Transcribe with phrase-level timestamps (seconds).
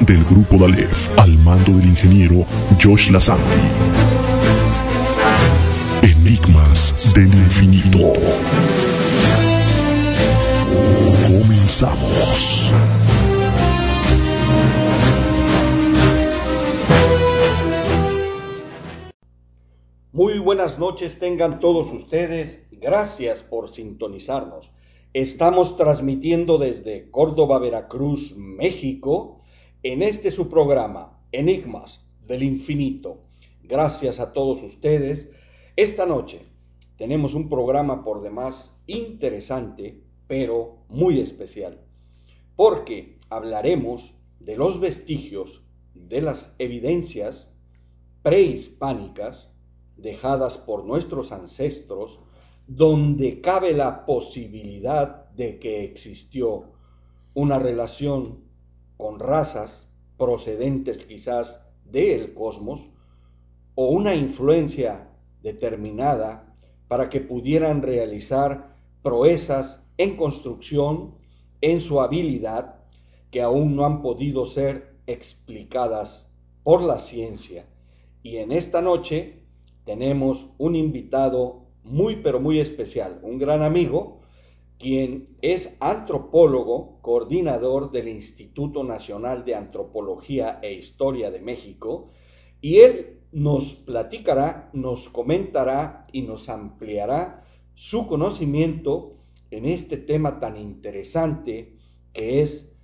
[0.00, 2.44] del Grupo Dalef, al mando del ingeniero
[2.82, 3.42] Josh Lassanti.
[6.02, 8.12] Enigmas del infinito.
[11.26, 12.72] Comenzamos.
[20.12, 22.66] Muy buenas noches tengan todos ustedes.
[22.72, 24.70] Gracias por sintonizarnos.
[25.14, 29.40] Estamos transmitiendo desde Córdoba, Veracruz, México,
[29.92, 33.22] en este su programa, Enigmas del Infinito.
[33.62, 35.30] Gracias a todos ustedes.
[35.76, 36.42] Esta noche
[36.96, 41.80] tenemos un programa por demás interesante, pero muy especial,
[42.54, 45.62] porque hablaremos de los vestigios,
[45.94, 47.48] de las evidencias
[48.20, 49.48] prehispánicas
[49.96, 52.20] dejadas por nuestros ancestros,
[52.66, 56.72] donde cabe la posibilidad de que existió
[57.32, 58.47] una relación
[58.98, 62.90] con razas procedentes quizás del cosmos
[63.74, 65.08] o una influencia
[65.42, 66.52] determinada
[66.88, 71.14] para que pudieran realizar proezas en construcción,
[71.60, 72.80] en su habilidad,
[73.30, 76.26] que aún no han podido ser explicadas
[76.62, 77.66] por la ciencia.
[78.22, 79.42] Y en esta noche
[79.84, 84.17] tenemos un invitado muy pero muy especial, un gran amigo,
[84.78, 92.10] quien es antropólogo, coordinador del Instituto Nacional de Antropología e Historia de México,
[92.60, 97.44] y él nos platicará, nos comentará y nos ampliará
[97.74, 99.16] su conocimiento
[99.50, 101.76] en este tema tan interesante
[102.12, 102.74] que es,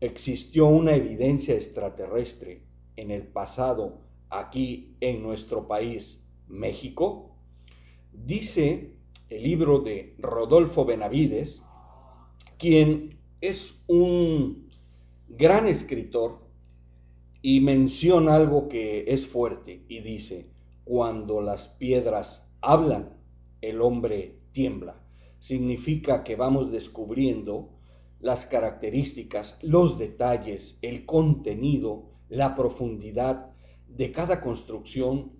[0.00, 2.62] existió una evidencia extraterrestre
[2.96, 7.36] en el pasado aquí en nuestro país, México,
[8.12, 8.93] dice
[9.34, 11.60] el libro de Rodolfo Benavides,
[12.56, 14.70] quien es un
[15.28, 16.38] gran escritor
[17.42, 20.50] y menciona algo que es fuerte y dice,
[20.84, 23.18] cuando las piedras hablan,
[23.60, 25.02] el hombre tiembla.
[25.40, 27.70] Significa que vamos descubriendo
[28.20, 33.50] las características, los detalles, el contenido, la profundidad
[33.88, 35.32] de cada construcción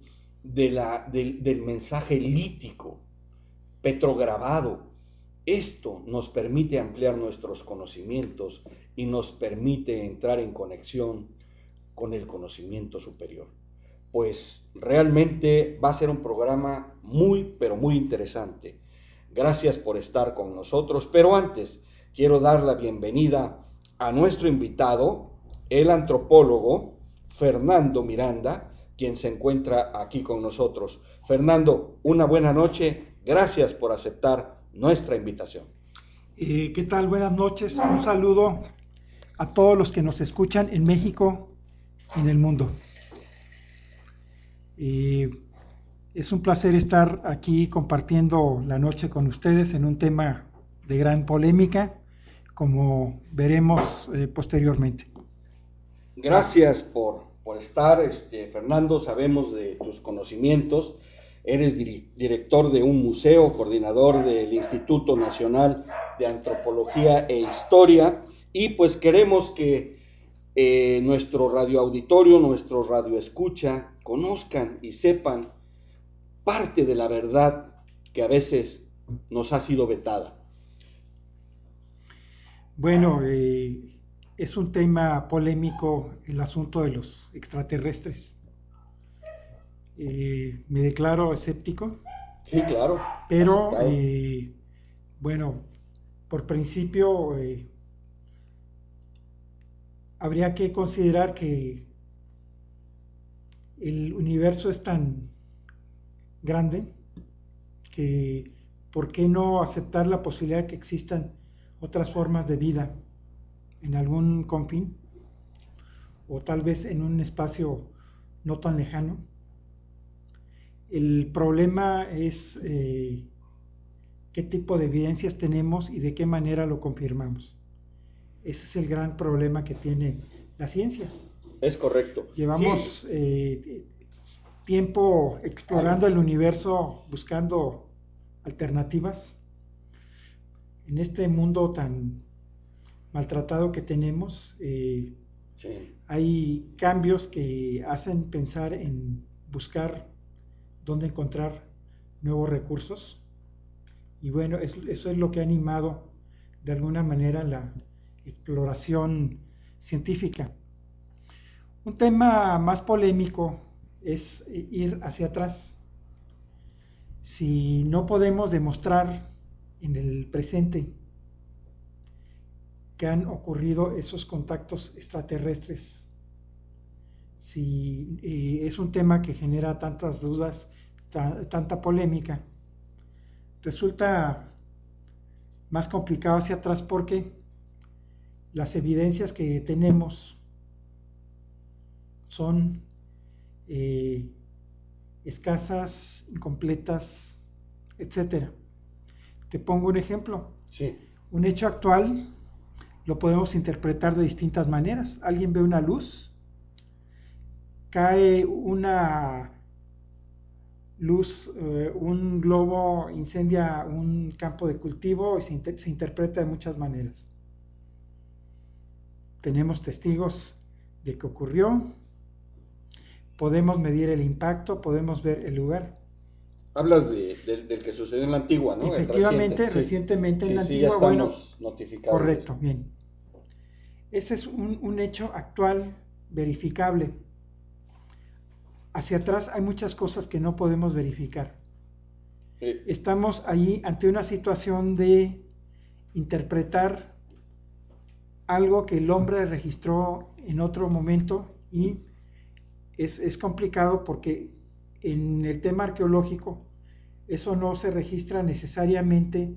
[0.43, 3.04] del mensaje lítico,
[3.85, 4.79] petrograbado.
[5.45, 8.65] Esto nos permite ampliar nuestros conocimientos
[8.97, 11.29] y nos permite entrar en conexión
[11.95, 13.47] con el conocimiento superior.
[14.11, 18.81] Pues realmente va a ser un programa muy, pero muy interesante.
[19.31, 21.83] Gracias por estar con nosotros, pero antes
[22.15, 23.67] quiero dar la bienvenida
[23.99, 25.33] a nuestro invitado,
[25.69, 26.95] el antropólogo
[27.37, 31.03] Fernando Miranda, quien se encuentra aquí con nosotros.
[31.27, 33.14] Fernando, una buena noche.
[33.25, 35.65] Gracias por aceptar nuestra invitación.
[36.37, 37.09] Eh, ¿Qué tal?
[37.09, 37.79] Buenas noches.
[37.79, 38.61] Un saludo
[39.39, 41.49] a todos los que nos escuchan en México
[42.17, 42.71] y en el mundo.
[44.77, 45.31] Eh,
[46.13, 50.47] es un placer estar aquí compartiendo la noche con ustedes en un tema
[50.87, 51.95] de gran polémica,
[52.53, 55.11] como veremos eh, posteriormente.
[56.17, 60.95] Gracias por por estar, este, Fernando, sabemos de tus conocimientos.
[61.45, 65.85] Eres director de un museo, coordinador del Instituto Nacional
[66.19, 69.99] de Antropología e Historia, y pues queremos que
[70.57, 75.53] eh, nuestro radioauditorio, nuestro radioescucha, conozcan y sepan
[76.45, 77.75] parte de la verdad
[78.13, 78.89] que a veces
[79.29, 80.41] nos ha sido vetada.
[82.77, 83.81] Bueno, eh,
[84.37, 88.37] es un tema polémico el asunto de los extraterrestres.
[89.99, 91.91] Eh, me declaro escéptico.
[92.47, 93.01] Sí, claro.
[93.29, 94.53] Pero, eh,
[95.21, 95.63] bueno,
[96.29, 97.67] por principio, eh,
[100.19, 101.87] habría que considerar que
[103.81, 105.29] el universo es tan
[106.43, 106.85] grande
[107.91, 108.53] que,
[108.93, 111.33] ¿por qué no aceptar la posibilidad de que existan
[111.81, 112.95] otras formas de vida?
[113.85, 114.97] en algún confín
[116.29, 117.83] o tal vez en un espacio
[118.43, 119.19] no tan lejano.
[120.91, 123.25] El problema es eh,
[124.33, 127.57] qué tipo de evidencias tenemos y de qué manera lo confirmamos.
[128.43, 130.21] Ese es el gran problema que tiene
[130.59, 131.11] la ciencia.
[131.61, 132.29] Es correcto.
[132.35, 133.85] Llevamos eh,
[134.65, 137.89] tiempo explorando el universo, buscando
[138.45, 139.39] alternativas.
[140.87, 142.23] En este mundo tan
[143.13, 145.15] maltratado que tenemos, eh,
[146.07, 150.14] hay cambios que hacen pensar en buscar
[150.85, 151.65] dónde encontrar
[152.23, 153.21] nuevos recursos.
[154.21, 156.11] Y bueno, eso es lo que ha animado
[156.65, 157.73] de alguna manera la
[158.25, 159.39] exploración
[159.79, 160.51] científica.
[161.85, 163.61] Un tema más polémico
[164.01, 165.77] es ir hacia atrás.
[167.21, 169.31] Si no podemos demostrar
[169.81, 170.87] en el presente
[172.97, 176.07] que han ocurrido esos contactos extraterrestres,
[177.37, 180.71] si eh, es un tema que genera tantas dudas,
[181.15, 182.41] tanta polémica,
[183.63, 184.51] resulta
[185.71, 187.33] más complicado hacia atrás porque
[188.53, 190.37] las evidencias que tenemos
[192.29, 192.83] son
[193.69, 194.29] eh,
[195.25, 197.39] escasas, incompletas,
[197.99, 198.51] etc.
[199.51, 200.53] Te pongo un ejemplo.
[200.69, 200.99] Sí.
[201.31, 202.35] Un hecho actual
[203.07, 205.19] lo podemos interpretar de distintas maneras.
[205.23, 206.33] Alguien ve una luz,
[207.91, 209.54] cae una
[211.05, 216.79] luz, eh, un globo incendia un campo de cultivo y se, se interpreta de muchas
[216.79, 217.27] maneras.
[219.41, 220.57] Tenemos testigos
[221.05, 221.93] de que ocurrió,
[223.37, 225.99] podemos medir el impacto, podemos ver el lugar.
[226.73, 227.37] Hablas de,
[227.69, 228.95] del que sucedió en la antigua, ¿no?
[228.95, 231.33] Efectivamente, recientemente en la antigua, bueno,
[232.07, 232.91] correcto, bien.
[234.11, 235.95] Ese es un, un, hecho actual,
[236.31, 237.13] verificable.
[238.95, 241.57] Hacia atrás hay muchas cosas que no podemos verificar.
[242.61, 245.43] Estamos ahí ante una situación de
[246.15, 247.13] interpretar
[248.47, 251.99] algo que el hombre registró en otro momento y
[252.97, 254.51] es, complicado porque
[255.03, 256.65] en el tema arqueológico
[257.27, 259.57] eso no se registra necesariamente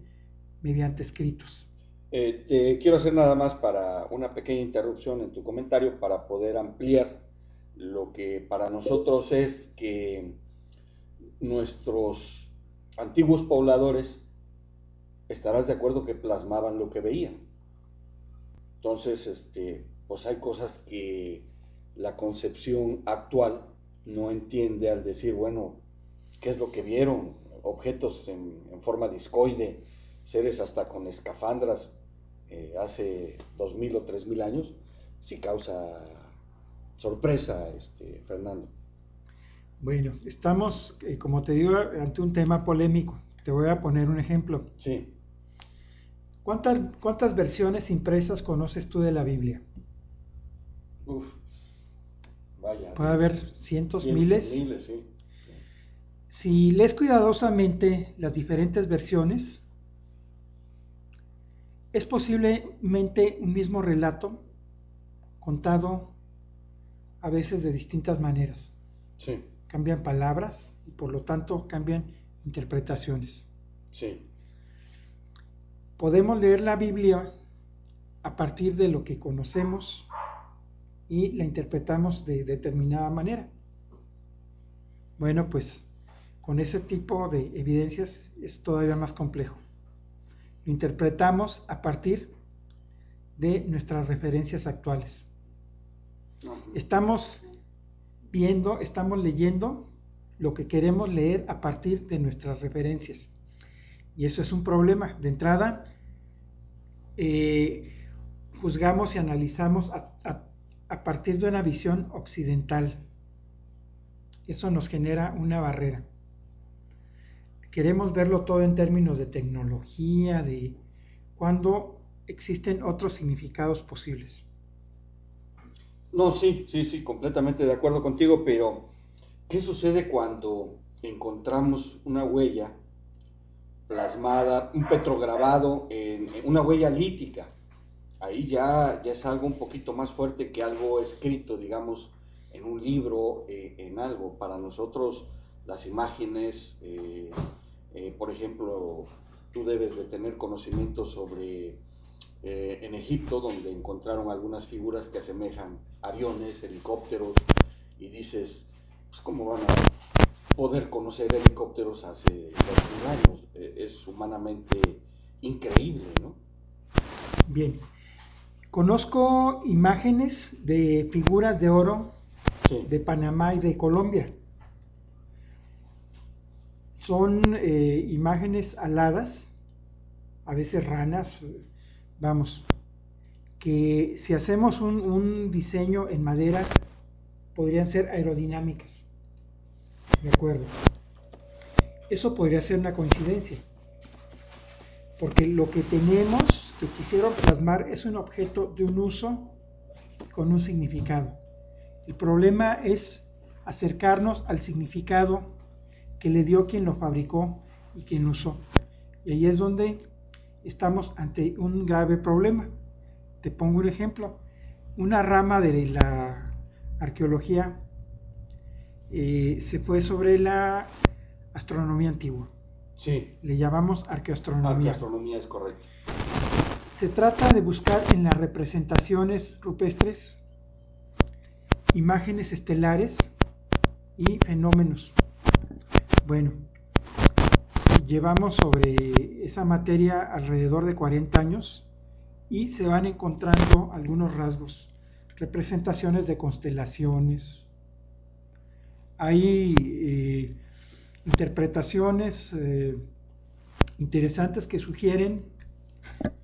[0.64, 1.68] mediante escritos.
[2.12, 6.58] Eh, te quiero hacer nada más para una pequeña interrupción en tu comentario para poder
[6.58, 7.27] ampliar
[7.78, 10.34] lo que para nosotros es que
[11.40, 12.52] nuestros
[12.98, 14.20] antiguos pobladores
[15.30, 17.38] estarás de acuerdo que plasmaban lo que veían.
[18.76, 21.44] Entonces, este, pues hay cosas que
[21.96, 23.62] la concepción actual
[24.06, 25.76] no entiende al decir, bueno,
[26.40, 27.34] ¿qué es lo que vieron?
[27.64, 29.84] Objetos en, forma discoide,
[30.24, 31.92] seres hasta con escafandras
[32.50, 34.74] eh, hace dos mil o tres mil años,
[35.20, 36.06] sí causa
[36.98, 38.68] sorpresa, este, Fernando.
[39.80, 43.20] Bueno, estamos, eh, como te digo, ante un tema polémico.
[43.44, 44.66] Te voy a poner un ejemplo.
[44.76, 45.14] Sí.
[46.44, 49.62] ¿Cuántas, cuántas versiones impresas conoces tú de la Biblia?
[51.06, 51.28] Uf,
[52.96, 54.54] Puede haber cientos, miles.
[56.28, 59.62] Si lees cuidadosamente las diferentes versiones,
[61.94, 64.44] es posiblemente un mismo relato
[65.40, 66.12] contado
[67.28, 68.72] a veces de distintas maneras.
[69.68, 72.06] Cambian palabras y por lo tanto cambian
[72.46, 73.46] interpretaciones.
[75.98, 77.34] Podemos leer la Biblia
[78.24, 80.08] a partir de lo que conocemos
[81.10, 83.50] y la interpretamos de determinada manera.
[85.20, 85.84] Bueno, pues
[86.40, 89.58] con ese tipo de evidencias es todavía más complejo.
[90.64, 92.34] Lo interpretamos a partir
[93.38, 95.27] de nuestras referencias actuales.
[96.74, 97.44] Estamos
[98.32, 99.90] viendo, estamos leyendo
[100.38, 103.32] lo que queremos leer a partir de nuestras referencias.
[104.16, 105.14] Y eso es un problema.
[105.20, 105.86] De entrada,
[107.18, 107.92] eh,
[108.62, 113.00] juzgamos y analizamos a, partir de una visión occidental.
[114.48, 116.04] Eso nos genera una barrera.
[117.72, 120.76] Queremos verlo todo en términos de tecnología, de
[121.36, 124.47] cuando existen otros significados posibles.
[126.12, 128.90] No, sí, sí, sí, completamente de acuerdo contigo, pero
[129.48, 132.74] ¿qué sucede cuando encontramos una huella
[133.88, 137.48] plasmada, un petrograbado, en, una huella lítica?
[138.20, 142.10] ahí ya, ya es algo un poquito más fuerte que algo escrito, digamos,
[142.52, 144.34] en un libro, eh, en algo.
[144.34, 145.26] Para nosotros
[145.66, 147.30] las imágenes, eh,
[147.94, 149.06] eh, por ejemplo,
[149.54, 151.76] tú debes de tener conocimiento sobre
[152.44, 157.34] en Egipto, donde encontraron algunas figuras que asemejan aviones, helicópteros,
[158.00, 158.66] y dices,
[159.10, 163.44] pues cómo van a poder conocer helicópteros hace dos años.
[163.54, 164.80] es humanamente
[165.42, 166.36] increíble, ¿no?
[167.48, 167.80] Bien,
[168.78, 172.14] Conozco imágenes de figuras de oro
[172.88, 174.30] de Panamá y de Colombia.
[176.94, 179.50] Son eh, imágenes aladas,
[180.46, 181.44] a veces ranas,
[182.20, 182.66] vamos,
[183.60, 186.64] que si hacemos un, diseño en madera
[187.56, 189.04] podrían ser aerodinámicas.
[190.24, 190.66] De acuerdo.
[192.10, 193.58] Eso podría ser una coincidencia.
[195.20, 199.52] Porque lo que tenemos, que quisieron plasmar, es un objeto de un uso
[200.32, 201.34] con un significado.
[202.08, 203.24] El problema es
[203.66, 205.42] acercarnos al significado
[206.20, 207.60] que le dio quien lo fabricó
[207.96, 208.58] y quien usó.
[209.26, 209.98] Y ahí es donde
[210.68, 212.70] estamos ante un grave problema.
[213.42, 214.40] Te pongo un ejemplo.
[214.98, 216.54] Una rama de la
[217.00, 217.80] arqueología
[219.12, 220.88] eh, se fue sobre la
[221.54, 222.50] astronomía antigua.
[222.96, 223.36] Sí.
[223.42, 224.92] Le llamamos arqueoastronomía.
[224.92, 225.86] Arqueoastronomía es correcto.
[226.96, 230.40] Se trata de buscar en las representaciones rupestres
[231.94, 233.18] imágenes estelares
[234.18, 235.14] y fenómenos.
[236.26, 236.52] Bueno,
[238.08, 238.96] llevamos sobre
[239.44, 241.84] esa materia alrededor de 40 años
[242.50, 244.90] y se van encontrando algunos rasgos,
[245.36, 247.66] representaciones de constelaciones.
[249.18, 250.56] Hay eh,
[251.26, 252.96] interpretaciones eh,
[254.00, 255.44] interesantes que sugieren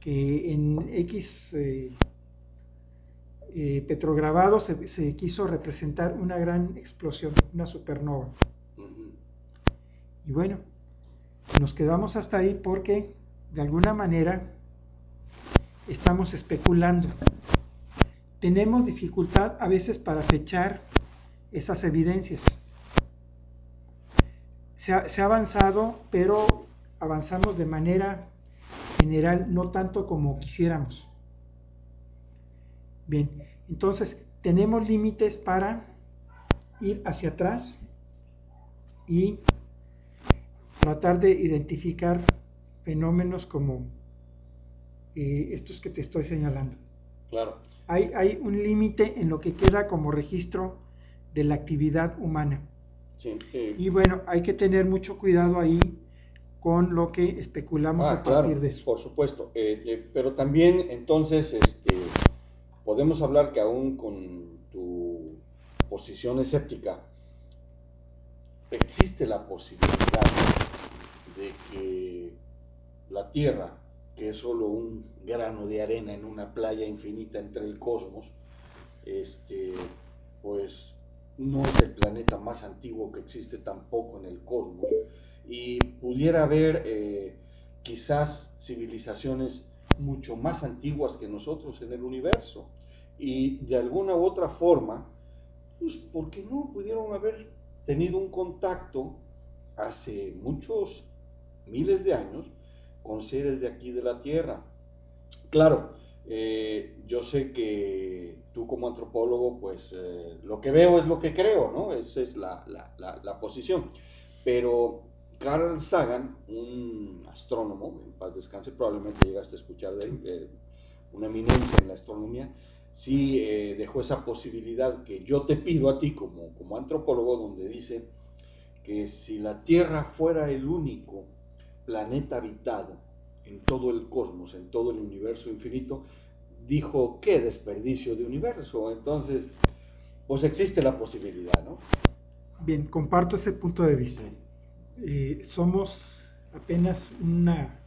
[0.01, 1.95] que en X eh,
[3.87, 8.27] petrograbado se, quiso representar una gran explosión, una supernova.
[10.25, 10.57] Y bueno,
[11.59, 13.15] nos quedamos hasta ahí porque
[13.51, 14.53] de alguna manera
[15.87, 17.09] estamos especulando.
[18.39, 20.81] Tenemos dificultad a veces para fechar
[21.51, 22.41] esas evidencias.
[24.75, 26.65] Se ha, avanzado, pero
[26.99, 28.27] avanzamos de manera
[28.99, 31.07] general, no tanto como quisiéramos.
[33.07, 33.29] Bien,
[33.69, 35.85] entonces tenemos límites para
[36.81, 37.79] ir hacia atrás
[39.07, 39.39] y
[40.83, 42.19] tratar de identificar
[42.83, 43.87] fenómenos como
[45.15, 46.75] eh, estos que te estoy señalando.
[47.29, 47.59] Claro.
[47.87, 50.75] Hay, hay un límite en lo que queda como registro
[51.33, 52.67] de la actividad humana.
[53.17, 53.37] Sí,
[53.77, 55.79] Y bueno, hay que tener mucho cuidado ahí
[56.59, 58.83] con lo que especulamos ah, a partir de eso.
[58.83, 61.95] Por supuesto, eh, eh, pero también entonces este,
[62.83, 65.37] podemos hablar que aún con tu
[65.89, 66.99] posición escéptica,
[68.71, 70.52] existe la posibilidad
[71.35, 72.33] de que
[73.09, 73.77] la Tierra,
[74.15, 78.31] que es solo un grano de arena en una playa infinita entre el cosmos,
[79.05, 79.73] este,
[80.41, 80.93] pues
[81.37, 84.87] no es el planeta más antiguo que existe tampoco en el cosmos
[85.47, 87.35] y pudiera haber eh,
[87.81, 89.65] quizás civilizaciones
[89.97, 92.69] mucho más antiguas que nosotros en el universo.
[93.17, 95.05] Y de alguna u otra forma,
[95.79, 97.51] pues, ¿por qué no pudieron haber
[97.85, 99.15] tenido un contacto
[99.75, 101.12] hace muchos
[101.67, 102.47] miles de años
[103.01, 104.63] con seres de aquí de la Tierra?
[105.49, 105.93] Claro,
[106.25, 111.33] eh, yo sé que tú como antropólogo, pues eh, lo que veo es lo que
[111.33, 111.93] creo, ¿no?
[111.93, 112.63] Esa es la,
[112.97, 113.91] la posición.
[114.43, 115.03] Pero
[115.39, 120.49] Carl Sagan, un astrónomo, en paz descanse, probablemente llegaste a escuchar de él, eh,
[121.11, 122.53] una eminencia en la astronomía,
[122.93, 123.39] sí
[123.77, 128.05] dejó esa posibilidad que yo te pido a ti como, como antropólogo, donde dice
[128.83, 131.25] que si la Tierra fuera el único
[131.85, 132.95] planeta habitado
[133.45, 136.03] en todo el cosmos, en todo el universo infinito,
[136.67, 138.91] dijo, qué desperdicio de universo.
[138.91, 139.57] Entonces,
[140.27, 141.77] pues existe la posibilidad, ¿no?
[142.65, 144.23] Bien, comparto ese punto de vista.
[145.01, 147.79] Eh, somos apenas una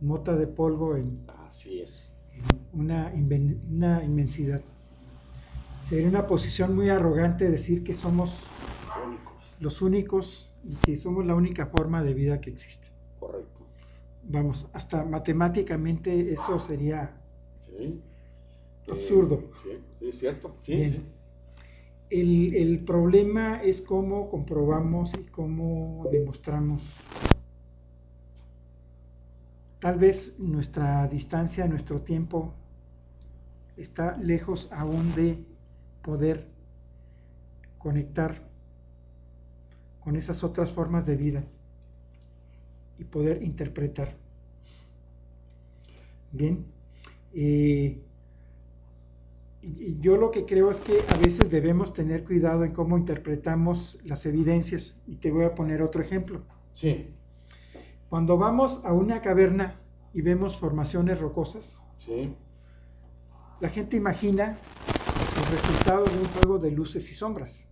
[0.00, 2.08] mota de polvo en, Así es.
[2.72, 3.12] una,
[3.70, 4.60] una, inmensidad.
[5.82, 8.46] Sería una posición muy arrogante decir que somos
[8.86, 9.34] los únicos.
[9.60, 12.88] los únicos y que somos la única forma de vida que existe.
[13.18, 13.60] Correcto.
[14.24, 17.16] Vamos, hasta matemáticamente eso sería
[18.88, 19.50] absurdo.
[19.62, 20.56] sí, sí, es cierto.
[20.62, 21.02] Sí, sí.
[22.08, 26.84] El, problema es cómo comprobamos y cómo demostramos.
[29.80, 32.54] Tal vez nuestra distancia, nuestro tiempo
[33.76, 35.44] está lejos aún de
[36.02, 36.48] poder
[37.78, 38.45] conectar
[40.06, 41.44] con esas otras formas de vida
[42.96, 44.14] y poder interpretar.
[46.30, 46.64] Bien,
[47.32, 48.00] eh,
[49.98, 54.24] yo lo que creo es que a veces debemos tener cuidado en cómo interpretamos las
[54.26, 55.02] evidencias.
[55.08, 56.46] Y te voy a poner otro ejemplo.
[56.72, 57.08] Sí.
[58.08, 62.32] Cuando vamos a una caverna y vemos formaciones rocosas, sí.
[63.58, 64.60] la gente imagina
[65.34, 67.68] el resultado de un juego de luces y sombras.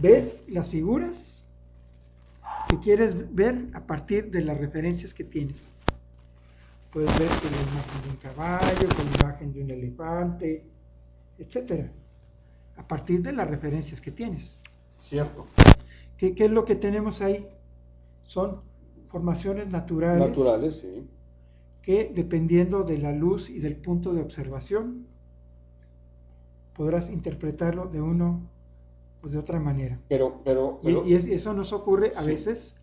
[0.00, 1.44] Ves las figuras
[2.68, 5.70] que quieres ver a partir de las referencias que tienes.
[6.92, 10.64] Puedes ver que la imagen de un caballo, con la imagen de un elefante,
[11.38, 11.90] etcétera,
[12.76, 14.58] a partir de las referencias que tienes.
[15.00, 15.46] Cierto.
[16.16, 17.46] ¿Qué, qué es lo que tenemos ahí?
[18.22, 18.62] Son
[19.08, 21.06] formaciones naturales, Naturales, sí.
[21.82, 25.06] que dependiendo de la luz y del punto de observación,
[26.74, 28.40] podrás interpretarlo de uno
[29.24, 29.98] o de otra manera.
[30.08, 32.26] Pero, pero, Y, pero- y es- eso nos ocurre a Sí.
[32.26, 32.76] veces,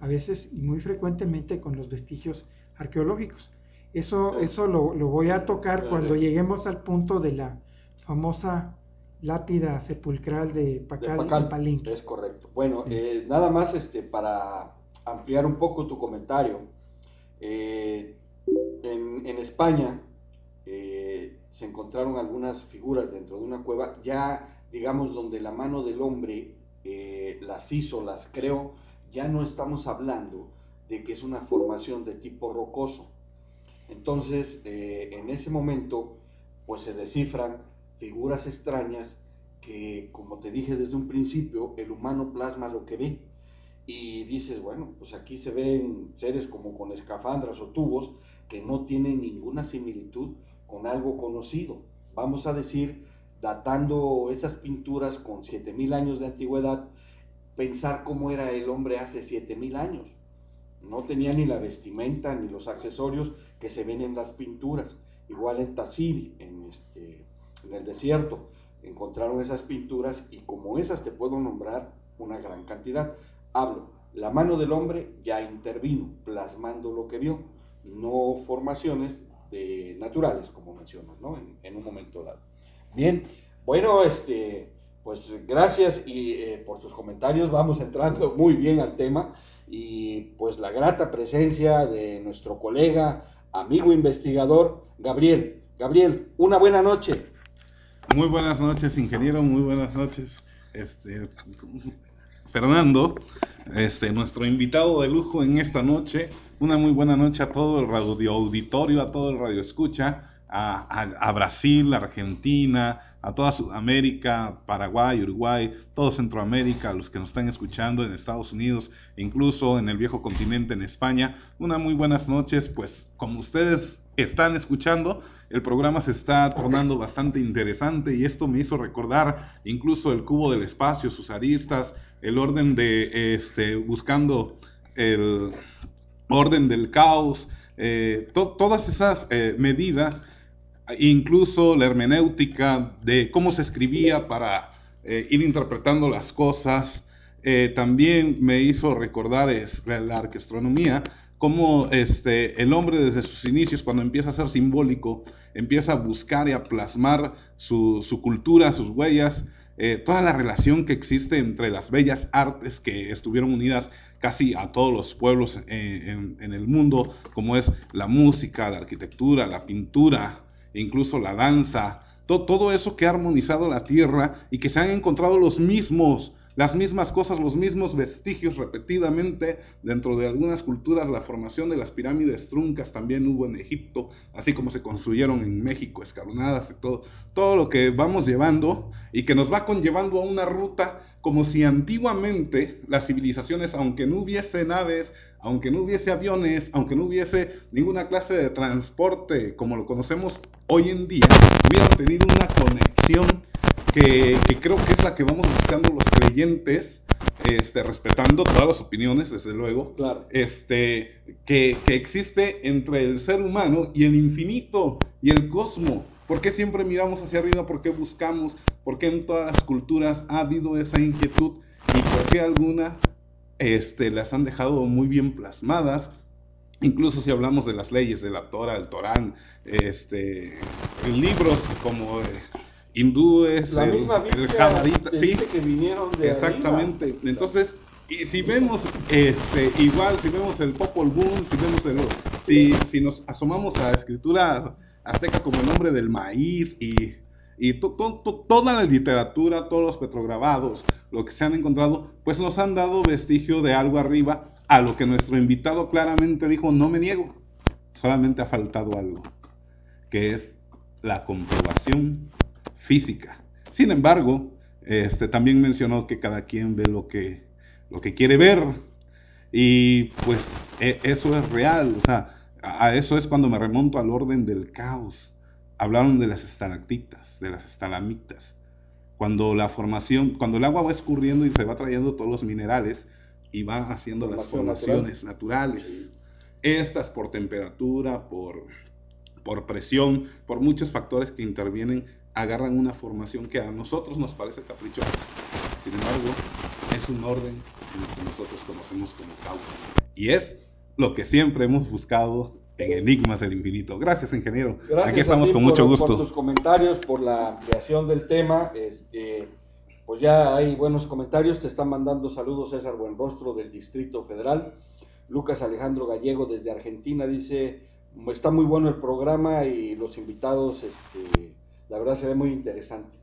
[0.00, 3.50] a veces y muy frecuentemente con los vestigios arqueológicos.
[3.92, 7.58] Eso, eso lo, lo voy a tocar cuando lleguemos al punto de la
[8.04, 8.76] famosa
[9.22, 11.92] lápida sepulcral de de Pacal, Pacal, y Palenque.
[11.92, 12.50] Es correcto.
[12.54, 16.58] Bueno, eh, nada más este, para ampliar un poco tu comentario.
[17.40, 18.16] eh,
[18.82, 20.00] en, en España
[20.66, 26.02] eh, se encontraron algunas figuras dentro de una cueva, ya digamos donde la mano del
[26.02, 28.72] hombre eh, las hizo, las creó,
[29.12, 30.48] ya no estamos hablando
[30.88, 33.08] de que es una formación de tipo rocoso.
[33.88, 36.16] Entonces, eh, en ese momento,
[36.66, 37.58] pues se descifran
[37.98, 39.16] figuras extrañas
[39.60, 43.20] que, como te dije desde un principio, el humano plasma lo que ve.
[43.86, 48.10] Y dices, bueno, pues aquí se ven seres como con escafandras o tubos
[48.48, 50.30] que no tienen ninguna similitud
[50.66, 51.82] con algo conocido.
[52.12, 53.13] Vamos a decir,
[53.44, 56.88] datando esas pinturas con 7000 años de antigüedad,
[57.56, 60.16] pensar cómo era el hombre hace 7000 años.
[60.80, 64.98] No tenía ni la vestimenta ni los accesorios que se ven en las pinturas.
[65.28, 67.26] Igual en Tassili, en, este,
[67.64, 68.48] en el desierto,
[68.82, 73.14] encontraron esas pinturas y como esas te puedo nombrar una gran cantidad.
[73.52, 77.40] Hablo, la mano del hombre ya intervino, plasmando lo que vio,
[77.84, 81.36] no formaciones de, naturales, como mencionas, ¿no?
[81.36, 82.53] En, en un momento dado.
[82.94, 83.24] Bien,
[83.66, 89.34] bueno, este, pues gracias y, eh, por tus comentarios, vamos entrando muy bien al tema
[89.68, 95.62] y pues la grata presencia de nuestro colega, amigo investigador, Gabriel.
[95.78, 97.26] Gabriel, una buena noche.
[98.14, 100.44] Muy buenas noches, ingeniero, muy buenas noches.
[100.72, 101.28] Este,
[102.52, 103.16] Fernando,
[103.74, 106.28] este, nuestro invitado de lujo en esta noche.
[106.60, 111.32] Una muy buena noche a todo el radio auditorio, a todo el radio escucha, a,
[111.32, 118.04] Brasil, Argentina, a toda Sudamérica, Paraguay, Uruguay, todo Centroamérica, a los que nos están escuchando
[118.04, 121.34] en Estados Unidos, incluso en el viejo continente, en España.
[121.58, 127.40] Una muy buenas noches, pues como ustedes están escuchando, el programa se está tornando bastante
[127.40, 132.74] interesante y esto me hizo recordar incluso el cubo del espacio, sus aristas, el orden
[132.74, 134.56] de, este, buscando
[134.94, 135.50] el
[136.28, 140.22] orden del caos, eh, to todas esas eh, medidas,
[140.98, 147.04] incluso la hermenéutica de cómo se escribía para eh, ir interpretando las cosas,
[147.42, 151.02] eh, también me hizo recordar es, la, la arqueastronomía,
[151.38, 156.48] cómo este, el hombre desde sus inicios, cuando empieza a ser simbólico, empieza a buscar
[156.48, 159.44] y a plasmar su, su cultura, sus huellas,
[159.76, 164.72] eh, toda la relación que existe entre las bellas artes que estuvieron unidas casi a
[164.72, 169.66] todos los pueblos en, en, en el mundo, como es la música, la arquitectura, la
[169.66, 170.43] pintura,
[170.74, 174.90] incluso la danza, to, todo eso que ha armonizado la tierra y que se han
[174.90, 181.20] encontrado los mismos las mismas cosas, los mismos vestigios repetidamente dentro de algunas culturas, la
[181.20, 186.02] formación de las pirámides truncas también hubo en Egipto, así como se construyeron en México,
[186.02, 190.44] escalonadas y todo, todo lo que vamos llevando y que nos va conllevando a una
[190.44, 196.96] ruta como si antiguamente las civilizaciones, aunque no hubiese naves, aunque no hubiese aviones, aunque
[196.96, 201.26] no hubiese ninguna clase de transporte como lo conocemos hoy en día,
[201.68, 203.26] hubieran tenido una conexión
[203.94, 207.02] que, que, creo que es la que vamos buscando los creyentes,
[207.44, 210.26] este, respetando todas las opiniones, desde luego, claro.
[210.30, 211.12] este,
[211.44, 216.04] que, que, existe entre el ser humano y el infinito y el cosmos.
[216.26, 217.66] ¿Por qué siempre miramos hacia arriba?
[217.66, 218.56] ¿Por qué buscamos?
[218.82, 221.56] ¿Por qué en todas las culturas ha habido esa inquietud?
[221.92, 222.94] ¿Y por qué algunas
[223.58, 226.10] este, las han dejado muy bien plasmadas?
[226.80, 229.34] Incluso si hablamos de las leyes de la Torah, el Torán,
[229.64, 230.58] este,
[231.04, 232.20] libros como...
[232.94, 237.04] Hindúes, la el, misma el sí, que vinieron de exactamente.
[237.06, 237.18] arriba.
[237.30, 237.76] Entonces,
[238.08, 241.98] y si vemos este, igual, si vemos el Popol Vuh, si vemos el,
[242.44, 247.16] si, si nos asomamos a escritura azteca como el nombre del maíz y,
[247.58, 252.14] y to, to, to, toda la literatura, todos los petrograbados, lo que se han encontrado,
[252.24, 256.72] pues nos han dado vestigio de algo arriba, a lo que nuestro invitado claramente dijo,
[256.72, 257.34] no me niego,
[257.92, 259.22] solamente ha faltado algo
[260.10, 260.56] que es
[261.02, 262.30] la comprobación
[262.84, 263.42] física.
[263.72, 267.42] Sin embargo, este, también mencionó que cada quien ve lo que,
[267.90, 268.62] lo que quiere ver
[269.50, 274.10] y pues e, eso es real, o sea, a eso es cuando me remonto al
[274.10, 275.32] orden del caos.
[275.78, 278.54] Hablaron de las estalactitas, de las estalamitas.
[279.16, 283.08] Cuando la formación, cuando el agua va escurriendo y se va trayendo todos los minerales
[283.50, 286.10] y va haciendo las formaciones naturales.
[286.62, 288.66] Estas por temperatura, por,
[289.42, 294.62] por presión, por muchos factores que intervienen, agarran una formación que a nosotros nos parece
[294.62, 295.08] caprichosa.
[295.82, 296.28] Sin embargo,
[296.96, 299.60] es un orden en lo que nosotros conocemos como caos.
[300.14, 300.56] Y es
[300.96, 303.98] lo que siempre hemos buscado en Enigmas del Infinito.
[303.98, 304.78] Gracias, ingeniero.
[304.88, 306.06] Gracias Aquí estamos con mucho gusto.
[306.06, 308.72] Por tus comentarios, por la creación del tema.
[308.74, 309.48] Este,
[310.06, 311.60] pues ya hay buenos comentarios.
[311.60, 314.74] Te están mandando saludos César Buenrostro del Distrito Federal.
[315.28, 317.80] Lucas Alejandro Gallego desde Argentina dice,
[318.28, 321.52] está muy bueno el programa y los invitados, este,
[321.88, 323.16] la verdad se ve muy interesante.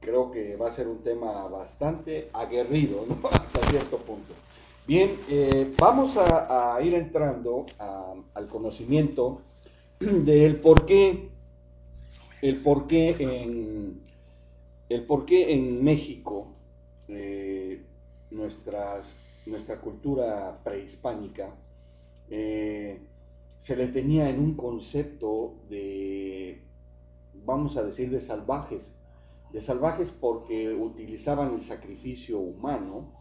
[0.00, 4.34] Creo que va a ser un tema bastante aguerrido hasta cierto punto.
[4.86, 7.64] Bien, eh, vamos a, ir entrando
[8.34, 9.40] al conocimiento
[9.98, 11.30] del por qué,
[12.42, 14.00] el por qué en,
[14.90, 16.48] el por en México
[17.08, 17.80] eh,
[18.30, 19.10] nuestras,
[19.46, 21.48] nuestra cultura prehispánica
[22.28, 22.98] eh,
[23.60, 26.60] se le tenía en un concepto de,
[27.44, 28.94] vamos a decir, de salvajes,
[29.52, 33.12] de salvajes porque utilizaban el sacrificio humano,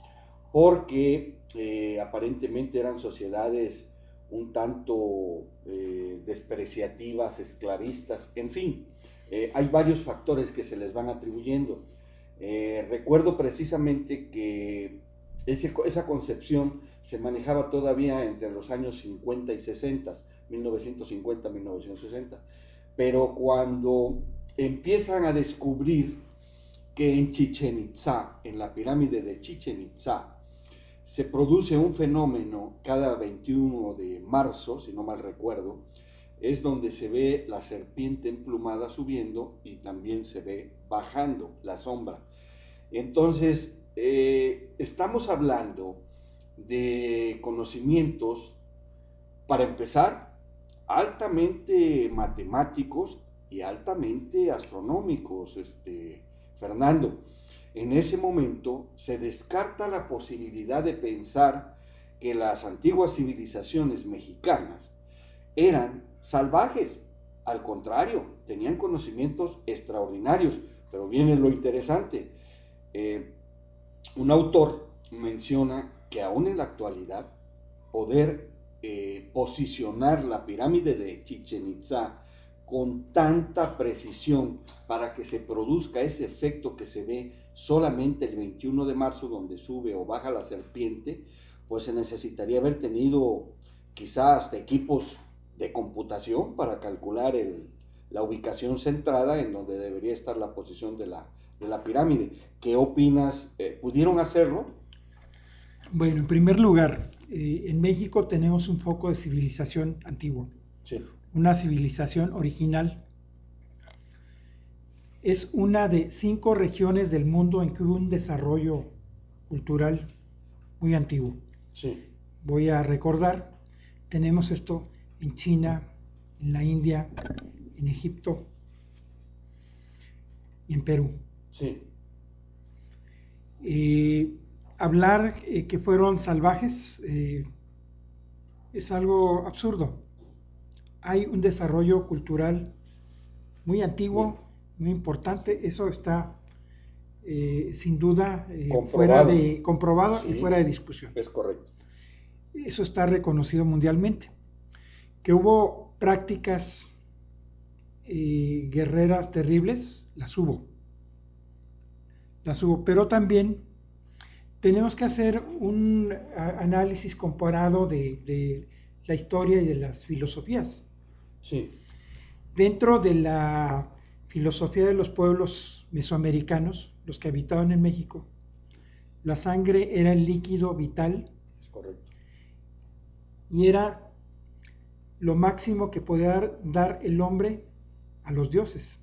[0.52, 3.90] porque eh, aparentemente eran sociedades
[4.30, 8.86] un tanto eh, despreciativas, esclavistas, en fin,
[9.30, 11.84] eh, hay varios factores que se les van atribuyendo.
[12.40, 15.00] recuerdo precisamente que
[15.46, 20.14] esa concepción se manejaba todavía entre los años 50 y 60,
[20.50, 22.38] 1950-1960,
[22.96, 24.20] pero cuando
[24.58, 26.18] empiezan a descubrir
[26.96, 30.38] que en Chichen Itza, en la pirámide de Chichen Itza,
[31.04, 35.78] se produce un fenómeno cada 21 de marzo, si no mal recuerdo,
[36.40, 42.20] es donde se ve la serpiente emplumada subiendo y también se ve bajando la sombra.
[42.92, 45.96] Entonces, eh, estamos hablando
[46.58, 48.54] de conocimientos,
[49.48, 50.33] para empezar,
[50.98, 56.22] altamente matemáticos y altamente astronómicos, este,
[56.60, 57.20] Fernando
[57.74, 61.76] en ese momento se descarta la posibilidad de pensar
[62.20, 64.92] que las antiguas civilizaciones mexicanas
[65.56, 67.04] eran salvajes.
[67.46, 70.60] Al contrario, tenían conocimientos extraordinarios.
[70.92, 72.30] Pero viene lo interesante.
[72.94, 73.34] Eh,
[74.16, 77.26] un autor menciona que aún en la actualidad
[77.92, 78.50] poder
[78.86, 82.20] eh, posicionar la pirámide de Chichen Itza
[82.66, 88.86] con tanta precisión para que se produzca ese efecto que se ve solamente el 21
[88.86, 91.24] de marzo donde sube o baja la serpiente,
[91.70, 93.54] pues se necesitaría haber tenido
[93.94, 95.18] quizás hasta equipos
[95.58, 97.36] de computación para calcular
[98.10, 101.26] la ubicación centrada en donde debería estar la posición de la,
[101.62, 102.32] de la pirámide.
[102.60, 103.54] ¿Qué opinas?
[103.60, 104.66] Eh, ¿Pudieron hacerlo?
[105.94, 110.48] Bueno, en primer lugar, eh, en México tenemos un poco de civilización antigua.
[110.84, 111.00] Sí
[111.34, 113.04] una civilización original.
[115.22, 118.86] Es una de cinco regiones del mundo en que hubo un desarrollo
[119.48, 120.14] cultural
[120.80, 121.36] muy antiguo.
[121.72, 122.04] Sí.
[122.44, 123.58] Voy a recordar,
[124.10, 124.88] tenemos esto
[125.22, 125.82] en China,
[126.42, 127.10] en la India,
[127.78, 128.46] en Egipto
[130.68, 131.12] y en Perú.
[131.52, 131.82] Sí.
[133.64, 134.30] Eh,
[134.84, 137.44] hablar eh, que fueron salvajes eh,
[138.74, 140.04] es algo absurdo
[141.04, 142.74] hay un desarrollo cultural
[143.66, 144.40] muy antiguo,
[144.78, 146.36] muy importante, eso está
[147.24, 148.48] eh, sin duda
[148.90, 151.12] fuera de comprobado y fuera de discusión.
[151.16, 151.72] Es correcto.
[152.54, 154.30] Eso está reconocido mundialmente.
[155.22, 156.90] Que hubo prácticas
[158.06, 160.66] guerreras terribles, las hubo.
[162.44, 163.62] Las hubo, pero también
[164.64, 168.66] tenemos que hacer un análisis comparado de
[169.06, 170.86] la historia y de las filosofías.
[171.42, 171.72] Sí.
[172.56, 173.90] Dentro de la
[174.30, 178.26] filosofía de los pueblos mesoamericanos, los que habitaban en México,
[179.26, 181.30] la sangre era el líquido vital.
[181.60, 182.10] Es correcto.
[183.52, 184.14] Y era
[185.20, 187.66] lo máximo que podía dar el hombre
[188.24, 189.02] a los dioses.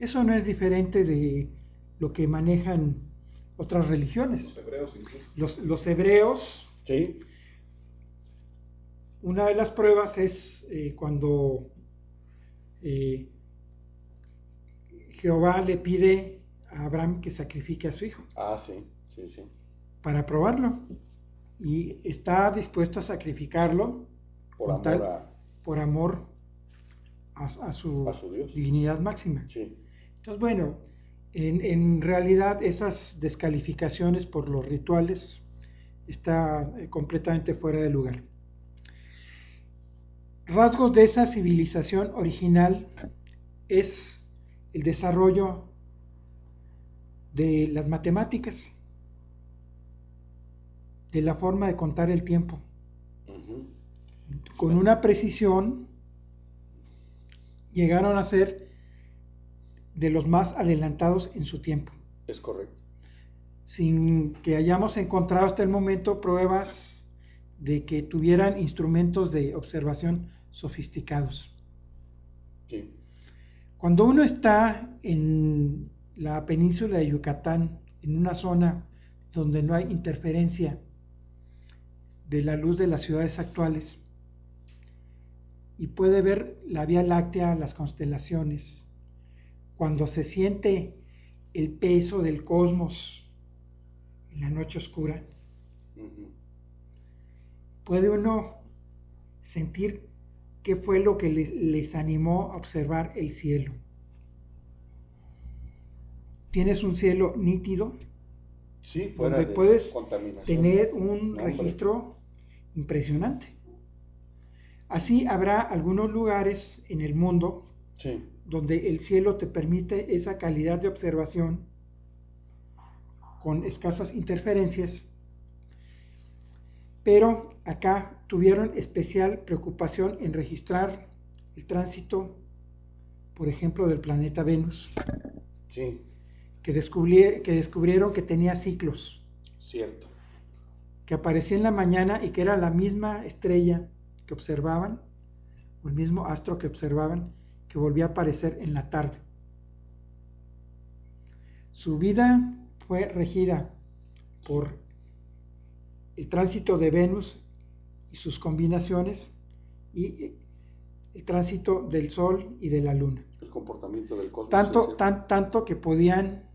[0.00, 1.48] Eso no es diferente de
[2.00, 3.07] lo que manejan
[3.58, 4.54] otras religiones.
[4.54, 7.18] Los hebreos, los, hebreos sí
[9.20, 11.68] Una de las pruebas es eh, cuando
[12.82, 13.28] eh,
[15.10, 16.40] Jehová le pide
[16.70, 18.22] a Abraham que sacrifique a su hijo.
[18.36, 19.42] Ah, sí, sí, sí.
[20.02, 20.78] Para probarlo.
[21.58, 24.06] Y está dispuesto a sacrificarlo
[24.56, 25.30] por amor, a...
[25.64, 26.26] por amor
[27.34, 28.06] a, su,
[28.54, 29.44] divinidad máxima.
[29.48, 29.76] Sí.
[30.16, 30.78] Entonces, bueno,
[31.46, 35.42] en, en, realidad esas descalificaciones por los rituales
[36.06, 38.22] está eh, completamente fuera de lugar.
[40.46, 42.88] Rasgos de esa civilización original
[43.68, 44.26] es
[44.72, 45.64] el desarrollo
[47.34, 48.72] de las matemáticas,
[51.12, 52.60] de la forma de contar el tiempo,
[54.56, 55.86] con una precisión
[57.72, 58.67] llegaron a ser
[59.98, 61.92] de los más adelantados en su tiempo.
[62.28, 62.76] Es correcto.
[63.64, 67.06] Sin que hayamos encontrado hasta el momento pruebas
[67.58, 71.52] de que tuvieran instrumentos de observación sofisticados.
[72.66, 72.90] Sí.
[73.76, 78.86] Cuando uno está en la península de Yucatán, en una zona
[79.32, 80.78] donde no hay interferencia
[82.28, 83.98] de la luz de las ciudades actuales,
[85.76, 88.87] y puede ver la Vía Láctea, las constelaciones,
[89.78, 90.92] cuando se siente
[91.54, 93.24] el peso del cosmos
[94.32, 95.22] en la noche oscura,
[97.84, 98.56] puede uno
[99.40, 100.02] sentir
[100.64, 103.72] qué fue lo que les animó a observar el cielo.
[106.50, 107.92] Tienes un cielo nítido,
[108.82, 109.96] sí, donde puedes
[110.44, 112.16] tener un registro
[112.74, 113.46] impresionante.
[114.88, 117.64] Así habrá algunos lugares en el mundo
[118.48, 121.60] donde el cielo te permite esa calidad de observación
[123.42, 125.06] con escasas interferencias,
[127.04, 131.06] pero acá tuvieron especial preocupación en registrar
[131.56, 132.36] el tránsito,
[133.34, 134.92] por ejemplo, del planeta Venus,
[135.68, 136.00] sí.
[136.62, 139.22] que, que descubrieron que tenía ciclos.
[139.58, 140.08] Cierto.
[141.04, 143.88] Que aparecía en la mañana y que era la misma estrella
[144.26, 145.00] que observaban,
[145.82, 147.32] o el mismo astro que observaban,
[147.68, 149.18] que volvía a aparecer en la tarde.
[151.72, 152.54] Su vida
[152.86, 153.70] fue regida
[154.46, 154.78] por
[156.16, 157.40] el tránsito de Venus
[158.10, 159.30] y sus combinaciones
[159.92, 160.32] y
[161.14, 163.24] el tránsito del Sol y de la Luna.
[163.40, 164.50] El comportamiento del cosmos.
[164.50, 166.48] Tanto, tan, tanto que podían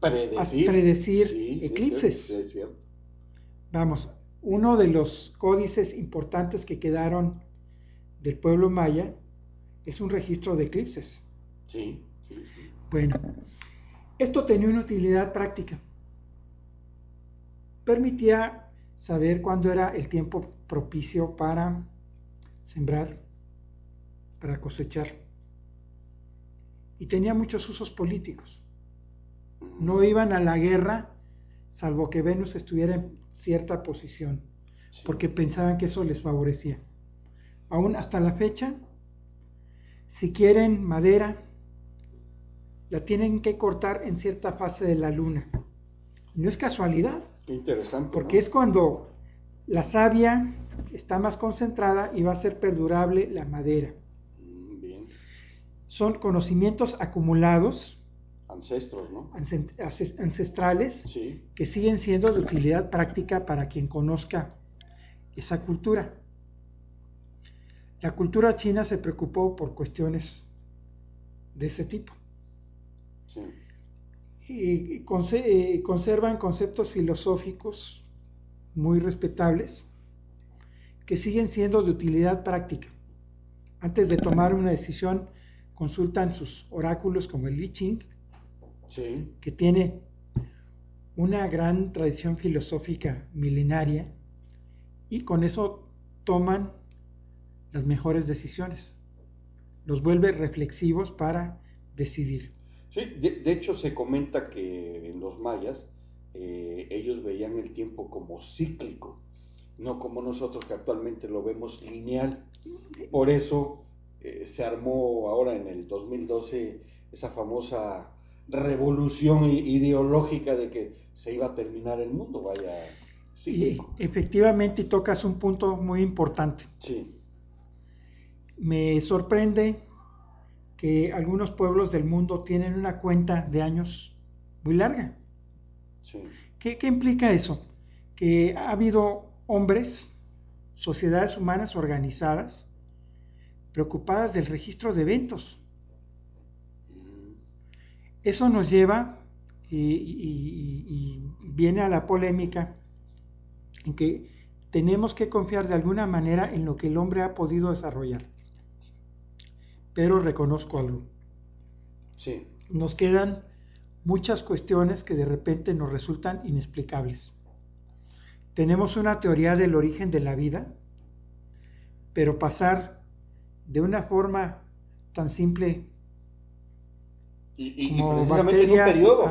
[0.00, 2.56] predecir, eclipses.
[3.72, 4.12] Vamos,
[4.42, 7.42] uno de los códices importantes que quedaron
[8.22, 9.14] del pueblo maya
[9.88, 11.22] es un registro de eclipses.
[11.66, 12.02] Sí,
[12.90, 13.16] Bueno,
[14.18, 15.78] esto tenía una utilidad práctica.
[17.84, 21.86] Permitía saber cuándo era el tiempo propicio para
[22.62, 23.18] sembrar,
[24.38, 25.16] para cosechar.
[26.98, 28.62] Y tenía muchos usos políticos.
[29.80, 31.14] No iban a la guerra
[31.70, 34.42] salvo que Venus estuviera en cierta posición,
[35.06, 36.78] porque pensaban que eso les favorecía.
[37.70, 38.74] Aún hasta la fecha,
[40.08, 41.44] si quieren madera,
[42.90, 45.48] la tienen que cortar en cierta fase de la luna.
[46.34, 47.22] No es casualidad.
[47.46, 48.10] interesante.
[48.12, 49.10] Porque es cuando
[49.66, 50.54] la savia
[50.92, 53.94] está más concentrada y va a ser perdurable la madera.
[54.40, 55.06] Mm, bien.
[55.86, 57.98] Son conocimientos acumulados
[58.48, 59.30] ancestros, ¿no?
[59.34, 61.04] ancestrales
[61.54, 64.54] que siguen siendo de utilidad práctica para quien conozca
[65.36, 66.14] esa cultura.
[68.00, 70.46] La cultura china se preocupó por cuestiones
[71.54, 72.12] de ese tipo.
[74.48, 78.04] Y eh, conservan conceptos filosóficos
[78.74, 79.84] muy respetables
[81.04, 82.88] que siguen siendo de utilidad práctica.
[83.80, 85.28] Antes de tomar una decisión,
[85.74, 87.98] consultan sus oráculos como el I Ching
[89.40, 90.00] que tiene
[91.16, 94.06] una gran tradición filosófica milenaria
[95.10, 95.88] y con eso
[96.24, 96.72] toman
[97.72, 98.96] las mejores decisiones,
[99.84, 101.60] los vuelve reflexivos para
[101.96, 102.52] decidir.
[102.90, 105.86] Sí, de, hecho se comenta que en los mayas
[106.34, 109.18] eh, ellos veían el tiempo como cíclico,
[109.76, 112.44] no como nosotros que actualmente lo vemos lineal.
[113.10, 113.84] Por eso
[114.20, 116.80] eh, se armó ahora en el 2012
[117.12, 118.10] esa famosa
[118.48, 122.72] revolución ideológica de que se iba a terminar el mundo, vaya.
[123.34, 126.64] Sí, efectivamente tocas un punto muy importante.
[126.80, 127.06] Sí.
[128.58, 129.80] Me sorprende
[130.76, 134.16] que algunos pueblos del mundo tienen una cuenta de años
[134.62, 135.16] muy larga.
[136.02, 136.22] Sí.
[136.58, 137.66] ¿Qué, implica eso?
[138.16, 140.12] Que ha habido hombres
[140.74, 142.68] sociedades humanas organizadas,
[143.72, 145.60] preocupadas del registro de eventos.
[148.24, 149.18] Eso nos lleva
[149.70, 152.76] y, viene a la polémica
[153.84, 154.30] en que
[154.70, 158.26] tenemos que confiar de alguna manera en lo que el hombre ha podido desarrollar.
[159.98, 161.02] Pero reconozco algo.
[162.14, 162.46] Sí.
[162.70, 163.42] Nos quedan
[164.04, 167.32] muchas cuestiones que de repente nos resultan inexplicables.
[168.54, 170.72] Tenemos una teoría del origen de la vida,
[172.12, 173.02] pero pasar
[173.66, 174.62] de una forma
[175.14, 175.84] tan simple
[177.56, 179.24] y, como precisamente en un periodo,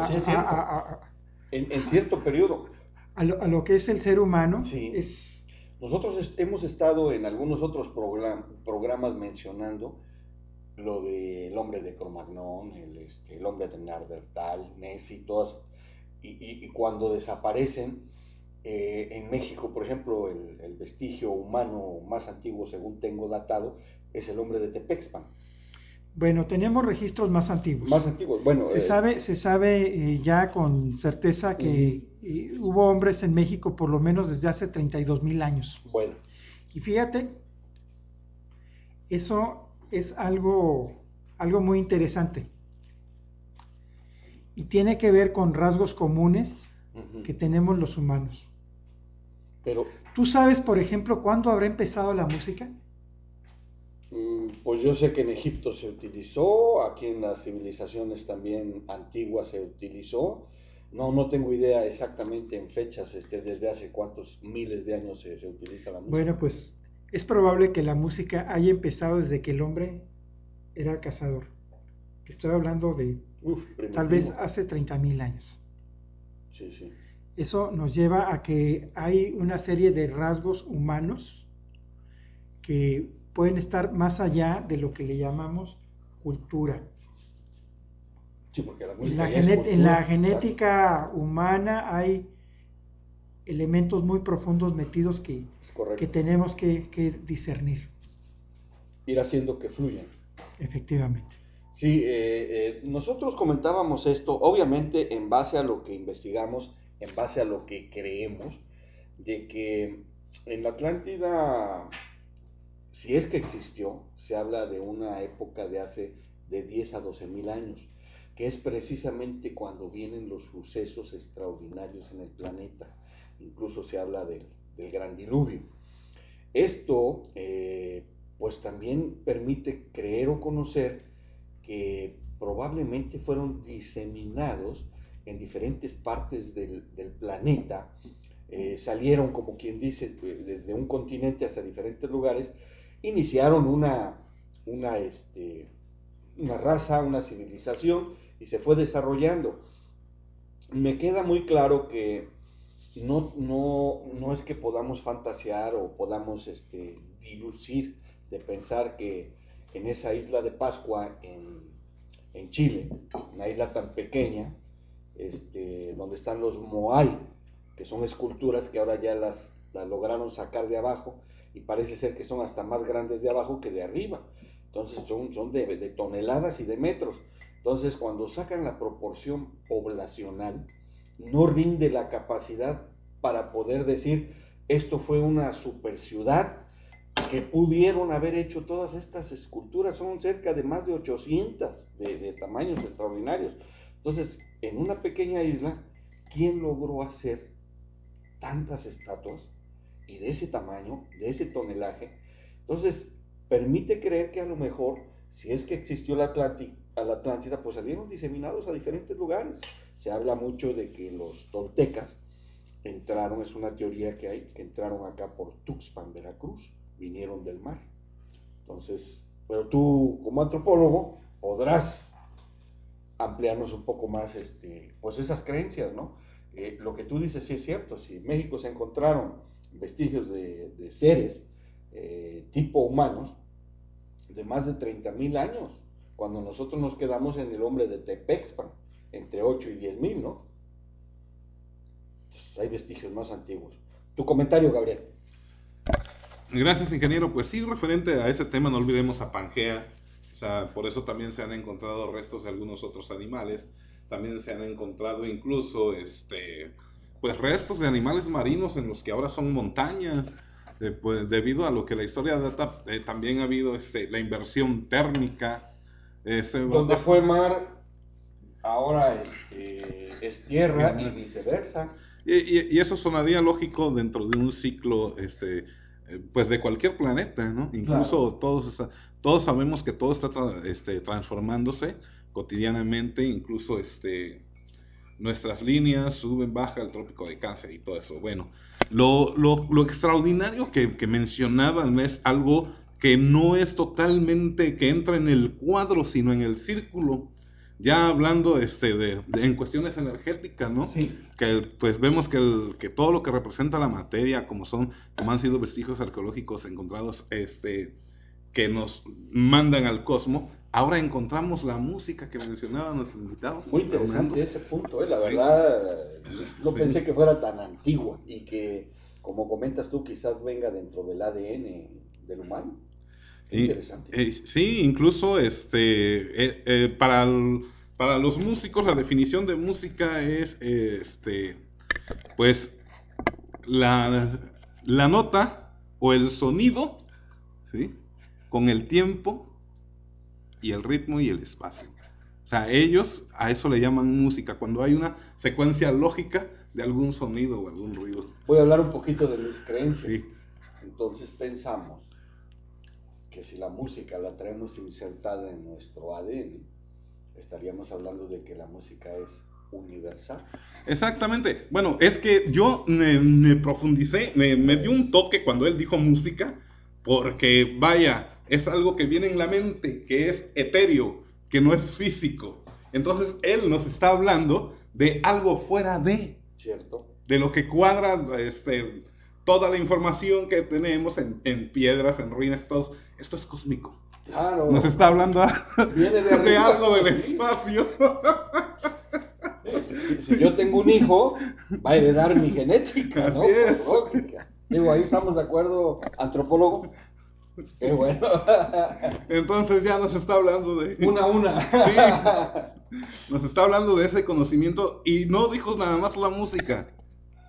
[1.52, 2.66] en, cierto periodo.
[3.16, 5.48] A lo, que es el ser humano es...
[5.80, 7.88] Nosotros hemos estado en algunos otros
[8.66, 10.06] programas mencionando
[10.78, 15.58] lo del hombre de Cromagnon, el, este, el hombre de Neandertal, Nessie, todas,
[16.22, 18.04] y, cuando desaparecen,
[18.64, 23.78] eh, en México, por ejemplo, el, el, vestigio humano más antiguo, según tengo datado,
[24.14, 25.24] es el hombre de Tepexpan.
[26.18, 27.92] Bueno, tenemos registros más antiguos.
[27.92, 28.66] Más antiguos, bueno.
[28.66, 33.76] Se eh, sabe, se sabe eh, ya con certeza que eh, hubo hombres en México
[33.76, 35.80] por lo menos desde hace 32 mil años.
[35.92, 36.16] Bueno.
[36.74, 37.30] Y fíjate,
[39.12, 40.92] eso es algo,
[41.38, 42.50] algo muy interesante.
[44.56, 46.68] Y tiene que ver con rasgos comunes
[47.24, 48.48] que tenemos los humanos.
[49.64, 49.86] Pero.
[50.16, 52.68] ¿Tú sabes, por ejemplo, cuándo habrá empezado la música?
[54.10, 59.50] Mm, pues yo sé que en Egipto se utilizó, aquí en las civilizaciones también antiguas
[59.50, 60.48] se utilizó.
[60.92, 65.48] No, no tengo idea exactamente en fechas, este, desde hace cuántos miles de años se,
[65.48, 66.12] utiliza la música.
[66.12, 66.78] Bueno, pues
[67.12, 70.02] es probable que la música haya empezado desde que el hombre
[70.76, 71.48] era cazador.
[72.26, 73.20] Estoy hablando de
[73.94, 75.60] tal vez hace 30.000 años.
[76.52, 76.92] Sí, sí.
[77.38, 81.48] Eso nos lleva a que hay una serie de rasgos humanos
[82.62, 85.80] que pueden estar más allá de lo que le llamamos
[86.24, 86.82] cultura.
[88.52, 88.94] Sí, porque la
[89.30, 92.28] en, la en la genética humana hay
[93.46, 95.46] elementos muy profundos metidos que,
[95.98, 96.88] que tenemos que,
[97.26, 97.90] discernir.
[99.06, 100.06] Ir haciendo que fluyan.
[100.60, 101.36] Efectivamente.
[101.74, 102.08] Sí, eh,
[102.50, 107.66] eh, nosotros comentábamos esto, obviamente en base a lo que investigamos, en base a lo
[107.66, 108.60] que creemos,
[109.18, 110.04] de que
[110.46, 111.88] en la Atlántida
[112.98, 116.16] si es que existió, se habla de una época de hace
[116.50, 117.88] de 10 a 12 mil años,
[118.36, 122.92] que es precisamente cuando vienen los sucesos extraordinarios en el planeta.
[123.40, 124.48] Incluso se habla del,
[124.78, 125.62] gran diluvio.
[126.54, 128.04] Esto, eh,
[128.38, 131.04] pues también permite creer o conocer
[131.62, 134.86] que probablemente fueron diseminados
[135.26, 136.84] en diferentes partes del,
[137.20, 137.90] planeta,
[138.50, 142.54] eh, salieron, como quien dice, de, un continente hacia diferentes lugares,
[143.02, 144.18] iniciaron una,
[144.66, 145.68] una, este,
[146.38, 149.60] una raza, una civilización y se fue desarrollando.
[150.72, 152.30] Me queda muy claro que
[153.04, 157.98] no, no, no es que podamos fantasear o podamos este, dilucir
[158.30, 159.34] de pensar que
[159.74, 161.72] en esa isla de Pascua en,
[162.34, 162.90] en Chile,
[163.34, 164.56] una isla tan pequeña,
[165.16, 167.18] este, donde están los Moai,
[167.76, 171.16] que son esculturas que ahora ya las, lograron sacar de abajo,
[171.54, 174.22] y parece ser que son hasta más grandes de abajo que de arriba.
[174.66, 177.16] Entonces son, son de, toneladas y de metros.
[177.58, 180.68] Entonces cuando sacan la proporción poblacional,
[181.18, 182.88] no rinde la capacidad
[183.22, 184.36] para poder decir
[184.68, 186.66] esto fue una super ciudad
[187.32, 189.98] que pudieron haber hecho todas estas esculturas.
[189.98, 193.56] Son cerca de más de 800 de, tamaños extraordinarios.
[193.96, 195.84] Entonces, en una pequeña isla,
[196.34, 197.52] ¿quién logró hacer
[198.40, 199.50] tantas estatuas?
[200.08, 202.10] y de ese tamaño, de ese tonelaje,
[202.62, 203.10] entonces
[203.50, 205.00] permite creer que a lo mejor,
[205.30, 209.60] si es que existió la, la Atlántida, pues salieron diseminados a diferentes lugares.
[209.98, 212.20] Se habla mucho de que los toltecas
[212.84, 217.82] entraron, es una teoría que hay, que entraron acá por Tuxpan, Veracruz, vinieron del mar.
[218.60, 222.14] Entonces, pero tú como antropólogo podrás
[223.18, 226.18] ampliarnos un poco más este, pues esas creencias, ¿no?
[226.54, 229.42] Eh, lo que tú dices sí es cierto, si en México se encontraron
[229.72, 231.44] vestigios de, seres
[231.92, 233.36] eh, tipo humanos
[234.30, 235.72] de más de 30.000 años,
[236.16, 238.68] cuando nosotros nos quedamos en el hombre de Tepexpan,
[239.12, 240.48] entre 8 y 10 mil, ¿no?
[242.60, 243.74] hay vestigios más antiguos.
[244.16, 245.02] Tu comentario, Gabriel.
[246.52, 247.32] Gracias, ingeniero.
[247.32, 249.88] Pues sí, referente a ese tema, no olvidemos a Pangea.
[250.32, 253.70] O sea, por eso también se han encontrado restos de algunos otros animales.
[254.10, 256.72] También se han encontrado incluso este,
[257.20, 260.36] pues restos de animales marinos en los que ahora son montañas.
[260.80, 264.20] eh, pues, debido a lo que la historia data, eh, también ha habido este, la
[264.20, 265.72] inversión térmica.
[266.24, 267.77] Ese, Donde fue mar,
[268.68, 271.90] ahora este, es tierra y viceversa.
[272.26, 275.60] Y, eso sonaría lógico dentro de un ciclo este,
[276.10, 277.70] eh, pues de cualquier planeta, ¿no?
[277.74, 278.78] Incluso todos,
[279.22, 280.30] todos sabemos que todo está
[280.66, 281.96] este, transformándose
[282.34, 284.42] cotidianamente, incluso este,
[285.20, 288.20] nuestras líneas suben, baja el trópico de cáncer y todo eso.
[288.20, 288.50] Bueno,
[288.90, 292.68] lo, lo, extraordinario que, que mencionaban es algo
[293.00, 297.32] que no es totalmente que entra en el cuadro, sino en el círculo.
[297.80, 300.88] Ya hablando este, de, en cuestiones energéticas, ¿no?
[300.88, 301.16] Sí.
[301.38, 305.32] Que pues vemos que, el, que todo lo que representa la materia, como son, como
[305.32, 307.94] han sido vestigios arqueológicos encontrados, este,
[308.52, 313.64] que nos mandan al cosmos, ahora encontramos la música que mencionaba nuestro invitado.
[313.72, 315.08] Muy interesante ese punto, ¿eh?
[315.08, 316.08] la verdad,
[316.64, 318.90] no pensé que fuera tan antigua y que,
[319.22, 321.88] como comentas tú, quizás venga dentro del ADN
[322.28, 322.87] del humano.
[323.52, 324.22] Interesante.
[324.22, 325.80] Eh, sí, incluso este,
[326.46, 327.28] eh, eh, para,
[327.96, 331.56] para los músicos la definición de música es, este,
[332.36, 332.74] pues,
[333.66, 334.40] la,
[334.86, 336.98] la nota o el sonido,
[337.72, 337.94] ¿sí?
[338.50, 339.48] con el tiempo
[340.62, 341.90] y el ritmo y el espacio.
[342.44, 347.12] O sea, ellos a eso le llaman música, cuando hay una secuencia lógica de algún
[347.12, 348.26] sonido o algún ruido.
[348.46, 350.24] Voy a hablar un poquito de mis creencias.
[350.82, 352.07] Entonces pensamos
[353.38, 356.58] que si la música la traemos insertada en nuestro ADN,
[357.38, 360.44] estaríamos hablando de que la música es universal.
[360.88, 361.68] Exactamente.
[361.70, 366.60] Bueno, es que yo me, profundicé, me, me dio un toque cuando él dijo música,
[367.04, 371.96] porque vaya, es algo que viene en la mente, que es etéreo, que no es
[371.96, 372.64] físico.
[372.92, 377.06] Entonces él nos está hablando de algo fuera de, ¿cierto?
[377.28, 379.04] De lo que cuadra este,
[379.48, 382.98] toda la información que tenemos en, piedras, en ruinas, todo.
[383.18, 383.96] Esto es cósmico.
[384.26, 384.72] Claro.
[384.72, 387.88] Nos está hablando de, algo del espacio.
[390.20, 391.38] Si, yo tengo un hijo,
[391.86, 393.42] va a heredar mi genética, ¿no?
[393.42, 393.82] Así es.
[394.70, 396.92] Digo, ahí estamos de acuerdo, antropólogo.
[397.80, 398.28] Qué bueno.
[399.30, 400.98] Entonces ya nos está hablando de...
[401.08, 401.62] Una a una.
[402.92, 402.98] Sí.
[403.30, 406.88] Nos está hablando de ese conocimiento y no dijo nada más la música.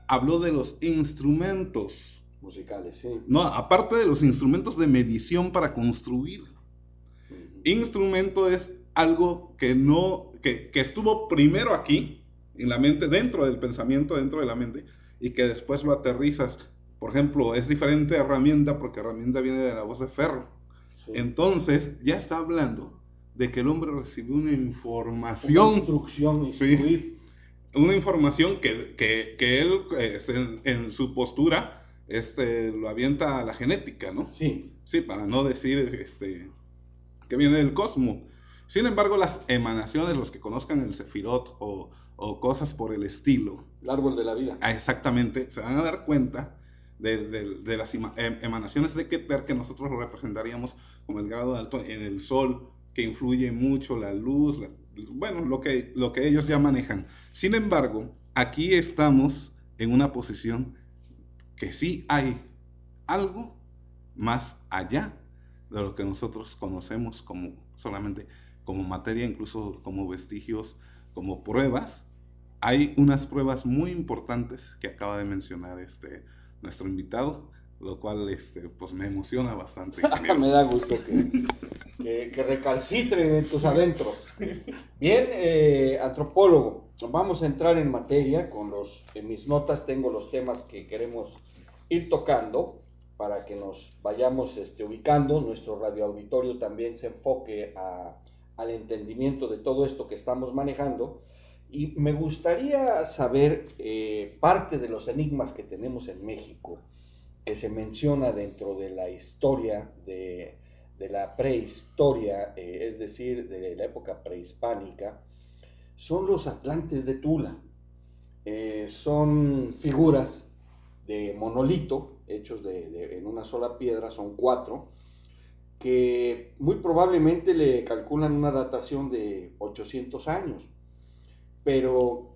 [0.07, 2.18] Habló de los instrumentos.
[2.41, 3.09] Musicales, sí.
[3.27, 6.45] No, aparte de los instrumentos de medición para construir.
[7.65, 12.23] Instrumento es algo que no, que, que estuvo primero aquí,
[12.57, 14.85] en la mente, dentro del pensamiento, dentro de la mente,
[15.21, 16.59] y que después lo aterrizas
[16.99, 20.49] por ejemplo, es diferente herramienta porque herramienta viene de la voz de ferro.
[21.15, 23.01] Entonces, ya está hablando
[23.35, 25.69] de que el hombre recibió una información.
[25.69, 27.17] Una instrucción, sí,
[27.75, 29.83] una información que, que, él
[30.65, 31.78] en, su postura
[32.09, 34.29] este, lo avienta a la genética, ¿no?
[34.29, 34.73] Sí.
[34.85, 36.51] Sí, para no decir este,
[37.29, 38.23] que viene del cosmos.
[38.67, 43.65] Sin embargo, las emanaciones, los que conozcan el Sefirot o, o cosas por el estilo.
[43.83, 44.59] El árbol de la vida.
[44.61, 46.59] Ah, exactamente, se van a dar cuenta
[46.99, 48.03] de, las em,
[48.43, 53.03] emanaciones de Keter que nosotros lo representaríamos como el grado alto en el Sol, que
[53.03, 54.59] influye mucho la luz,
[55.11, 57.07] bueno, lo que, lo que ellos ya manejan.
[57.33, 60.75] Sin embargo, aquí estamos en una posición
[61.59, 62.41] que sí hay
[63.07, 63.55] algo
[64.15, 65.13] más allá
[65.71, 68.27] de lo que nosotros conocemos como solamente
[68.65, 70.77] como materia, incluso como vestigios,
[71.15, 72.05] como pruebas.
[72.61, 76.23] Hay unas pruebas muy importantes que acaba de mencionar este
[76.61, 77.51] nuestro invitado,
[77.81, 80.03] lo cual este, pues me emociona bastante.
[80.39, 84.27] me da gusto que, que, recalcitre en tus adentros.
[85.01, 88.51] Bien, eh, antropólogo, vamos a entrar en materia.
[88.51, 91.33] Con los, en mis notas tengo los temas que queremos
[91.89, 92.83] ir tocando
[93.17, 95.41] para que nos vayamos este, ubicando.
[95.41, 97.75] Nuestro radioauditorio también se enfoque
[98.57, 101.23] al entendimiento de todo esto que estamos manejando
[101.71, 106.79] y me gustaría saber eh, parte de los enigmas que tenemos en México,
[107.45, 110.57] que se menciona dentro de la historia de,
[110.99, 115.21] la prehistoria, eh, es decir, de la época prehispánica,
[115.97, 117.59] son los atlantes de Tula.
[118.45, 120.48] Eh, son figuras
[121.09, 124.91] de monolito, hechos de, en una sola piedra, son cuatro,
[125.81, 130.69] que muy probablemente le calculan una datación de 800 años
[131.69, 132.31] pero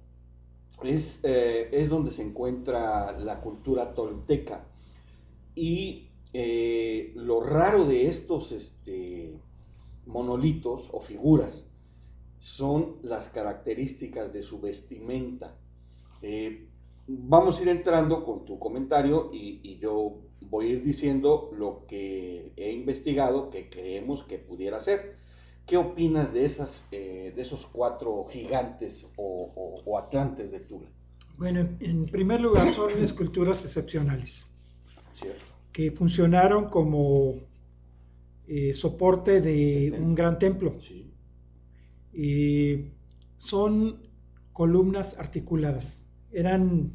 [0.82, 4.66] es, eh, es donde se encuentra la cultura tolteca.
[5.54, 9.32] Y eh, lo raro de estos este,
[10.04, 11.66] monolitos o figuras
[12.40, 15.56] son las características de su vestimenta.
[16.20, 16.68] Eh,
[17.06, 21.84] vamos a ir entrando con tu comentario y, y yo voy a ir diciendo lo
[21.86, 25.16] que he investigado que creemos que pudiera ser.
[25.66, 30.88] ¿Qué opinas de, esas, eh, de esos cuatro gigantes o, o- o atlantes de Tula?
[31.38, 34.46] Bueno, en primer lugar son esculturas excepcionales
[35.14, 35.40] ¿Cierto?
[35.72, 37.36] que funcionaron como
[38.48, 40.74] eh, soporte de un gran templo.
[40.80, 41.10] Sí.
[42.14, 42.90] Eh,
[43.38, 44.02] son
[44.52, 46.01] columnas articuladas.
[46.32, 46.92] Eran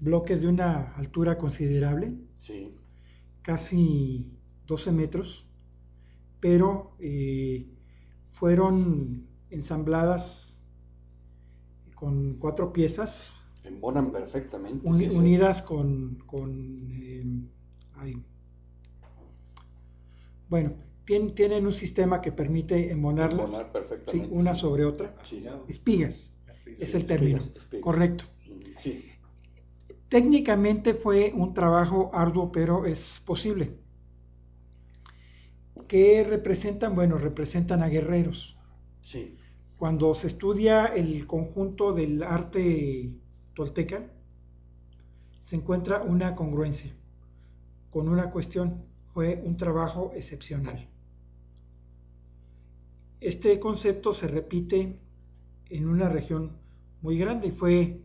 [0.00, 2.74] bloques de una altura considerable, Sí.
[3.42, 4.30] casi
[4.66, 5.48] 12 metros,
[6.40, 7.66] pero eh,
[8.32, 10.62] fueron ensambladas
[11.94, 14.86] con cuatro piezas Embonan perfectamente.
[14.86, 15.16] uni- sí, sí.
[15.16, 17.24] unidas con, con, eh,
[17.96, 18.22] ay.
[20.48, 20.72] bueno,
[21.06, 24.34] tien- tienen un sistema que permite embonarlas, Embonar sí, perfectamente.
[24.34, 24.60] una sí.
[24.60, 25.14] sobre otra,
[25.68, 26.32] espigas,
[26.78, 27.82] es el término, espigas, espigas.
[27.84, 28.24] correcto.
[28.78, 29.04] Sí.
[30.08, 33.76] Técnicamente fue un trabajo arduo, pero es posible.
[35.86, 36.94] ¿Qué representan?
[36.94, 38.56] Bueno, representan a guerreros.
[39.02, 39.36] Sí.
[39.78, 43.12] Cuando se estudia el conjunto del arte
[43.54, 44.10] tolteca,
[45.44, 46.92] se encuentra una congruencia
[47.90, 48.84] con una cuestión.
[49.14, 50.88] Fue un trabajo excepcional.
[53.20, 54.98] Este concepto se repite
[55.70, 56.52] en una región
[57.02, 58.00] muy grande y fue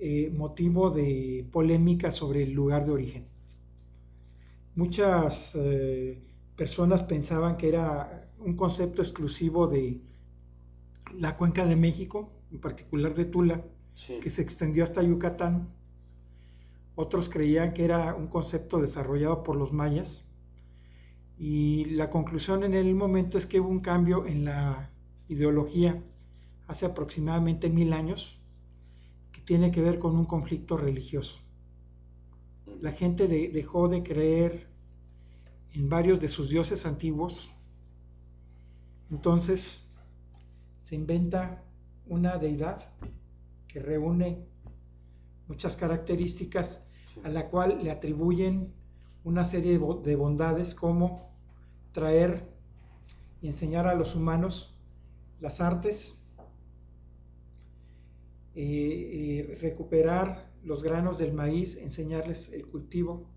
[0.00, 3.26] eh, motivo de polémica sobre el lugar de origen.
[4.74, 6.18] Muchas eh,
[6.56, 10.00] personas pensaban que era un concepto exclusivo de
[11.18, 14.18] la cuenca de México, en particular de Tula, Sí.
[14.22, 15.68] que se extendió hasta Yucatán.
[16.94, 20.26] Otros creían que era un concepto desarrollado por los mayas.
[21.38, 24.90] Y la conclusión en el momento es que hubo un cambio en la
[25.28, 26.02] ideología
[26.68, 28.39] hace aproximadamente mil años
[29.50, 31.40] tiene que ver con un conflicto religioso.
[32.80, 34.68] La gente de- dejó de creer
[35.72, 37.50] en varios de sus dioses antiguos.
[39.10, 39.84] Entonces
[40.82, 41.64] se inventa
[42.06, 42.92] una deidad
[43.66, 44.38] que reúne
[45.48, 46.84] muchas características
[47.24, 48.72] a la cual le atribuyen
[49.24, 51.28] una serie de bondades como
[51.90, 52.48] traer
[53.42, 54.76] y enseñar a los humanos
[55.40, 56.19] las artes,
[58.54, 63.28] eh, eh, recuperar los granos del maíz, enseñarles el cultivo.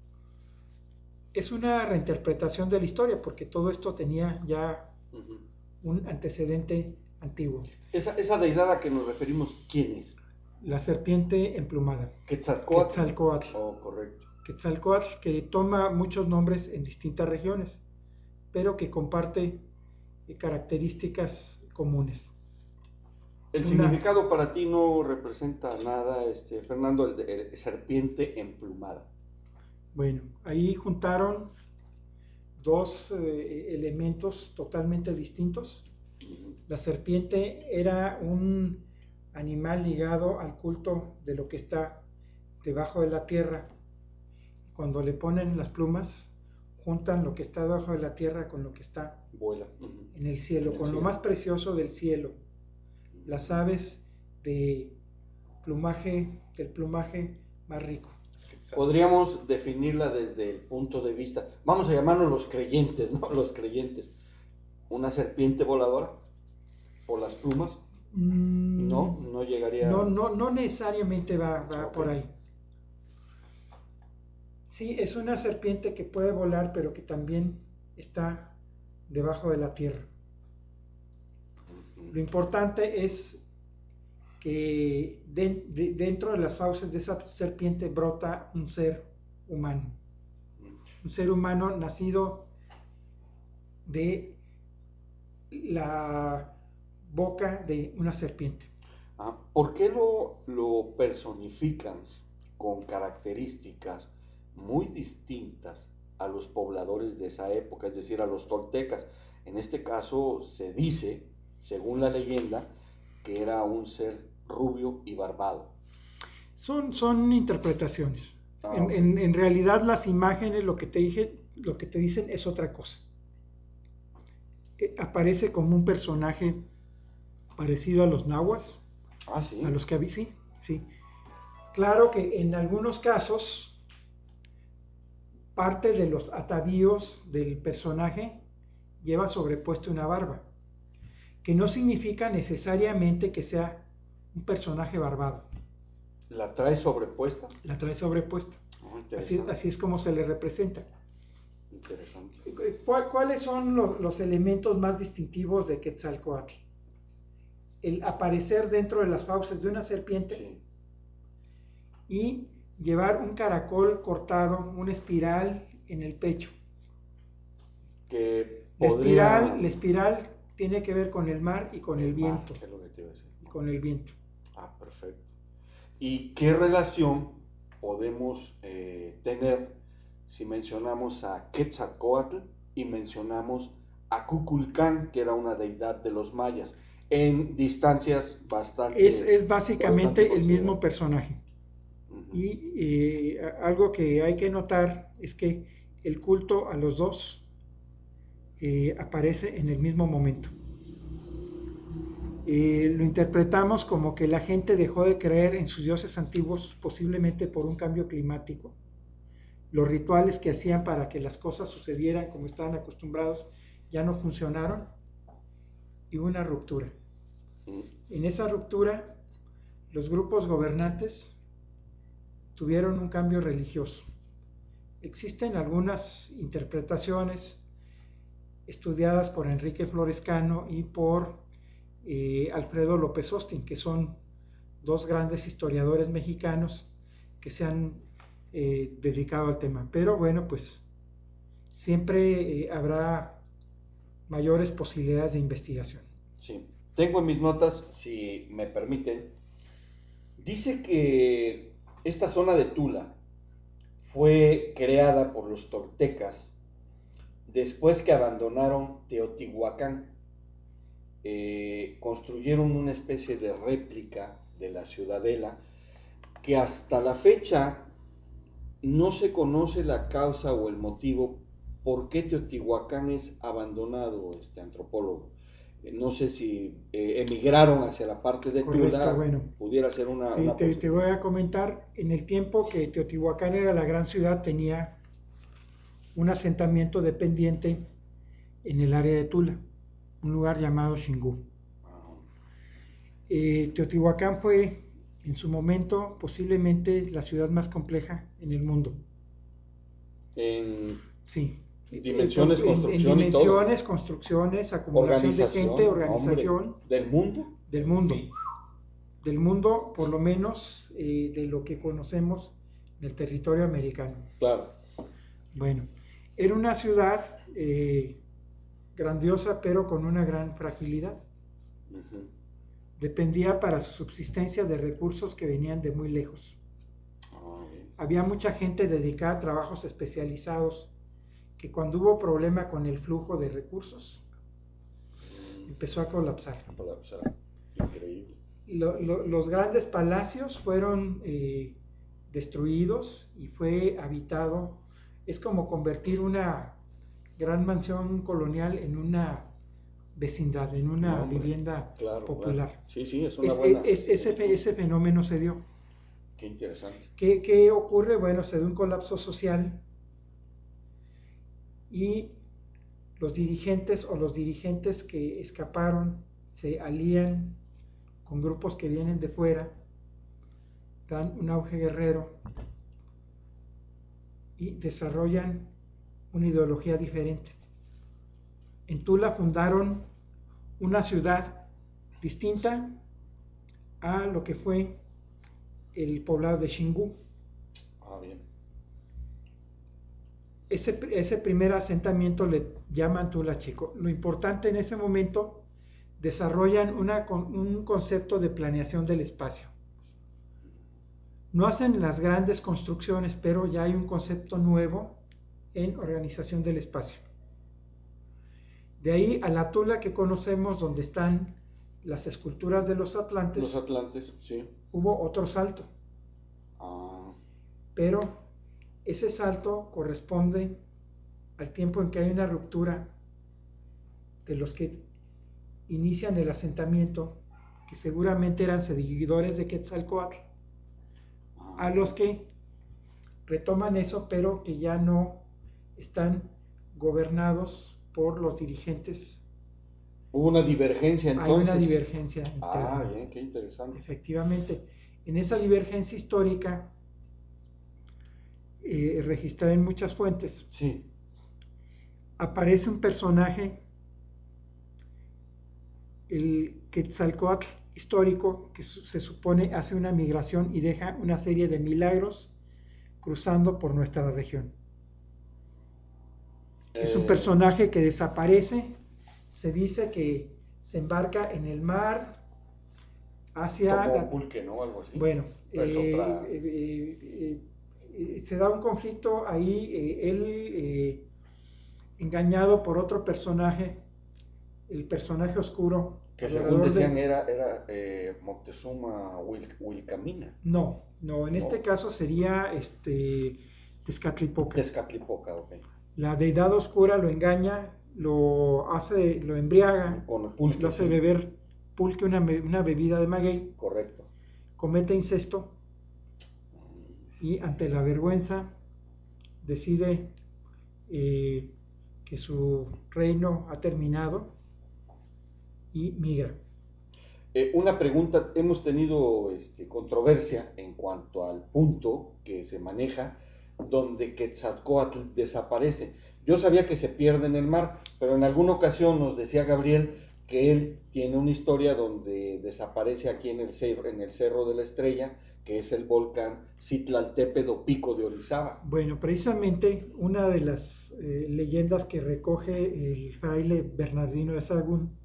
[1.34, 4.90] Es una reinterpretación de la historia porque todo esto tenía ya
[5.84, 7.64] un antecedente antiguo.
[7.92, 10.16] Esa, esa deidad a que nos referimos, ¿quién es?
[10.62, 12.88] La serpiente emplumada, Quetzalcóatl.
[12.88, 13.48] Quetzalcóatl.
[13.56, 14.26] Oh, correcto.
[14.46, 17.82] Quetzalcóatl, que toma muchos nombres en distintas regiones,
[18.52, 19.60] pero que comparte
[20.28, 22.30] eh, características comunes.
[23.54, 29.10] El significado para ti no representa nada, este, Fernando, el, de- el serpiente emplumada.
[29.94, 31.52] Bueno, ahí juntaron
[32.62, 35.86] dos eh, elementos totalmente distintos.
[36.68, 38.86] La serpiente era un
[39.34, 42.02] animal ligado al culto de lo que está
[42.64, 43.70] debajo de la tierra.
[44.76, 46.32] Cuando le ponen las plumas,
[46.84, 49.68] juntan lo que está debajo de la tierra con lo que está Vuela.
[50.16, 52.32] En el cielo, En el con lo más precioso del cielo.
[53.26, 54.04] Las aves
[54.44, 54.92] de
[55.66, 58.10] plumaje, del plumaje más rico.
[58.76, 63.30] Podríamos definirla desde el punto de vista, vamos a llamarnos los creyentes, ¿no?
[63.34, 64.14] Los creyentes.
[64.90, 66.12] Una serpiente voladora
[67.08, 67.78] por las plumas.
[68.14, 69.90] Mm, No, no llegaría.
[69.90, 72.24] No, no, no necesariamente va, va por ahí.
[74.68, 77.60] Sí, es una serpiente que puede volar, pero que también
[77.96, 78.56] está
[79.10, 80.06] debajo de la tierra.
[82.12, 83.40] Lo importante es
[84.40, 89.04] que de- de- dentro de las fauces de esa serpiente brota un ser
[89.48, 89.84] humano.
[91.04, 92.46] Un ser humano nacido
[93.86, 94.36] de
[95.52, 96.54] la
[97.14, 98.66] boca de una serpiente.
[99.18, 101.98] Ah, ¿Por qué lo, lo personifican
[102.58, 104.10] con características
[104.56, 105.88] muy distintas
[106.18, 109.06] a los pobladores de esa época, es decir, a los toltecas?
[109.46, 111.24] En este caso se dice,
[111.64, 112.68] según la leyenda,
[113.24, 115.74] que era un ser rubio y barbado.
[116.56, 118.38] Son, son interpretaciones.
[118.64, 122.30] Ah, En, en- en realidad las imágenes lo que te dije, lo que te dicen
[122.30, 123.00] es otra cosa.
[124.80, 126.56] Eh, aparece como un personaje
[127.58, 128.80] parecido a los nahuas,
[129.28, 129.64] Ah, sí.
[129.64, 130.30] a los que sí,
[130.62, 130.86] sí.
[131.74, 133.82] Claro que en algunos casos
[135.56, 138.42] parte de los atavíos del personaje
[139.04, 140.44] lleva sobrepuesto una barba,
[141.44, 143.84] que no significa necesariamente que sea
[144.36, 145.44] un personaje barbado.
[146.30, 147.48] ¿La trae sobrepuesta?
[147.64, 148.58] La trae sobrepuesta.
[148.84, 150.84] Oh, Así, así es como se le representa.
[151.72, 152.40] Interesante.
[152.86, 156.54] ¿Cuál- ¿Cuáles son lo- los elementos más distintivos de Quetzalcoatl?
[157.82, 160.58] El aparecer dentro de las fauces de una serpiente Sí.
[162.08, 162.48] y
[162.80, 166.50] llevar un caracol cortado, una espiral en el pecho.
[168.10, 172.54] Que La espiral, la espiral tiene que ver con el mar y con el viento.
[172.54, 173.30] ¿qué es lo que te iba a decir?
[173.42, 174.12] y con el viento.
[174.56, 175.24] Ah, perfecto.
[176.00, 177.30] ¿Y qué relación
[177.82, 179.74] podemos eh, tener
[180.28, 182.38] si mencionamos a Quetzalcoatl
[182.76, 183.72] y mencionamos
[184.10, 186.76] a Kukulcán, que era una deidad de los mayas,
[187.10, 189.06] en distancias bastante...
[189.06, 191.36] Es, es básicamente bastante el mismo personaje.
[192.34, 195.66] Y eh, algo que hay que notar es que
[196.04, 197.43] el culto a los dos
[198.66, 200.48] eh, aparece en el mismo momento.
[202.46, 207.48] Eh, lo interpretamos como que la gente dejó de creer en sus dioses antiguos, posiblemente
[207.48, 208.74] por un cambio climático.
[209.72, 213.46] Los rituales que hacían para que las cosas sucedieran como estaban acostumbrados
[213.92, 214.88] ya no funcionaron
[216.10, 216.94] y hubo una ruptura.
[217.66, 219.18] Mm, En esa ruptura,
[219.92, 221.36] los grupos gobernantes
[222.56, 224.06] tuvieron un cambio religioso.
[225.02, 227.63] Existen algunas interpretaciones
[228.68, 231.38] estudiadas por Enrique Florescano y por
[232.06, 234.16] eh, Alfredo López Austin, que son
[234.84, 236.88] dos grandes historiadores mexicanos
[237.40, 237.94] que se han
[238.52, 239.88] eh, dedicado al tema.
[239.92, 240.82] Pero bueno, pues
[241.72, 243.40] siempre eh, habrá
[244.30, 246.04] mayores posibilidades de investigación.
[246.40, 246.66] Sí.
[246.96, 249.32] Tengo en mis notas, si me permiten,
[250.38, 253.16] dice que esta zona de Tula
[253.96, 256.53] fue creada por los toltecas
[257.54, 260.12] después que abandonaron Teotihuacán.
[261.26, 265.58] Eh, construyeron una especie de réplica de la ciudadela
[266.42, 267.78] que hasta la fecha
[268.82, 271.40] no se conoce la causa o el motivo
[271.84, 275.30] por qué Teotihuacán es abandonado, este antropólogo.
[275.84, 279.42] Eh, No sé si eh, emigraron hacia la parte de Correcto, bueno.
[279.58, 280.34] pudiera ser una...
[280.36, 284.42] Te, una te- voy a comentar, en el tiempo que Teotihuacán era la gran ciudad,
[284.42, 284.98] tenía
[286.16, 287.86] un asentamiento dependiente
[288.64, 289.58] en el área de Tula,
[290.22, 291.38] un lugar llamado Xingu.
[291.86, 292.14] Ah,
[293.30, 294.84] Eh, Teotihuacán fue
[295.24, 298.94] en su momento posiblemente la ciudad más compleja en el mundo.
[300.36, 301.60] En Sí.
[301.92, 303.42] Dimensiones, En- en- construcción y En todo.
[303.44, 307.54] dimensiones, construcciones, acumulación de gente, organización hombre, del mundo.
[307.70, 308.16] del mundo.
[309.24, 312.52] Del mundo, por lo menos eh, de lo que conocemos
[313.00, 314.16] en el territorio americano.
[314.40, 314.72] Claro.
[315.54, 315.84] Bueno,
[316.38, 317.22] era una ciudad
[317.56, 318.20] eh,
[318.96, 321.18] grandiosa, pero con una gran fragilidad.
[323.00, 326.58] Dependía para su subsistencia de recursos que venían de muy lejos.
[327.34, 327.66] Ah.
[327.98, 330.90] Había mucha gente dedicada a trabajos especializados
[331.58, 334.24] que cuando hubo problema con el flujo de recursos,
[335.68, 336.64] empezó a colapsar.
[336.78, 337.20] O sea,
[337.76, 338.36] increíble.
[338.68, 341.76] Lo- lo- los grandes palacios fueron eh,
[342.32, 344.78] destruidos y fue habitado.
[345.26, 346.74] Es como convertir una
[347.38, 349.46] gran mansión colonial en una
[350.16, 352.54] vecindad, en una No, hombre, vivienda Claro, popular.
[352.68, 352.72] claro.
[352.88, 353.80] Sí, sí, es una Es- buena.
[353.82, 355.58] es- ese, ese fenómeno se dio.
[356.38, 357.10] Qué interesante.
[357.16, 358.18] ¿Qué, qué ocurre?
[358.18, 359.80] Bueno, se da un colapso social
[361.90, 362.32] y
[363.20, 366.18] los dirigentes o los dirigentes que escaparon
[366.54, 367.56] se alían
[368.28, 369.72] con grupos que vienen de fuera,
[371.10, 372.34] dan un auge guerrero
[374.64, 375.68] y desarrollan
[376.32, 377.52] una ideología diferente.
[378.88, 380.04] En Tula fundaron
[380.80, 381.68] una ciudad
[382.22, 382.90] distinta
[384.00, 384.98] a lo que fue
[385.96, 387.14] el poblado de Xingu.
[388.02, 388.40] Ah, bien.
[390.70, 393.94] Ese, ese primer asentamiento le llaman Tula Chico.
[393.98, 395.62] Lo importante en ese momento,
[396.22, 399.68] desarrollan una un concepto de planeación del espacio.
[401.54, 405.16] No hacen las grandes construcciones, pero ya hay un concepto nuevo
[405.76, 407.22] en organización del espacio.
[409.02, 411.56] De ahí a la Tula que conocemos, donde están
[412.04, 414.68] las esculturas de los atlantes, Los Atlantes, sí.
[414.92, 415.84] hubo otro salto.
[416.80, 417.34] Ah,
[417.94, 418.20] pero
[419.06, 420.78] ese salto corresponde
[421.58, 423.10] al tiempo en que hay una ruptura
[424.46, 425.04] de los que
[425.88, 427.38] inician el asentamiento,
[427.88, 430.38] que seguramente eran seguidores de Quetzalcoatl.
[431.78, 432.48] A los que
[433.46, 435.42] retoman eso, pero que ya no
[435.98, 436.44] están
[436.96, 439.42] gobernados por los dirigentes.
[440.32, 441.70] Hubo una divergencia entonces.
[441.70, 444.00] Hay una divergencia Ah, bien, qué interesante.
[444.00, 444.84] Efectivamente.
[445.26, 446.90] En esa divergencia histórica,
[448.84, 451.06] eh, registrada en muchas fuentes, Sí.
[452.38, 453.80] aparece un personaje,
[456.30, 462.50] el Quetzalcoatl histórico, que se supone hace una migración y deja una serie de milagros
[463.22, 464.74] cruzando por nuestra región.
[467.00, 468.96] Es un Eh, personaje que desaparece,
[469.50, 472.42] se dice que se embarca en el mar
[473.56, 474.82] hacia Como la- un pulque, ¿no?
[474.82, 475.18] Algo así.
[475.18, 481.22] bueno, eh, otra- eh, se da un conflicto ahí, él
[482.20, 483.98] engañado por otro personaje,
[484.90, 486.23] el personaje oscuro.
[486.38, 490.54] Que según de- decían era, era eh, Moctezuma Wil- Wilcamina.
[490.64, 493.58] No, no, en este caso sería este
[494.04, 494.76] Tezcatlipoca.
[494.76, 495.74] Tezcatlipoca, ok.
[496.18, 500.80] La deidad oscura lo engaña, lo hace, lo embriaga, Con el pulque.
[500.82, 501.10] lo hace sí.
[501.10, 501.56] beber
[501.96, 504.26] pulque, una, una bebida de maguey, Correcto.
[504.76, 505.72] comete incesto
[507.40, 508.74] y ante la vergüenza
[509.66, 510.30] decide
[511.10, 511.70] eh,
[512.26, 514.56] que su reino ha terminado
[515.94, 516.56] y migra.
[517.54, 523.38] Eh, una pregunta, hemos tenido este, controversia en cuanto al punto que se maneja
[523.78, 526.14] donde Quetzalcoatl desaparece.
[526.46, 530.16] Yo sabía que se pierde en el mar, pero en alguna ocasión nos decía Gabriel
[530.48, 534.76] que él tiene una historia donde desaparece aquí en el cerro, en el cerro de
[534.76, 538.82] la Estrella, que es el volcán Citlaltépetl o Pico de Orizaba.
[538.84, 545.23] Bueno, precisamente una de las eh, leyendas que recoge el fraile Bernardino de Sahagún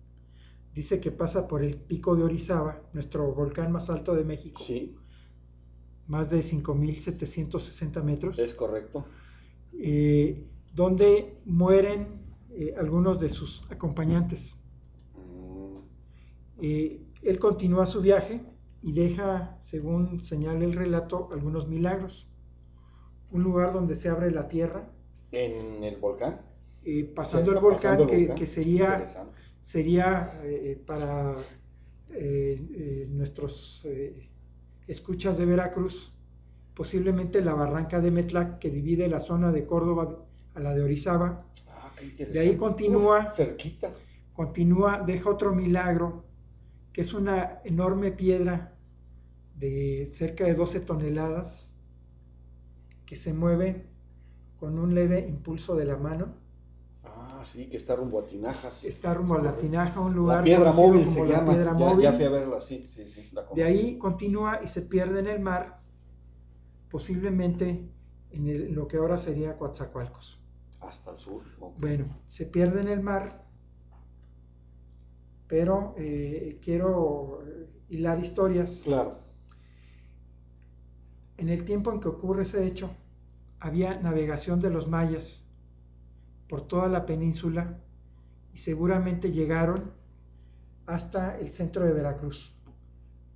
[0.78, 4.78] dice que pasa por el pico de Orizaba, nuestro volcán más alto de México, Sí,
[6.06, 9.04] más de 5.760 metros, es correcto.
[9.72, 12.08] eh, donde mueren
[12.50, 14.56] eh, algunos de sus acompañantes.
[15.14, 15.78] Mm,
[16.60, 18.40] Eh, él continúa su viaje
[18.82, 22.28] y deja, según señala el relato, algunos milagros.
[23.30, 24.90] Un lugar donde se abre la tierra,
[25.32, 26.40] ¿En el volcán?
[27.14, 28.36] pasando el Pasando volcán, el que, volcán.
[28.36, 29.12] que sería.
[29.68, 31.36] Sería eh, para
[32.08, 33.86] eh, eh, nuestros
[34.86, 36.10] escuchas de Veracruz,
[36.72, 41.44] posiblemente la barranca de Metlac, que divide la zona de Córdoba a la de Orizaba.
[41.68, 42.24] Ah, qué.
[42.24, 43.26] De ahí continúa.
[43.28, 43.92] Uf, cerquita.
[44.32, 46.24] Continúa, deja otro milagro,
[46.90, 48.72] que es una enorme piedra
[49.56, 51.74] de cerca de 12 toneladas,
[53.04, 53.84] que se mueve
[54.58, 56.47] con un leve impulso de la mano.
[57.40, 58.84] Ah, sí, que está rumbo a Tinajas.
[58.84, 61.52] Está rumbo a la tinaja, un lugar La piedra móvil como se la llama.
[61.52, 62.02] piedra ya, móvil.
[62.02, 63.28] ya fui a verla, sí, sí, sí.
[63.32, 65.80] la De ahí continúa y se pierde en el mar,
[66.90, 67.88] posiblemente
[68.32, 70.40] en el- lo que ahora sería Coatzacoalcos.
[70.80, 71.42] Hasta el sur.
[71.80, 73.44] Bueno, se pierde en el mar,
[75.46, 77.42] pero eh, quiero
[77.88, 78.82] hilar historias.
[78.84, 79.18] Claro.
[81.36, 82.90] En el tiempo en que ocurre ese hecho,
[83.60, 85.47] había navegación de los mayas
[86.48, 87.78] por toda la península
[88.52, 89.92] y seguramente llegaron
[90.86, 92.54] hasta el centro de Veracruz,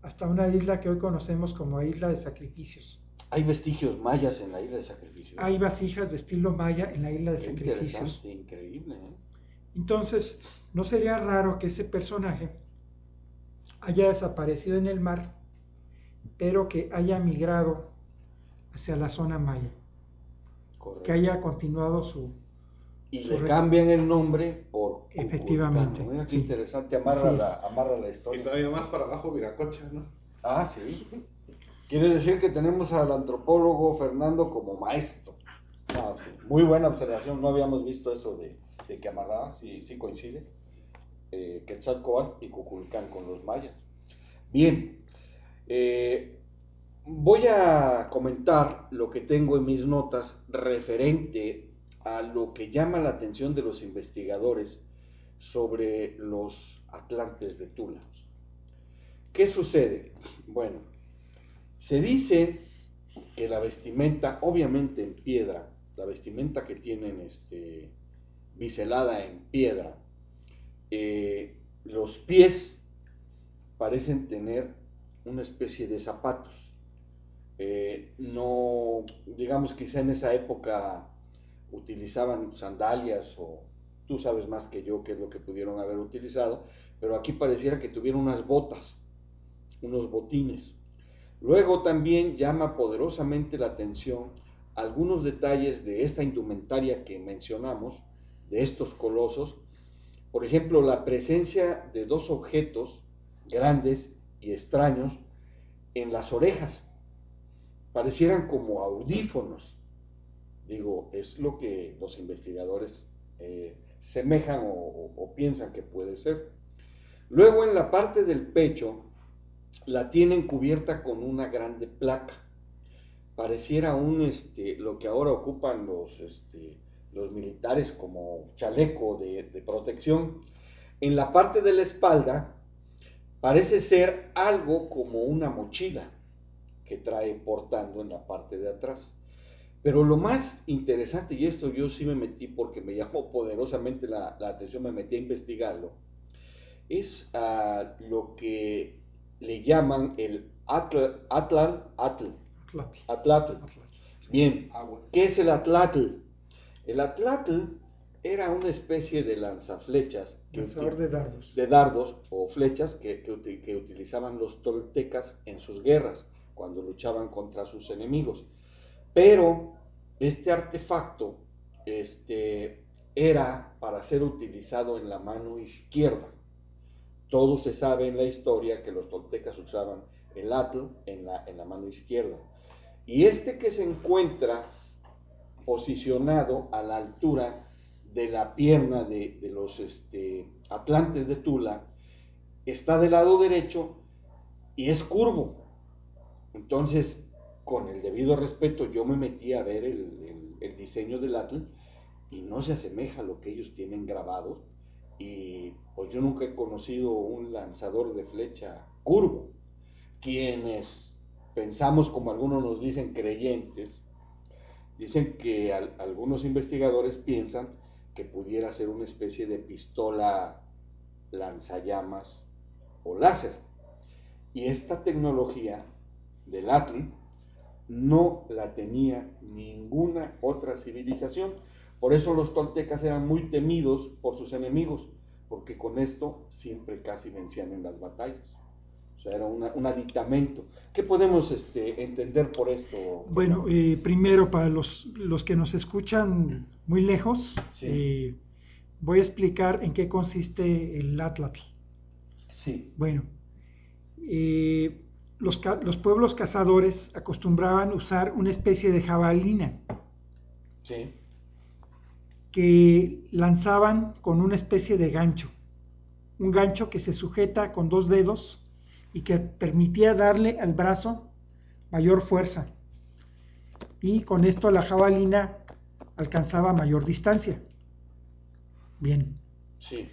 [0.03, 2.99] hasta una isla que hoy conocemos como Isla de Sacrificios.
[3.31, 5.37] Hay vestigios mayas en la isla de sacrificio.
[5.41, 8.21] Hay vasijas de estilo maya en la Isla de Qué Sacrificios.
[8.25, 8.95] increíble.
[8.95, 9.17] ¿eh?
[9.75, 10.43] Entonces,
[10.75, 12.51] no sería raro que ese personaje
[13.81, 15.35] haya desaparecido en el mar,
[16.37, 17.91] pero que haya migrado
[18.75, 19.71] hacia la zona maya,
[20.79, 21.05] Correcto.
[21.05, 22.33] que haya continuado su...
[23.13, 25.03] y le re- cambian el nombre por.
[25.15, 26.37] Efectivamente, Mira qué sí.
[26.39, 28.43] interesante, amarra la, amarra la Y historia.
[28.43, 30.05] todavía más para abajo, Viracocha, ¿no?
[30.43, 31.07] Ah, sí.
[31.89, 35.35] Quiere decir que tenemos al antropólogo Fernando como maestro.
[35.95, 36.31] Ah, sí.
[36.49, 38.57] Muy buena observación, no habíamos visto eso de,
[38.89, 40.43] de que amarraba, sí, sí coincide.
[41.31, 43.75] Eh, Quetzalcóatl y Cuculcán con los mayas.
[44.53, 44.99] Bien,
[45.67, 46.39] eh,
[47.07, 51.69] voy a comentar lo que tengo en mis notas referente
[52.05, 54.81] a lo que llama la atención de los investigadores
[55.39, 58.01] sobre los atlantes de Tula.
[59.33, 60.13] ¿Qué sucede?
[60.47, 60.79] Bueno,
[61.79, 62.61] se dice
[63.35, 67.91] que la vestimenta, obviamente en piedra, la vestimenta que tienen este,
[68.57, 69.97] biselada en piedra,
[70.91, 72.81] eh, los pies
[73.79, 74.75] parecen tener
[75.25, 76.71] una especie de zapatos.
[77.59, 81.09] Eh, no, digamos, quizá en esa época
[81.73, 83.65] utilizaban sandalias o
[84.07, 86.65] tú sabes más que yo qué es lo que pudieron haber utilizado,
[87.01, 89.03] pero aquí pareciera que tuvieron unas botas,
[89.81, 90.77] unos botines.
[91.41, 94.31] Luego también llama poderosamente la atención
[94.75, 98.03] algunos detalles de esta indumentaria que mencionamos,
[98.49, 99.57] de estos colosos.
[100.31, 103.03] Por ejemplo, la presencia de dos objetos
[103.47, 105.13] grandes y extraños
[105.95, 106.89] en las orejas,
[107.93, 109.77] parecieran como audífonos.
[110.73, 113.07] Digo, es lo que los investigadores
[113.41, 116.51] eh, semejan o, piensan que puede ser.
[117.29, 119.05] Luego en la parte del pecho
[119.85, 122.33] la tienen cubierta con una grande placa.
[123.37, 126.79] Pareciera un, este, lo que ahora ocupan los, este,
[127.13, 130.39] los militares como chaleco de, de protección.
[131.03, 132.57] En la parte de la espalda
[133.43, 136.11] parece ser algo como una mochila
[136.87, 139.13] que trae portando en la parte de atrás.
[139.83, 144.37] Pero lo más interesante, y esto yo sí me metí porque me llamó poderosamente la,
[144.41, 145.93] atención, me metí a investigarlo,
[146.89, 149.01] es ah, lo que
[149.41, 151.57] le llaman el atl, atl,
[151.97, 152.27] atl,
[153.09, 153.55] atlatl.
[154.31, 154.71] Bien,
[155.11, 156.23] ¿qué es el atlatl?
[156.87, 157.61] El atlatl
[158.23, 160.39] era una especie de lanzaflechas.
[160.53, 161.55] de dardos.
[161.57, 167.67] De dardos o flechas que, que utilizaban los toltecas en sus guerras, cuando luchaban contra
[167.67, 168.45] sus enemigos.
[169.15, 169.75] Pero
[170.19, 171.37] este artefacto
[171.87, 172.85] este,
[173.15, 176.29] era para ser utilizado en la mano izquierda.
[177.29, 180.03] Todo se sabe en la historia que los toltecas usaban
[180.35, 182.37] el atl en la, en la mano izquierda.
[183.07, 184.65] Y este que se encuentra
[185.65, 187.69] posicionado a la altura
[188.13, 191.85] de la pierna de, los este, atlantes de Tula,
[192.67, 193.97] está del lado derecho
[194.77, 195.55] y es curvo.
[196.53, 197.19] Entonces,
[197.65, 201.63] con el debido respeto, yo me metí a ver el, diseño del Atl
[202.31, 204.63] y no se asemeja a lo que ellos tienen grabado.
[205.19, 209.51] Y pues yo nunca he conocido un lanzador de flecha curvo.
[210.21, 211.17] Quienes
[211.55, 214.05] pensamos, como algunos nos dicen, creyentes,
[214.99, 217.69] dicen que algunos investigadores piensan
[218.15, 220.63] que pudiera ser una especie de pistola
[221.31, 222.45] lanzallamas
[223.05, 223.53] o láser.
[224.53, 225.85] Y esta tecnología
[226.47, 227.03] del Atl
[227.89, 231.53] no la tenía ninguna otra civilización.
[232.01, 235.09] Por eso los toltecas eran muy temidos por sus enemigos,
[235.49, 238.57] porque con esto siempre casi vencían en las batallas.
[239.19, 240.65] O sea, era un aditamento.
[240.93, 243.25] ¿Qué podemos este, entender por esto?
[243.31, 248.35] Bueno, eh, primero, para los, los, que nos escuchan muy lejos, eh,
[249.01, 251.61] voy a explicar en qué consiste el Atlatl.
[252.51, 252.93] Sí.
[252.97, 253.23] Bueno,
[254.19, 255.02] eh,
[255.43, 259.77] los, pueblos cazadores acostumbraban usar una especie de jabalina
[262.53, 265.51] que lanzaban con una especie de gancho,
[266.39, 268.65] un gancho que se sujeta con dos dedos
[269.13, 271.29] y que permitía darle al brazo
[271.91, 272.69] mayor fuerza.
[274.01, 275.57] Y con esto la jabalina
[276.17, 277.61] alcanzaba mayor distancia.
[279.01, 279.37] Bien.
[279.81, 280.09] Sí.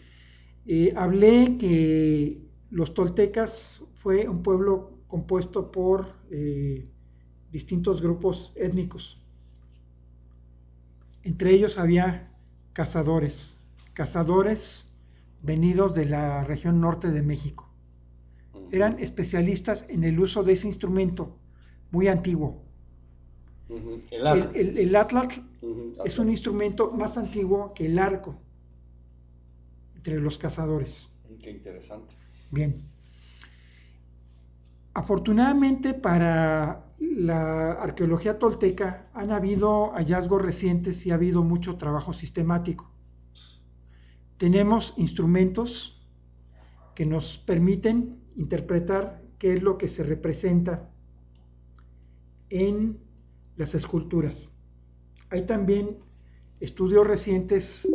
[0.65, 6.87] Eh, hablé que los toltecas fue un pueblo compuesto por eh,
[7.51, 9.19] distintos grupos étnicos.
[11.23, 12.31] Entre ellos había
[12.73, 13.57] cazadores,
[13.93, 14.87] cazadores
[15.41, 17.67] venidos de la región norte de México.
[18.71, 21.35] Eran especialistas en el uso de ese instrumento
[21.91, 22.61] muy antiguo.
[24.11, 25.41] El atlatl,
[26.05, 28.35] es un instrumento más antiguo que el arco
[29.95, 31.09] entre los cazadores.
[31.41, 32.13] Qué interesante.
[32.51, 32.83] Bien.
[34.93, 42.89] Afortunadamente para la arqueología tolteca han habido hallazgos recientes y ha habido mucho trabajo sistemático.
[44.37, 46.01] Tenemos instrumentos
[46.95, 50.89] que nos permiten interpretar qué es lo que se representa
[52.49, 52.99] en
[53.57, 54.49] las esculturas.
[55.29, 55.97] Hay también
[56.59, 57.87] estudios recientes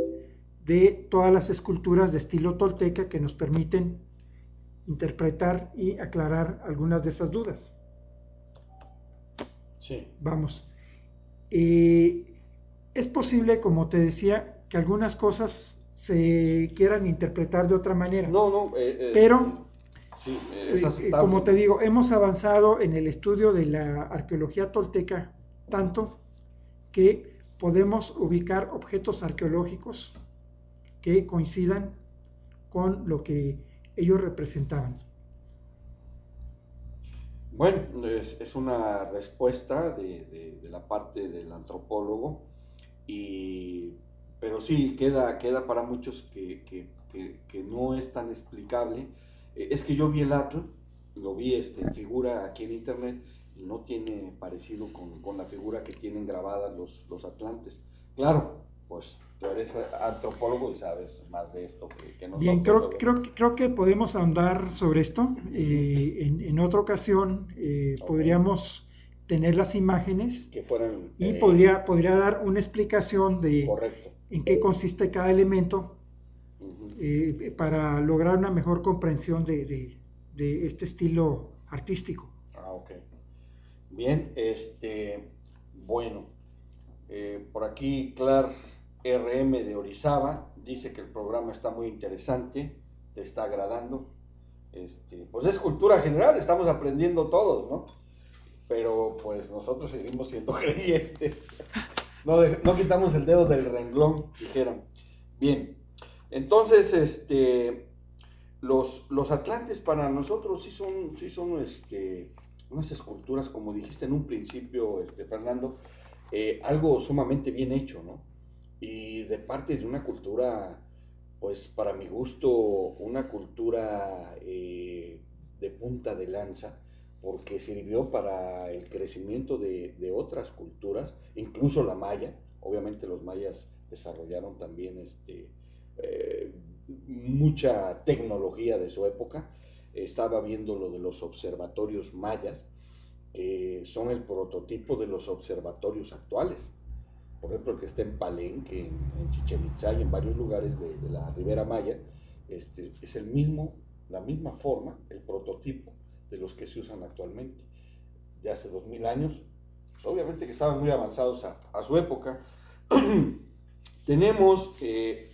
[0.64, 3.99] de todas las esculturas de estilo tolteca que nos permiten
[4.87, 7.72] interpretar y aclarar algunas de esas dudas.
[9.78, 10.09] Sí.
[10.20, 10.68] Vamos.
[11.51, 12.41] Eh,
[12.95, 18.28] es posible, como te decía, que algunas cosas se quieran interpretar de otra manera.
[18.28, 18.76] No, no.
[18.76, 19.68] Eh, eh, pero,
[21.18, 25.32] como te digo, hemos avanzado en el estudio de la arqueología tolteca
[25.68, 26.18] tanto
[26.93, 30.14] que podemos ubicar objetos arqueológicos
[31.01, 31.95] que coincidan
[32.70, 33.59] con lo que
[33.97, 34.99] ellos representaban.
[37.53, 42.42] Bueno, es, una respuesta de, la parte del antropólogo,
[43.07, 43.92] y,
[44.40, 46.88] pero sí, queda, queda para muchos que,
[47.64, 49.07] no es tan explicable.
[49.55, 50.59] Eh, es que yo vi el atl,
[51.14, 53.22] lo vi este, en figura aquí en internet,
[53.57, 57.80] y no tiene parecido con, la figura que tienen grabadas los, los atlantes.
[58.16, 62.41] Claro, pues tú eres antropólogo y sabes más de esto que, nosotros.
[62.41, 65.37] Bien, creo, creo, creo que podemos andar sobre esto.
[65.53, 68.89] Eh, en, otra ocasión eh, podríamos
[69.26, 73.68] tener las imágenes que fueran, y eh, podría, podría dar una explicación de
[74.30, 75.97] en qué consiste cada elemento
[77.57, 79.97] para lograr una mejor comprensión de,
[80.35, 82.30] de este estilo artístico.
[82.55, 82.93] Ah, ok.
[83.91, 85.28] Bien, este,
[85.87, 86.26] bueno,
[87.53, 88.53] por aquí Clar
[89.05, 92.80] RM de Orizaba dice que el programa está muy interesante,
[93.14, 94.09] te está agradando.
[94.72, 97.86] Este, pues es cultura general, estamos aprendiendo todos, ¿no?
[98.66, 101.46] Pero pues nosotros seguimos siendo creyentes.
[102.24, 104.82] No, quitamos el dedo del renglón, dijeron.
[105.38, 105.76] Bien,
[106.30, 107.86] entonces, este,
[108.62, 112.32] los, los atlantes para nosotros sí son, sí son este,
[112.70, 115.76] unas esculturas, como dijiste en un principio, este, Fernando,
[116.32, 118.34] eh, algo sumamente bien hecho, ¿no?
[118.87, 120.78] Y de parte de una cultura,
[121.41, 125.22] pues para mi gusto, una cultura eh,
[125.59, 126.78] de punta de lanza,
[127.22, 134.59] porque sirvió para el crecimiento de, otras culturas, incluso la maya, obviamente los mayas desarrollaron
[134.59, 135.49] también este,
[135.97, 136.53] eh,
[137.07, 139.49] mucha tecnología de su época.
[139.95, 142.66] Estaba viendo lo de los observatorios mayas,
[143.32, 146.70] que son el prototipo de los observatorios actuales.
[147.45, 150.80] Por ejemplo, el que está en Palenque, en, en Chichen Itza y en varios lugares
[150.80, 151.99] de, la Ribera Maya,
[152.49, 153.74] este, es el mismo,
[154.09, 155.92] la misma forma, el prototipo
[156.30, 157.62] de los que se usan actualmente.
[158.42, 159.42] De hace dos mil años,
[160.05, 162.40] obviamente que estaban muy avanzados a, su época.
[164.07, 165.28] Tenemos eh,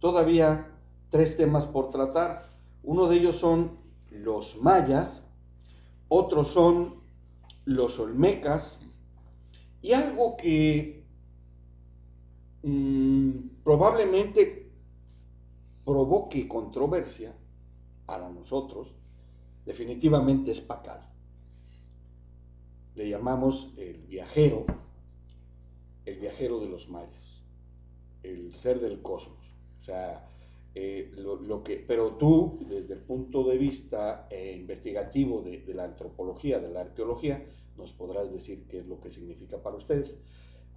[0.00, 0.70] todavía
[1.10, 2.46] tres temas por tratar.
[2.82, 3.76] Uno de ellos son
[4.10, 5.22] los mayas,
[6.08, 7.02] otros son
[7.66, 8.80] los olmecas
[9.82, 11.01] y algo que
[12.62, 14.70] mm, probablemente
[15.84, 17.34] provoque controversia
[18.06, 18.94] para nosotros,
[19.64, 21.08] definitivamente es Pacal.
[22.94, 24.66] Le llamamos el viajero,
[26.04, 27.42] el viajero de los mayas,
[28.22, 29.38] el ser del cosmos.
[29.80, 30.28] O sea,
[30.74, 36.60] eh, lo, que, pero tú, desde el punto de vista eh, investigativo de, la antropología,
[36.60, 37.44] de la arqueología,
[37.76, 40.18] nos podrás decir qué es lo que significa para ustedes.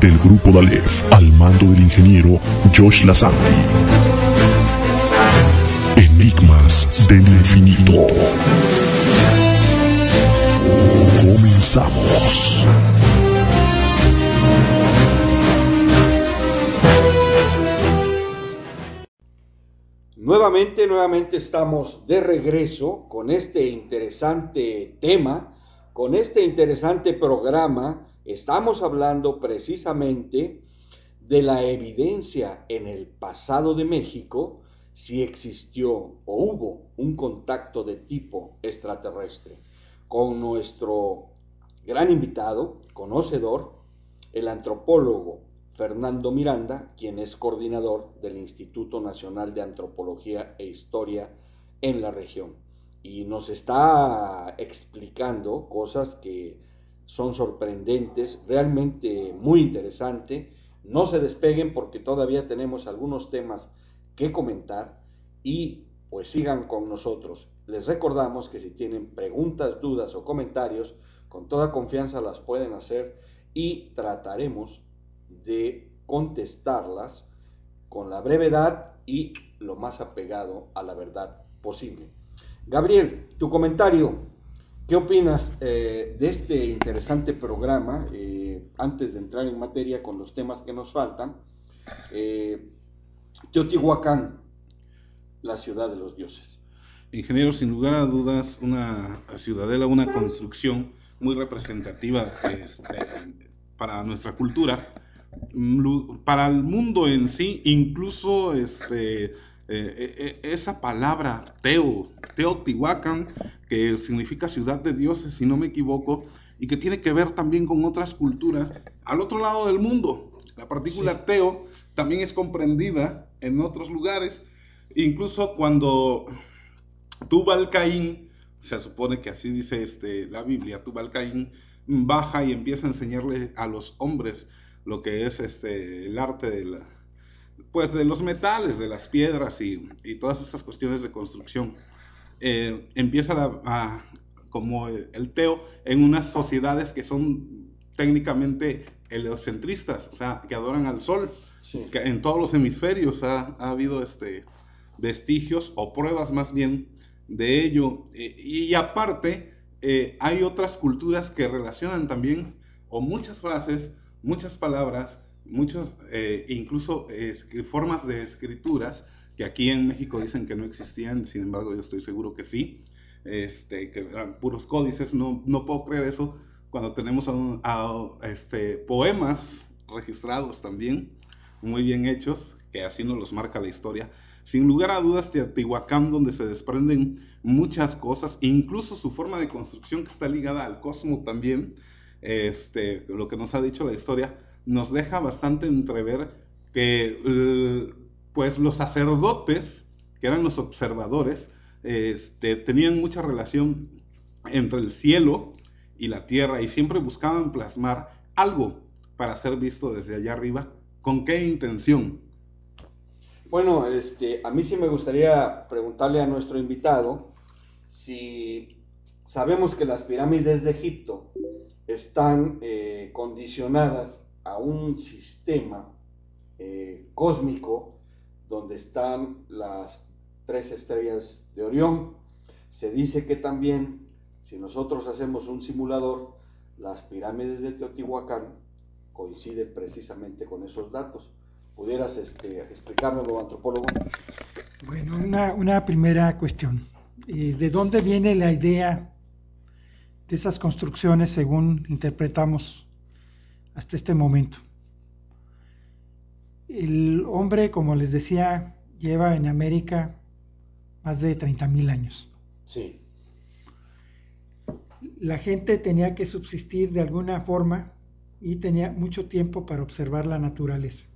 [0.00, 2.40] Del Grupo Dalef, al mando del ingeniero
[2.74, 3.36] Josh Lassanti.
[5.94, 8.06] Enigmas del infinito.
[11.20, 12.66] Comenzamos.
[20.16, 25.54] Nuevamente, nuevamente estamos de regreso con este interesante tema,
[25.92, 28.06] con este interesante programa.
[28.32, 30.62] Estamos hablando precisamente
[31.20, 34.60] de la evidencia en el pasado de México
[34.92, 35.90] si existió
[36.26, 39.58] o hubo un contacto de tipo extraterrestre
[40.06, 41.30] con nuestro
[41.84, 43.72] gran invitado, conocedor,
[44.32, 45.40] el antropólogo
[45.72, 51.30] Fernando Miranda, quien es coordinador del Instituto Nacional de Antropología e Historia
[51.80, 52.54] en la región.
[53.02, 56.69] Y nos está explicando cosas que
[57.10, 60.54] son sorprendentes, realmente muy interesante.
[60.84, 63.68] No se despeguen porque todavía tenemos algunos temas
[64.14, 65.02] que comentar
[65.42, 67.48] y pues sigan con nosotros.
[67.66, 70.94] Les recordamos que si tienen preguntas, dudas o comentarios,
[71.28, 73.18] con toda confianza las pueden hacer
[73.54, 74.80] y trataremos
[75.28, 77.24] de contestarlas
[77.88, 82.08] con la brevedad y lo más apegado a la verdad posible.
[82.68, 84.29] Gabriel, tu comentario,
[84.90, 88.08] ¿qué opinas eh, de este interesante programa?
[88.12, 91.36] Eh, antes de entrar en materia con los temas que nos faltan,
[92.12, 92.68] eh,
[93.52, 94.40] Teotihuacán,
[95.42, 96.58] la ciudad de los dioses.
[97.12, 100.90] Ingeniero, sin lugar a dudas, una ciudadela, una construcción
[101.20, 102.98] muy representativa este,
[103.78, 104.92] para nuestra cultura,
[106.24, 109.34] para el mundo en sí, incluso este,
[109.72, 113.28] eh, eh, esa palabra Teo, Teotihuacán,
[113.68, 116.24] que significa ciudad de dioses, si no me equivoco,
[116.58, 118.72] y que tiene que ver también con otras culturas
[119.04, 120.40] al otro lado del mundo.
[120.56, 124.42] La partícula Teo también es comprendida en otros lugares,
[124.96, 126.26] incluso cuando
[127.28, 128.28] Tubal Caín,
[128.60, 131.52] se supone que así dice este, la Biblia, Tubal Caín
[131.86, 134.48] baja y empieza a enseñarle a los hombres
[134.84, 136.80] lo que es este, el arte de, la,
[137.72, 139.88] pues de los metales, de las piedras y,
[140.20, 141.74] todas esas cuestiones de construcción.
[142.40, 143.34] Eh, empieza
[143.64, 144.04] a,
[144.48, 151.00] como el teo en unas sociedades que son técnicamente heliocentristas, o sea, que adoran al
[151.00, 151.30] sol.
[151.92, 154.44] Que en todos los hemisferios ha, habido este,
[154.96, 156.88] vestigios o pruebas más bien
[157.28, 158.06] de ello.
[158.14, 162.54] Eh, y aparte, eh, hay otras culturas que relacionan también,
[162.88, 163.92] o muchas frases,
[164.22, 165.20] muchas palabras,
[165.50, 167.08] muchos, eh, incluso
[167.68, 169.04] formas de escrituras,
[169.36, 172.84] que aquí en México dicen que no existían, sin embargo yo estoy seguro que sí,
[173.24, 176.38] este, que eran puros códices, no, no puedo creer eso
[176.70, 181.10] cuando tenemos a, este, poemas registrados también,
[181.62, 184.08] muy bien hechos, que así nos los marca la historia.
[184.44, 190.04] Sin lugar a dudas, Teotihuacán, donde se desprenden muchas cosas, incluso su forma de construcción
[190.04, 191.74] que está ligada al cosmos también,
[192.22, 196.30] este, lo que nos ha dicho la historia, nos deja bastante entrever
[196.72, 197.94] que eh,
[198.32, 199.84] pues los sacerdotes,
[200.20, 201.50] que eran los observadores,
[201.82, 203.88] este, tenían mucha relación
[204.46, 205.52] entre el cielo
[205.98, 208.80] y la tierra y siempre buscaban plasmar algo
[209.16, 210.68] para ser visto desde allá arriba.
[211.00, 212.20] ¿Con qué intención?
[213.48, 217.32] Bueno, este, a mí sí me gustaría preguntarle a nuestro invitado
[217.88, 218.68] si
[219.26, 221.32] sabemos que las pirámides de Egipto
[221.86, 225.88] están eh, condicionadas a un sistema
[226.58, 227.94] eh, cósmico
[228.48, 230.02] donde están las
[230.46, 232.14] tres estrellas de Orión.
[232.70, 234.08] Se dice que también,
[234.42, 236.36] si nosotros hacemos un simulador,
[236.78, 238.54] las pirámides de Teotihuacán
[239.12, 241.30] coinciden precisamente con esos datos.
[241.76, 243.86] ¿Pudieras este, explicárnoslo, antropólogo?
[244.86, 245.16] Bueno,
[245.56, 246.86] una, primera cuestión.
[247.26, 249.12] Eh, ¿De dónde viene la idea
[250.28, 252.86] de esas construcciones según interpretamos
[253.80, 254.58] hasta este momento?
[256.68, 260.20] El hombre, como les decía, lleva en América
[261.02, 262.30] más de 30.000 años.
[262.66, 263.00] Sí.
[265.18, 267.94] La gente tenía que subsistir de alguna forma
[268.38, 271.06] y tenía mucho tiempo para observar la naturaleza.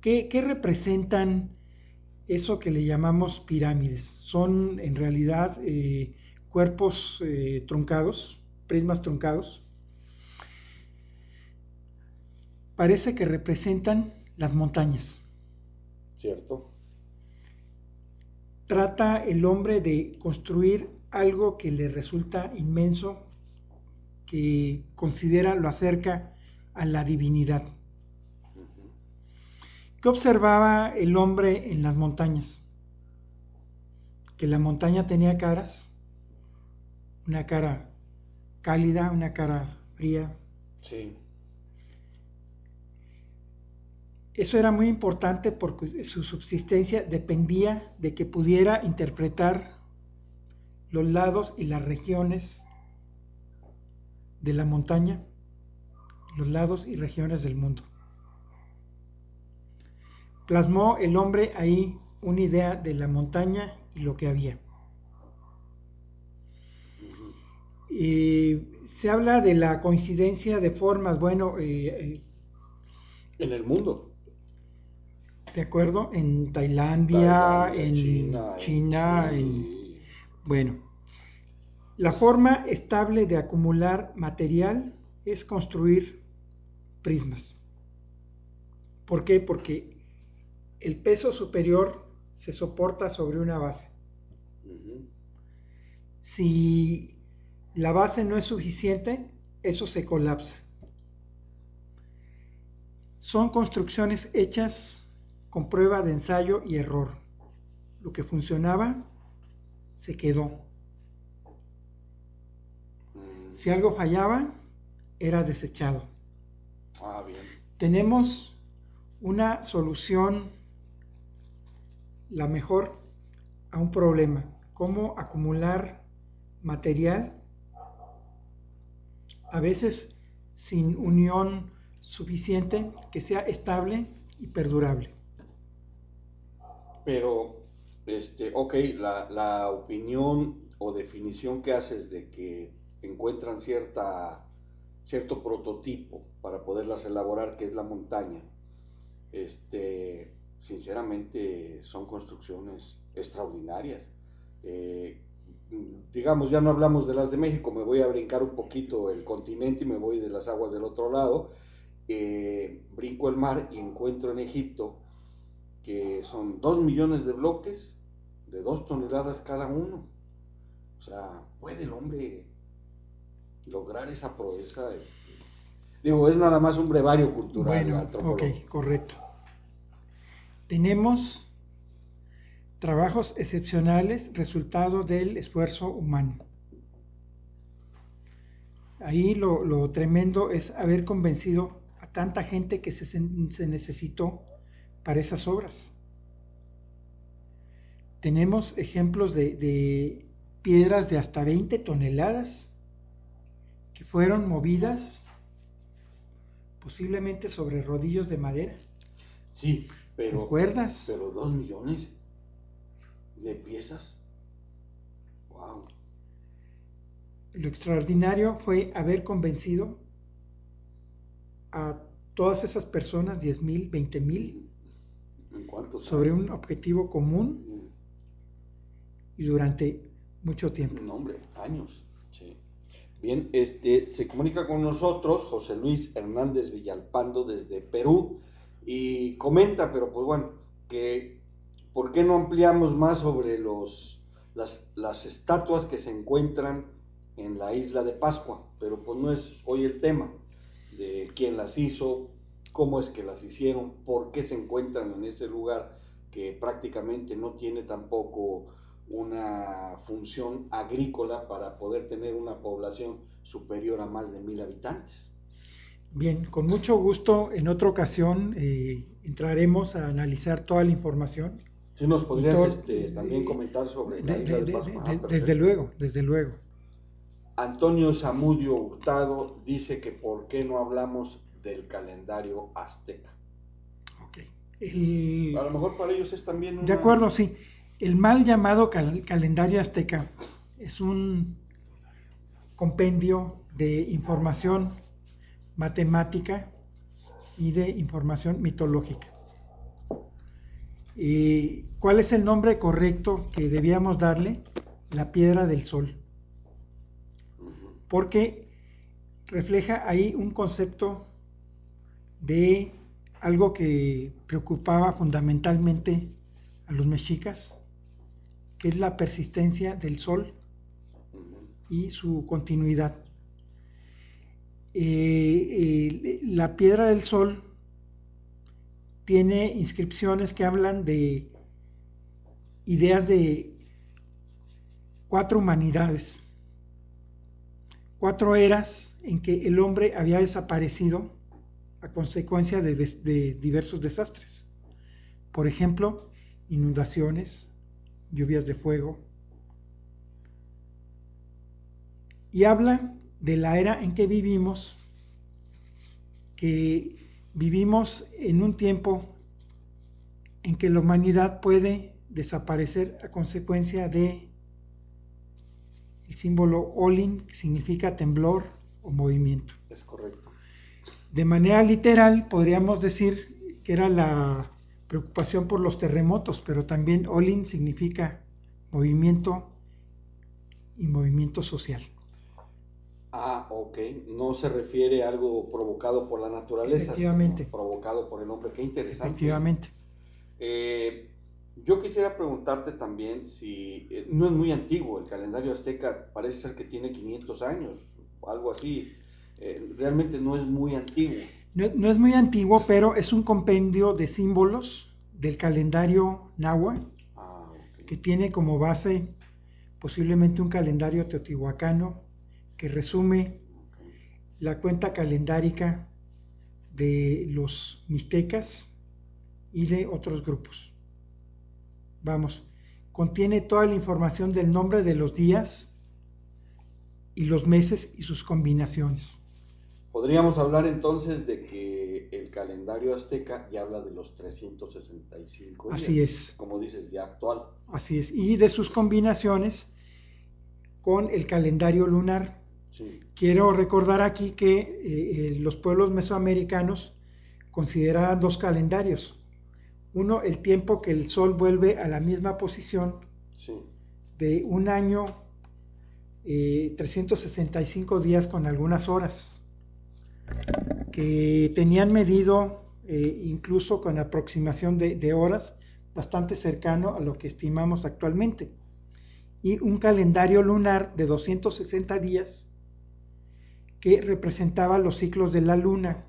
[0.00, 1.50] ¿Qué, representan
[2.28, 4.04] eso que le llamamos pirámides?
[4.04, 6.14] Son en realidad eh,
[6.48, 9.64] cuerpos eh, truncados, prismas truncados.
[12.82, 15.22] Parece que representan las montañas.
[16.16, 16.68] Cierto.
[18.66, 23.22] Trata el hombre de construir algo que le resulta inmenso,
[24.26, 26.34] que considera lo acerca
[26.74, 27.62] a la divinidad.
[30.02, 32.62] ¿Qué observaba el hombre en las montañas?
[34.36, 35.88] Que la montaña tenía caras,
[37.28, 37.92] una cara
[38.60, 40.36] cálida, una cara fría.
[40.80, 41.16] Sí.
[44.34, 49.78] Eso era muy importante porque su subsistencia dependía de que pudiera interpretar
[50.90, 52.64] los lados y las regiones
[54.40, 55.22] de la montaña,
[56.36, 57.82] los lados y regiones del mundo
[60.46, 64.58] plasmó el hombre ahí una idea de la montaña y lo que había.
[68.84, 72.20] se habla de la coincidencia de formas, bueno, eh, eh,
[73.38, 74.11] En el mundo.
[75.54, 77.18] De acuerdo, en Tailandia,
[77.70, 79.98] Tailandia, en China, China, en- en,
[80.44, 80.78] bueno,
[81.96, 86.22] la forma estable de acumular material es construir
[87.02, 87.56] prismas.
[89.04, 89.40] ¿Por qué?
[89.40, 89.98] Porque
[90.80, 93.88] el peso superior se soporta sobre una base.
[96.20, 97.18] Si
[97.74, 99.28] la base no es suficiente,
[99.62, 100.56] eso se colapsa.
[103.20, 105.01] Son construcciones hechas
[105.52, 107.10] con prueba de ensayo y error.
[108.00, 108.96] Lo que funcionaba
[109.94, 110.62] se quedó.
[113.50, 114.48] Si algo fallaba,
[115.18, 116.04] era desechado.
[117.02, 117.38] Ah, bien.
[117.76, 118.56] Tenemos
[119.20, 120.50] una solución,
[122.30, 122.98] la mejor,
[123.72, 124.46] a un problema.
[124.72, 126.02] Cómo acumular
[126.62, 127.38] material,
[129.50, 130.16] a veces
[130.54, 131.70] sin unión
[132.00, 134.08] suficiente, que sea estable
[134.38, 135.21] y perdurable.
[137.04, 137.56] Pero,
[138.06, 142.72] este, ok, la, la opinión o definición que haces de que
[143.02, 144.46] encuentran cierta,
[145.04, 148.42] cierto prototipo para poderlas elaborar, que es la montaña,
[149.32, 154.08] este, sinceramente son construcciones extraordinarias.
[154.62, 155.20] Eh,
[156.12, 159.24] digamos, ya no hablamos de las de México, me voy a brincar un poquito el
[159.24, 161.50] continente y me voy de las aguas del otro lado.
[162.08, 165.01] Eh, brinco el mar y encuentro en Egipto
[165.82, 167.94] que son dos millones de bloques
[168.52, 170.06] de dos toneladas cada uno.
[170.98, 172.44] O sea, ¿puede el hombre
[173.66, 174.94] lograr esa proeza?
[174.94, 175.32] Este,
[176.02, 177.84] digo, es nada más un brevario cultural.
[177.84, 179.16] Bueno, ok, correcto.
[180.68, 181.50] Tenemos
[182.78, 186.44] trabajos excepcionales resultado del esfuerzo humano.
[189.00, 194.42] Ahí lo, lo tremendo es haber convencido a tanta gente que se, se necesitó
[195.04, 195.90] para esas obras.
[198.20, 200.24] Tenemos ejemplos de, de
[200.62, 202.70] piedras de hasta 20 toneladas
[203.94, 205.24] que fueron movidas
[206.80, 208.76] posiblemente sobre rodillos de madera.
[209.54, 211.04] Sí, pero, ¿Recuerdas?
[211.06, 212.06] pero dos millones
[213.36, 214.14] de piezas.
[215.50, 215.84] Wow.
[217.54, 219.98] Lo extraordinario fue haber convencido
[221.72, 222.00] a
[222.34, 224.71] todas esas personas, 10 mil, 20 mil, ¿En cuántos
[226.00, 227.90] sobre un objetivo común
[229.36, 230.02] y durante
[230.42, 231.00] mucho tiempo.
[231.00, 232.04] No, hombre, años.
[232.30, 232.56] Sí.
[233.20, 238.40] Bien, este, se comunica con nosotros José Luis Hernández Villalpando desde Perú
[238.84, 240.50] y comenta, pero pues bueno,
[240.88, 241.40] que
[241.92, 244.20] ¿por qué no ampliamos más sobre los,
[244.54, 246.86] las, las estatuas que se encuentran
[247.36, 248.66] en la isla de Pascua?
[248.80, 250.32] Pero pues no es hoy el tema
[250.98, 252.31] de quién las hizo,
[252.72, 255.98] cómo es que las hicieron, por qué se encuentran en ese lugar
[256.30, 258.66] que prácticamente no tiene tampoco
[259.08, 265.28] una función agrícola para poder tener una población superior a más de mil habitantes.
[266.14, 271.58] Bien, con mucho gusto en otra ocasión eh, entraremos a analizar toda la información.
[271.94, 275.90] Si nos podrías todo- este, también eh, comentar sobre De- de- de Ah, desde luego,
[275.98, 276.52] desde luego.
[277.56, 283.30] Antonio Zamudio Hurtado dice que por qué no hablamos del calendario azteca.
[284.26, 284.38] Ok.
[284.80, 286.86] El- A lo mejor para ellos es también una...
[286.86, 287.56] De acuerdo, sí.
[287.98, 290.30] El mal llamado cal- calendario azteca
[290.78, 291.56] es un
[292.74, 294.94] compendio de información
[295.76, 296.68] matemática
[297.56, 299.28] y de información mitológica.
[301.16, 304.62] Eh, ¿Cuál es el nombre correcto que debíamos darle?
[305.12, 306.16] La piedra del sol.
[308.08, 308.68] Porque
[309.46, 311.26] refleja ahí un concepto
[312.42, 312.92] de
[313.40, 316.28] algo que preocupaba fundamentalmente
[316.86, 317.78] a los mexicas,
[318.78, 320.52] que es la persistencia del sol
[321.88, 323.16] y su continuidad.
[324.94, 327.62] Eh, eh, la piedra del sol
[329.24, 331.48] tiene inscripciones que hablan de
[332.84, 333.72] ideas de
[335.28, 336.38] cuatro humanidades,
[338.18, 341.30] cuatro eras en que el hombre había desaparecido
[342.02, 344.66] a consecuencia de, diversos desastres.
[345.52, 346.28] Por ejemplo,
[346.68, 347.68] inundaciones,
[348.32, 349.18] lluvias de fuego.
[352.50, 354.98] Y habla de la era en que vivimos,
[356.56, 357.16] que
[357.54, 359.36] vivimos en un tiempo
[360.62, 364.48] en que la humanidad puede desaparecer a consecuencia de
[366.28, 368.64] el símbolo Olin, que significa temblor,
[369.02, 369.74] o movimiento.
[369.90, 370.51] Es correcto.
[371.32, 374.70] De manera literal, podríamos decir que era la
[375.08, 378.40] preocupación por los terremotos, pero también Olin significa
[378.90, 379.70] movimiento
[380.96, 382.02] y movimiento social.
[383.32, 383.98] Ah, ok.
[384.28, 387.64] No se refiere a algo provocado por la naturaleza, Efectivamente.
[387.64, 388.72] sino provocado por el hombre.
[388.72, 389.28] Qué interesante.
[389.28, 389.88] Efectivamente.
[390.58, 391.30] Eh,
[391.76, 396.74] yo quisiera preguntarte también si eh, no es muy antiguo el calendario azteca, parece ser
[396.74, 397.96] que tiene 500 años,
[398.46, 399.14] algo así.
[399.58, 401.36] Eh, realmente no es muy antiguo.
[401.74, 407.72] No, no es muy antiguo, pero es un compendio de símbolos del calendario náhuatl Ah,
[408.06, 409.34] que tiene como base
[409.98, 412.22] posiblemente un calendario teotihuacano
[412.76, 413.60] que resume
[414.58, 416.08] la cuenta calendárica
[416.94, 418.92] de los mixtecas
[419.72, 420.92] y de otros grupos.
[422.22, 422.64] Vamos,
[423.12, 425.96] contiene toda la información del nombre de los días
[427.34, 429.41] y los meses y sus combinaciones.
[430.12, 436.02] Podríamos hablar entonces de que el calendario azteca ya habla de los 365 días.
[436.02, 436.54] Así es.
[436.58, 437.62] Como dices, ya actual.
[437.88, 439.94] Así es, y de sus combinaciones
[441.00, 442.60] con el calendario lunar.
[442.90, 443.20] Sí.
[443.34, 447.14] Quiero recordar aquí que eh, eh, los pueblos mesoamericanos
[447.70, 449.42] consideraban dos calendarios.
[450.12, 453.20] Uno, el tiempo que el Sol vuelve a la misma posición
[453.56, 453.72] Sí.
[454.36, 455.24] de un año,
[456.44, 459.61] eh, 365 días con algunas horas,
[461.12, 465.76] que tenían medido eh, incluso con aproximación de, de horas
[466.14, 468.72] bastante cercano a lo que estimamos actualmente.
[469.62, 472.68] Y un calendario lunar de 260 días
[474.00, 476.24] que representaba los ciclos de la luna.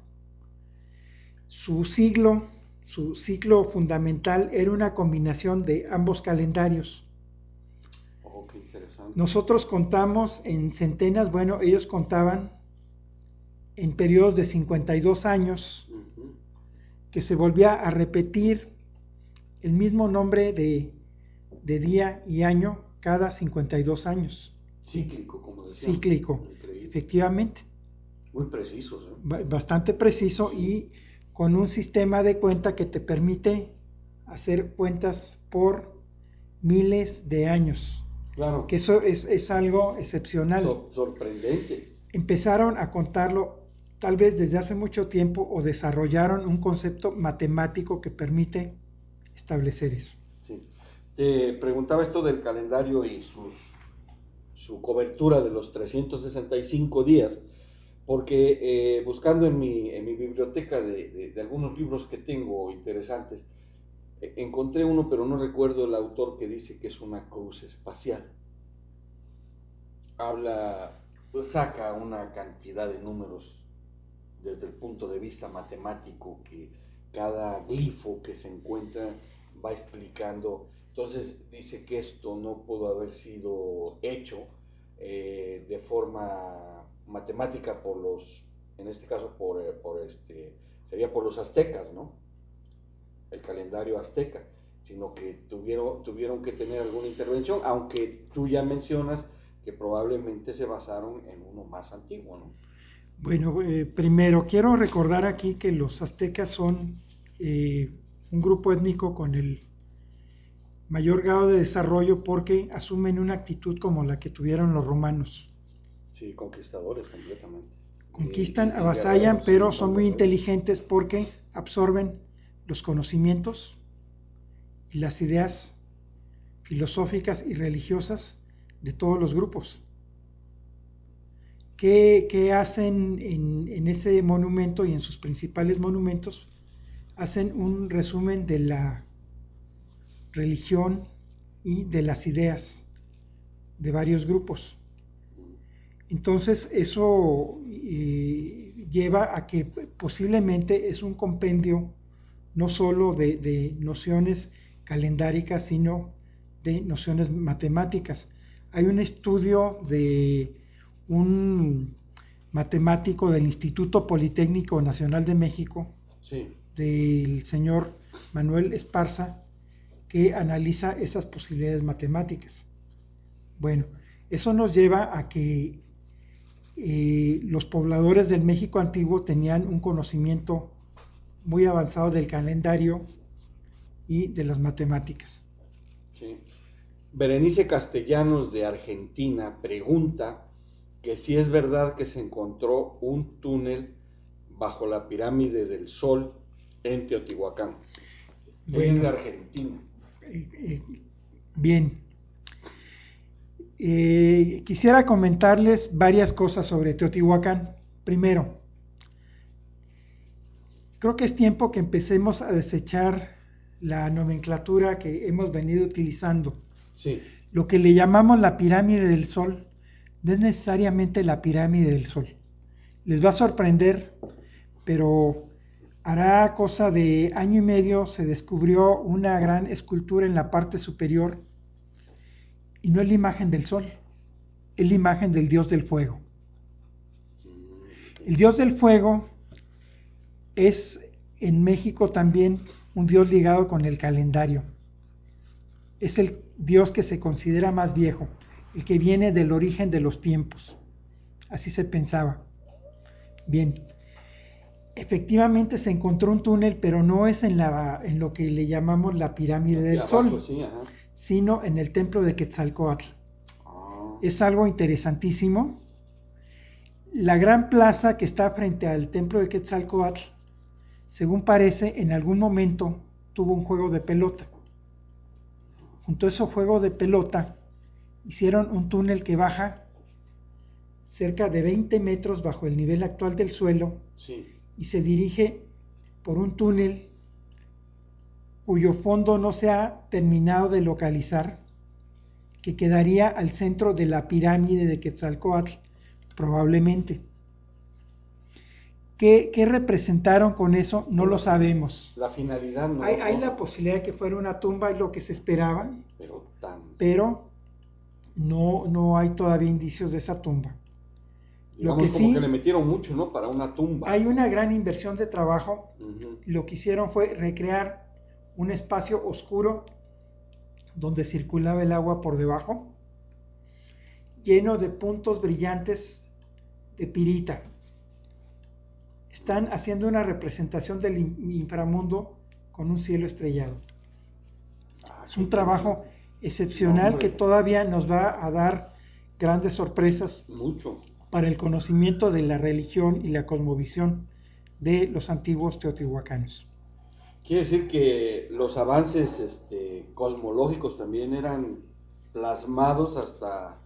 [1.47, 2.43] Su siglo,
[2.83, 7.07] su ciclo fundamental era una combinación de ambos calendarios.
[8.21, 9.13] Oh, qué interesante.
[9.15, 12.51] Nosotros contamos en centenas, bueno, ellos contaban
[13.75, 15.89] en periodos de 52 años,
[17.11, 18.69] que se volvía a repetir
[19.61, 20.93] el mismo nombre de,
[21.63, 24.55] de día y año cada 52 años.
[24.85, 25.95] Cíclico, como decíamos.
[25.95, 26.87] Cíclico, Increíble.
[26.89, 27.61] efectivamente,
[28.33, 29.03] Muy precisos.
[29.03, 29.15] ¿eh?
[29.23, 30.91] ba- bastante preciso y
[31.31, 33.71] con un sistema de cuenta que te permite
[34.25, 35.93] hacer cuentas por
[36.61, 38.05] miles de años,
[38.35, 38.67] Claro.
[38.67, 40.63] que eso es, es algo excepcional.
[40.63, 41.95] So- sorprendente.
[42.11, 43.62] empezaron a contarlo
[44.03, 48.61] tal vez desde hace mucho tiempo o desarrollaron un concepto matemático que permite
[49.35, 50.15] establecer eso.
[50.41, 50.67] Sí.
[51.15, 53.73] Te preguntaba esto del calendario y sus,
[54.53, 57.39] su cobertura de los 365 días,
[58.05, 63.45] porque eh, buscando en mi, en mi biblioteca de, de- algunos libros que tengo interesantes,
[64.21, 68.31] eh, encontré uno, pero no recuerdo el autor que dice que es una cruz espacial.
[70.17, 71.03] Habla,
[71.43, 73.62] saca una cantidad de números
[74.43, 76.69] desde el punto de vista matemático que
[77.11, 79.13] cada glifo que se encuentra
[79.63, 80.67] va explicando.
[80.89, 84.47] Entonces dice que esto no pudo haber sido hecho
[84.97, 88.45] eh, de forma matemática por los,
[88.77, 90.53] en este caso por, eh, por este,
[90.85, 92.11] sería por los aztecas, ¿no?
[93.31, 94.43] El calendario azteca,
[94.83, 99.25] sino que tuvieron, tuvieron que tener alguna intervención, aunque tú ya mencionas
[99.65, 102.72] que probablemente se basaron en uno más antiguo, ¿no?
[103.23, 107.01] Bueno, eh, primero quiero recordar aquí que los aztecas son
[107.39, 107.89] eh,
[108.31, 109.63] un grupo étnico con el
[110.89, 115.53] mayor grado de desarrollo porque asumen una actitud como la que tuvieron los romanos.
[116.11, 117.77] Sí, conquistadores completamente.
[118.11, 122.19] Conquistan, y avasallan, pero son muy inteligentes porque absorben
[122.67, 123.79] los conocimientos
[124.91, 125.77] y las ideas
[126.63, 128.37] filosóficas y religiosas
[128.81, 129.81] de todos los grupos.
[131.83, 136.47] ¿Qué, qué hacen en, ese monumento y en sus principales monumentos?
[137.17, 139.03] Hacen un resumen de la
[140.31, 141.03] religión
[141.61, 142.85] y de las ideas
[143.79, 144.77] de varios grupos.
[146.09, 151.91] Entonces eso eh, lleva a que posiblemente es un compendio
[152.55, 154.53] no solo de, de nociones
[154.85, 156.13] calendáricas, sino
[156.63, 158.29] de nociones matemáticas.
[158.71, 160.62] Hay un estudio de
[161.07, 161.95] un
[162.51, 165.87] matemático del Instituto Politécnico Nacional de México,
[166.21, 167.93] Sí, del señor
[168.33, 169.43] Manuel Esparza,
[170.07, 172.65] que analiza esas posibilidades matemáticas.
[173.59, 173.85] Bueno,
[174.29, 175.79] eso nos lleva a que
[176.77, 180.71] eh, los pobladores del México antiguo tenían un conocimiento
[181.45, 183.05] muy avanzado del calendario
[184.07, 185.43] y de las matemáticas.
[186.13, 186.37] sí.
[187.15, 190.42] Berenice Castellanos de Argentina pregunta
[191.03, 193.93] que sí es verdad que se encontró un túnel
[194.57, 196.31] bajo la pirámide del Sol
[196.83, 197.75] en Teotihuacán.
[198.71, 199.77] es de Argentina.
[200.21, 200.81] Eh, eh,
[201.55, 201.99] bien.
[203.77, 207.75] Eh, quisiera comentarles varias cosas sobre Teotihuacán.
[208.05, 208.61] Primero,
[210.99, 213.35] creo que es tiempo que empecemos a desechar
[213.81, 216.55] la nomenclatura que hemos venido utilizando.
[216.93, 217.21] Sí.
[217.51, 219.67] Lo que le llamamos la pirámide del Sol
[220.23, 222.27] no es necesariamente la pirámide del Sol.
[223.05, 224.17] Les va a sorprender,
[224.85, 225.49] pero
[226.03, 231.41] hará cosa de año y medio se descubrió una gran escultura en la parte superior
[232.81, 233.85] y no es la imagen del Sol,
[234.77, 236.21] es la imagen del Dios del Fuego.
[238.25, 239.27] El Dios del Fuego
[240.55, 242.61] es en México también
[242.95, 244.63] un Dios ligado con el calendario.
[245.99, 248.29] Es el Dios que se considera más viejo
[248.75, 250.77] el que viene del origen de los tiempos.
[251.49, 252.41] Así se pensaba.
[253.45, 253.75] Bien,
[254.95, 259.15] efectivamente se encontró un túnel, pero no es en, la, en lo que le llamamos
[259.15, 260.41] la pirámide del Sol,
[261.13, 263.05] sino en el templo de Quetzalcoatl.
[263.65, 264.17] Ah.
[264.21, 265.79] Es algo interesantísimo.
[267.13, 270.21] La gran plaza que está frente al templo de Quetzalcoatl,
[271.07, 272.99] según parece, en algún momento
[273.33, 274.45] tuvo un juego de pelota.
[276.05, 277.55] Junto a ese juego de pelota,
[278.25, 279.83] hicieron un túnel que baja
[281.03, 283.97] cerca de 20 metros bajo el nivel actual del suelo
[284.77, 285.61] y se dirige
[286.23, 287.09] por un túnel
[288.65, 291.59] cuyo fondo no se ha terminado de localizar,
[292.61, 295.73] que quedaría al centro de la pirámide de Quetzalcoatl,
[296.35, 297.21] probablemente.
[299.17, 301.07] ¿Qué, representaron con eso?
[301.09, 302.13] No lo sabemos.
[302.17, 303.03] La finalidad no.
[303.03, 305.89] Hay, hay, la posibilidad de que fuera una tumba, es lo que se esperaba.
[306.17, 306.79] Pero, tan...
[306.97, 307.52] pero
[308.35, 310.75] no, no hay todavía indicios de esa tumba.
[311.77, 313.31] lo que como que le metieron mucho, ¿no?
[313.31, 314.09] Para una tumba.
[314.09, 315.93] Hay una gran inversión de trabajo.
[316.45, 318.07] Lo que hicieron fue recrear
[318.57, 319.85] un espacio oscuro
[320.95, 322.87] donde circulaba el agua por debajo,
[324.43, 326.27] lleno de puntos brillantes
[326.97, 327.63] de pirita.
[329.31, 332.37] Están haciendo una representación del inframundo
[332.71, 333.77] con un cielo estrellado.
[335.05, 336.05] Ah, es un trabajo
[336.43, 338.93] excepcional que todavía nos va a dar
[339.39, 341.01] grandes sorpresas Mucho.
[341.29, 344.27] para el conocimiento de la religión y la cosmovisión
[344.79, 346.67] de los antiguos teotihuacanos.
[347.45, 351.79] Quiere decir que los avances este, cosmológicos también eran
[352.31, 353.79] plasmados hasta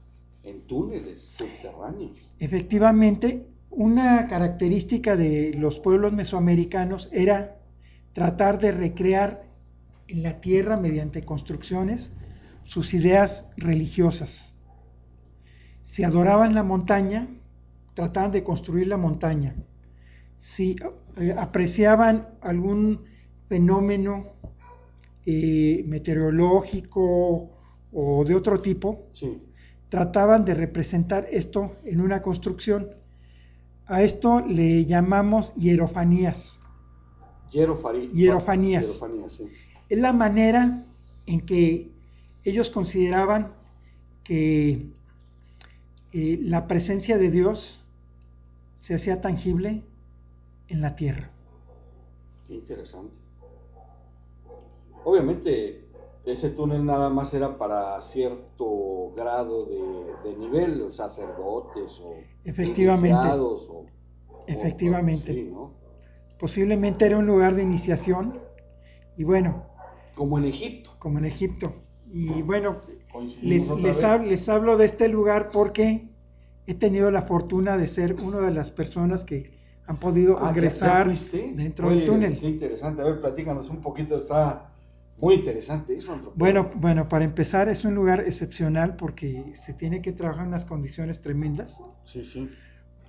[0.44, 2.30] en túneles subterráneos.
[2.40, 7.60] Efectivamente, una característica de los pueblos mesoamericanos era
[8.14, 9.44] tratar de recrear
[10.08, 12.14] en la tierra mediante construcciones
[12.68, 14.54] sus ideas religiosas.
[15.82, 17.30] Si adoraban la montaña,
[17.94, 19.56] trataban de construir la montaña.
[20.36, 20.76] Si
[21.16, 23.06] eh, apreciaban algún
[23.48, 24.34] fenómeno
[25.26, 27.52] eh, meteorológico
[27.94, 29.08] o de otro tipo,
[29.88, 32.90] trataban de representar esto en una construcción.
[33.86, 36.60] A esto le llamamos hierofanías.
[38.14, 39.00] hierofanías.
[39.88, 40.84] Es la manera
[41.28, 41.97] en que
[42.50, 43.54] ellos consideraban
[44.24, 44.90] que
[46.14, 47.82] eh, la presencia de Dios
[48.76, 49.84] se hacía tangible
[50.70, 51.30] en la tierra.
[52.48, 53.16] Qué interesante.
[55.04, 55.86] Obviamente,
[56.26, 63.28] ese túnel nada más era para cierto grado de, nivel, sacerdotes o efectivamente,
[64.48, 65.52] efectivamente.
[66.38, 68.40] Posiblemente era un lugar de iniciación
[69.18, 69.66] y bueno.
[70.16, 70.92] Como en Egipto.
[71.00, 71.87] Como en Egipto.
[72.12, 72.82] Y bueno,
[73.42, 76.08] les, les, hablo de este lugar porque
[76.66, 79.58] he tenido la fortuna de ser una de las personas que
[79.88, 81.14] han podido ah, ingresar
[81.56, 82.40] dentro del túnel.
[82.40, 84.70] Qué interesante, a ver, platícanos un poquito, está
[85.18, 86.34] muy interesante eso.
[86.36, 90.66] Bueno, bueno, para empezar es un lugar excepcional porque se tiene que trabajar en unas
[90.66, 91.82] condiciones tremendas.
[92.06, 92.50] Sí, sí.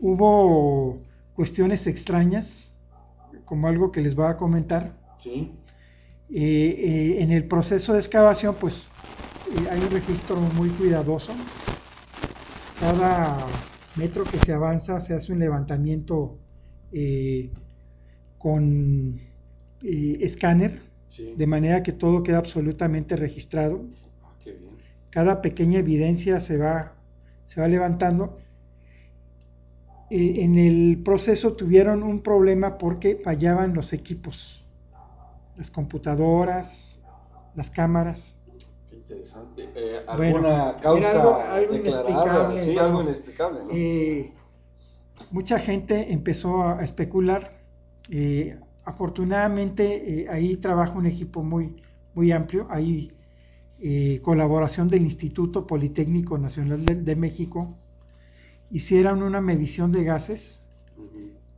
[0.01, 1.01] Hubo
[1.35, 2.73] cuestiones extrañas,
[3.45, 4.93] como algo que les voy a comentar.
[5.19, 5.53] Sí.
[6.31, 6.41] Eh,
[7.19, 8.95] eh, en el proceso de excavación, pues
[9.47, 11.51] eh, hay un registro muy cuidadoso.
[12.75, 16.39] Cada metro que se avanza se hace un levantamiento
[18.39, 19.21] con
[19.83, 20.81] escáner,
[21.37, 23.85] de manera que todo queda absolutamente registrado.
[24.23, 24.35] Ah,
[25.11, 26.95] Cada pequeña evidencia se va,
[27.45, 28.39] se va levantando.
[30.11, 34.58] en el proceso tuvieron un problema porque fallaban los equipos
[35.59, 36.99] las computadoras,
[37.57, 38.37] las cámaras.
[38.93, 39.69] Interesante.
[39.75, 42.65] Eh, ¿Alguna causa algo, inexplicable.
[42.65, 43.71] Sí, algo inexplicable, ¿no?
[43.73, 44.33] Eh,
[45.33, 47.59] mucha gente empezó a especular.
[48.11, 51.77] eh, afortunadamente eh, ahí trabaja un equipo muy,
[52.15, 52.67] muy amplio.
[52.71, 53.13] Hay
[54.23, 57.77] colaboración del Instituto Politécnico Nacional de, de México.
[58.71, 60.63] Hicieron una medición de gases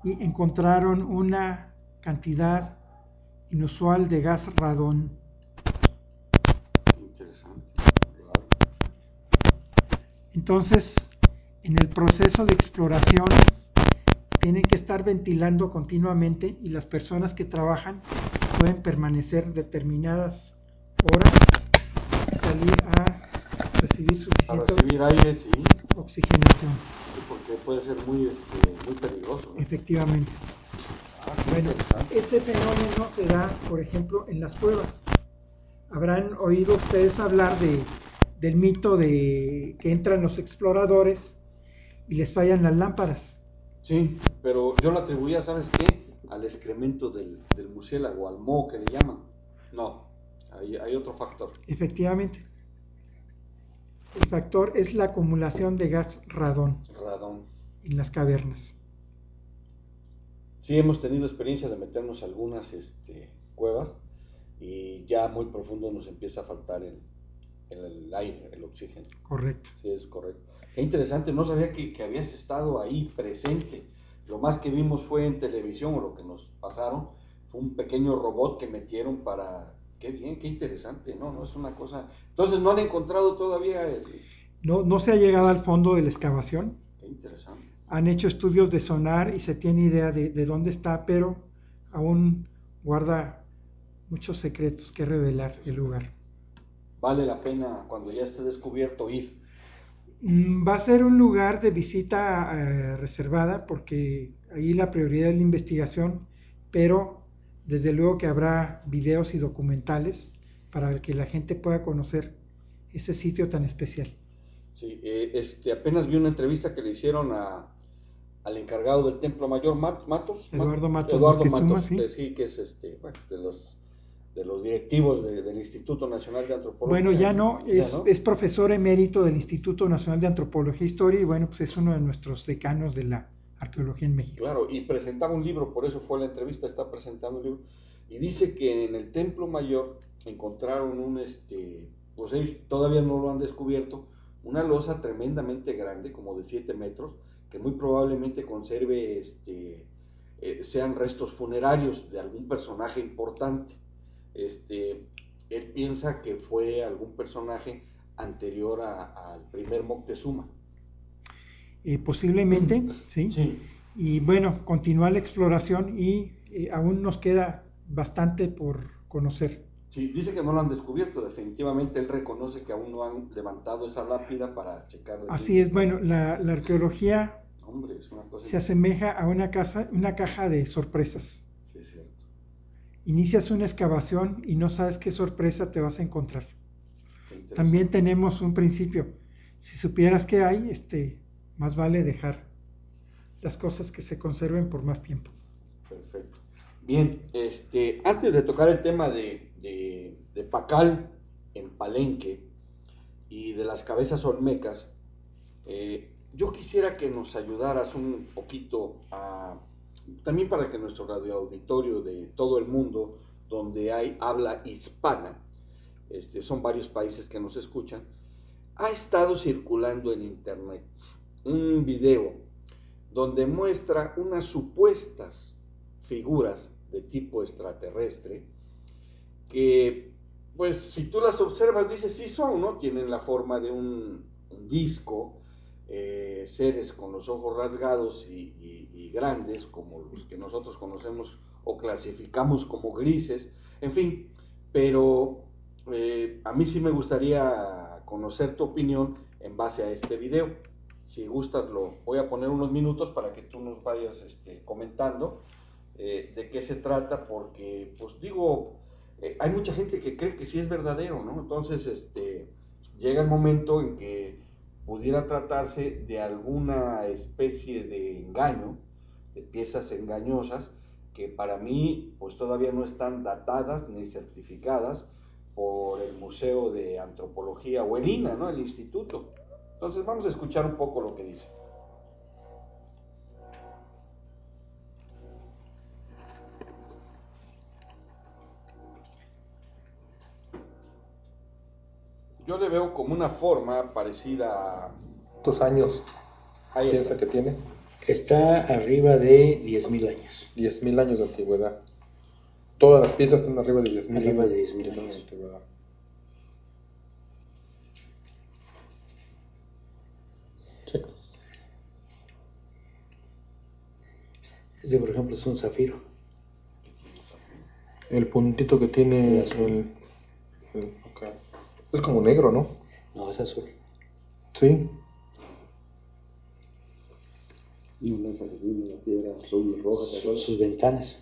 [0.03, 2.80] y encontraron una cantidad
[3.51, 5.11] inusual de gas radón.
[10.35, 10.95] Entonces,
[11.63, 13.27] en el proceso de exploración,
[14.41, 18.01] tienen que estar ventilando continuamente y las personas que trabajan
[18.59, 20.57] pueden permanecer determinadas
[21.13, 21.33] horas
[22.33, 23.21] y salir a
[23.81, 25.51] recibir suficiente recibir aire, sí,
[25.97, 26.79] oxigenación,
[27.29, 29.53] porque puede ser muy, este, muy peligroso.
[29.55, 29.63] ¿no?
[29.63, 30.33] efectivamente.
[31.51, 31.75] Bueno,
[32.09, 35.09] ese fenómeno se da, por ejemplo, en las cuevas.
[35.91, 37.99] Habrán oído ustedes hablar de,
[38.37, 41.45] del mito de que entran los exploradores
[42.07, 43.45] y les fallan las lámparas.
[43.83, 46.19] Sí, pero yo lo atribuía, ¿sabes qué?
[46.29, 49.31] Al excremento del, del murciélago, al moho que le llaman.
[49.71, 50.15] No,
[50.51, 51.53] hay, hay otro factor.
[51.67, 52.47] Efectivamente.
[54.13, 57.49] El factor es la acumulación de gas radón Radón.
[57.83, 58.80] en las cavernas.
[60.71, 63.93] Sí, hemos tenido experiencia de meternos a algunas este, cuevas
[64.61, 67.03] y ya muy profundo nos empieza a faltar el,
[67.71, 69.09] el, el aire, el oxígeno.
[69.25, 69.69] Correcto.
[69.83, 70.53] Sí, es correcto.
[70.73, 73.83] Qué interesante, no sabía que, que habías estado ahí presente.
[74.29, 77.09] Lo más que vimos fue en televisión o lo que nos pasaron
[77.49, 79.75] fue un pequeño robot que metieron para...
[79.99, 81.33] Qué bien, qué interesante, ¿no?
[81.33, 82.07] No es una cosa...
[82.29, 83.89] Entonces no han encontrado todavía...
[83.89, 84.05] el-
[84.63, 86.77] No, no se ha llegado al fondo de la excavación.
[87.01, 87.70] Qué interesante.
[87.91, 91.37] Han hecho estudios de sonar y se tiene idea de, de dónde está, pero
[91.93, 92.49] aún
[92.83, 93.45] guarda
[94.09, 96.11] muchos secretos que revelar el lugar.
[97.01, 99.39] Vale la pena cuando ya esté descubierto ir.
[100.23, 105.37] Mm, Va a ser un lugar de visita eh, reservada porque ahí la prioridad es
[105.37, 106.29] la investigación,
[106.71, 107.27] pero
[107.67, 110.33] desde luego que habrá videos y documentales
[110.71, 112.35] para que la gente pueda conocer
[112.93, 114.17] ese sitio tan especial.
[114.75, 117.70] Sí, eh, este, apenas vi una entrevista que le hicieron a,
[118.45, 120.53] al encargado del Templo Mayor, Mat- Matos.
[120.53, 121.97] Eduardo Matos Eduardo Matos, sí.
[121.97, 123.77] que sí, que es este, bueno, de los
[124.35, 127.03] de los directivos de- del Instituto Nacional de Antropología.
[127.03, 128.07] Bueno, ya no, Ya es, no.
[128.07, 131.93] es profesor emérito del Instituto Nacional de Antropología e Historia y bueno, pues es uno
[131.93, 134.37] de nuestros decanos de la arqueología en México.
[134.39, 137.61] Claro, y presentaba un libro, por eso fue la entrevista, está presentando un libro,
[138.09, 143.31] y dice que en el Templo Mayor encontraron un, este, pues ellos todavía no lo
[143.33, 144.05] han descubierto,
[144.45, 147.13] una losa tremendamente grande, como de 7 metros,
[147.51, 149.85] que muy probablemente conserve, este,
[150.41, 153.75] eh, sean restos funerarios de algún personaje importante.
[154.35, 155.03] Este,
[155.51, 157.83] él piensa que fue algún personaje
[158.17, 160.47] anterior a- al primer Moctezuma.
[161.85, 163.31] Eh, posiblemente, ¿sí?
[163.33, 163.59] Sí.
[163.97, 169.65] Y bueno, continúa la exploración y eh, aún nos queda bastante por conocer.
[169.89, 173.87] Sí, dice que no lo han descubierto, definitivamente él reconoce que aún no han levantado
[173.87, 175.19] esa lápida para checar.
[175.29, 177.40] Así es, bueno, la, la arqueología
[177.71, 178.49] Hombre, es una cosa.
[178.49, 181.45] se asemeja a una, casa, una caja de sorpresas.
[181.63, 182.11] Sí, es cierto.
[183.05, 186.49] Inicias una excavación y no sabes qué sorpresa te vas a encontrar.
[187.55, 189.07] También tenemos un principio.
[189.59, 191.19] Si supieras qué hay, este,
[191.59, 192.45] más vale dejar
[193.41, 195.31] las cosas que se conserven por más tiempo.
[195.89, 196.39] Perfecto.
[196.83, 201.09] Bien, este, antes de tocar el tema de, de, de Pacal
[201.55, 202.41] en Palenque
[203.29, 204.89] y de las cabezas olmecas,
[205.67, 209.59] eh, yo quisiera que nos ayudaras un poquito a,
[210.25, 215.37] también para que nuestro radioauditorio de todo el mundo, donde hay habla hispana,
[216.09, 218.03] este, son varios países que nos escuchan,
[218.77, 220.83] ha estado circulando en internet
[221.45, 222.35] un video
[223.13, 225.57] donde muestra unas supuestas
[226.05, 228.43] figuras de tipo extraterrestre
[229.49, 230.13] que,
[230.57, 232.79] pues, si tú las observas, dices, sí son, ¿no?
[232.79, 235.40] Tienen la forma de un, un disco,
[235.93, 242.65] eh, seres con los ojos rasgados y, grandes, como los que nosotros conocemos o clasificamos
[242.65, 244.29] como grises, en fin,
[244.71, 245.41] pero
[245.91, 250.51] eh, a mí sí me gustaría conocer tu opinión en base a este video.
[251.07, 255.43] Si gustas, lo voy a poner unos minutos para que tú nos vayas este, comentando
[255.99, 258.77] eh, de qué se trata, porque, pues digo,
[259.41, 261.41] hay mucha gente que cree que sí es verdadero, ¿no?
[261.41, 262.49] Entonces, este,
[262.97, 264.50] llega el momento en que
[264.91, 268.77] pudiera tratarse de alguna especie de engaño,
[269.35, 270.73] de piezas engañosas,
[271.15, 275.07] que para mí, pues todavía no están datadas ni certificadas,
[275.55, 278.51] por el Museo de Antropología o el INA, ¿no?
[278.51, 279.29] El instituto.
[279.75, 281.47] Entonces vamos a escuchar un poco lo que dice.
[292.51, 294.49] Yo le veo como una forma parecida
[294.87, 294.91] a...
[295.35, 296.03] ¿Cuántos años
[296.75, 297.25] Ahí piensa está.
[297.25, 297.55] que tiene?
[298.09, 300.49] Está arriba de 10.000 años.
[300.57, 301.79] 10.000 años de antigüedad.
[302.77, 305.17] Todas las piezas están arriba de 10.000 Arriba años de 10.000 de años.
[305.19, 305.61] antigüedad.
[310.87, 311.03] Sí.
[314.83, 316.01] Este, por ejemplo, es un zafiro.
[318.11, 319.93] El puntito que tiene El
[320.75, 321.00] el-.
[321.93, 322.67] Es como negro, ¿no?
[323.15, 323.65] No, es azul.
[324.55, 324.89] Sí.
[329.45, 331.19] Sus, sus ventanas.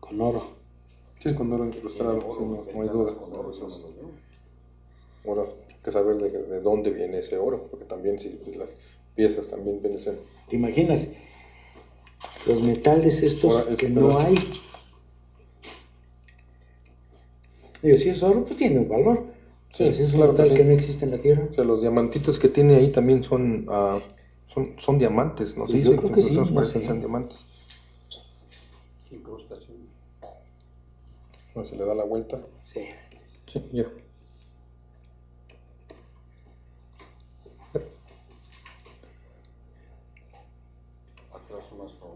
[0.00, 0.42] Con oro.
[1.18, 3.14] Sí, con oro incrustado, sí, no, no hay duda.
[5.26, 8.76] Ahora hay que saber de, de dónde viene ese oro, porque también si las
[9.14, 10.00] piezas también vienen
[10.48, 11.08] ¿Te imaginas?
[12.46, 14.34] Los metales estos Ahora, es- que no hay.
[17.80, 19.33] Digo, si es oro, pues tiene un valor.
[19.74, 20.54] Sí, si es un claro que sí.
[20.54, 21.48] que no existe en la Tierra.
[21.50, 23.98] O sea, los diamantitos que tiene ahí también son ah,
[24.54, 25.66] son, son diamantes, ¿no?
[25.66, 26.86] Pues yo creo que sí, no parecen sé.
[26.86, 27.46] ser diamantes.
[29.10, 29.78] Incrustación.
[31.54, 32.40] Bueno, se le da la vuelta.
[32.62, 32.82] Sí.
[33.46, 33.86] Sí, ya.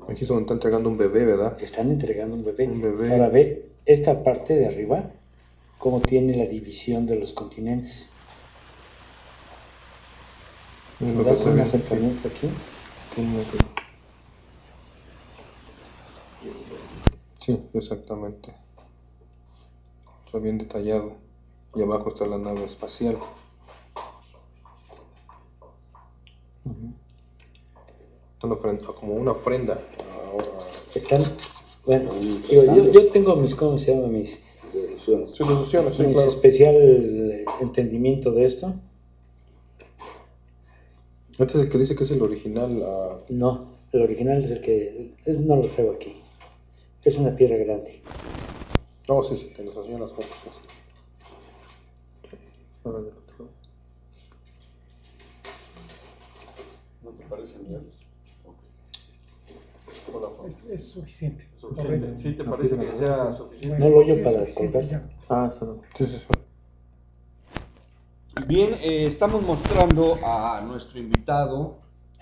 [0.08, 1.60] Aquí donde está entregando un bebé, ¿verdad?
[1.60, 2.66] Están entregando un bebé.
[2.66, 3.12] Un bebé.
[3.12, 5.12] Ahora ve esta parte de arriba,
[5.78, 8.10] cómo tiene la división de los continentes.
[11.00, 12.48] Es Si lo das un acercamiento aquí,
[17.40, 18.54] Sí, exactamente.
[20.26, 21.16] Está bien detallado.
[21.74, 23.16] Y abajo está la nave espacial.
[28.34, 29.80] Está una ofrenda- como una ofrenda.
[30.26, 30.46] Ahora,
[30.94, 31.22] están,
[31.86, 34.08] bueno, digo, yo, yo tengo mis, ¿cómo se llama?
[34.08, 34.42] Mis,
[34.72, 36.28] sí, los ilusiones, sí, claro.
[36.28, 38.74] especial entendimiento de esto.
[41.38, 42.82] Este es el que dice que es el original.
[42.84, 46.16] ah, No, el original es el que, es- no lo traigo aquí.
[47.04, 48.02] Es una piedra grande.
[49.08, 50.28] No, sí, sí, que nos hacían las fotos.
[50.44, 50.60] sí.
[52.84, 53.50] Ahora del otro lado.
[57.02, 57.97] ¿No te parece, Nieves?
[60.14, 60.48] La forma.
[60.48, 61.48] Es, es suficiente.
[61.56, 61.98] Suficiente.
[62.00, 62.20] Correcto.
[62.20, 63.78] ¿Sí te parece que sea suficiente?
[63.78, 65.00] No lo oyo para colgarse.
[65.28, 65.80] Ah, eso no.
[65.96, 66.26] Sí, sí, sí.
[68.46, 71.78] Bien, eh, estamos mostrando a nuestro invitado,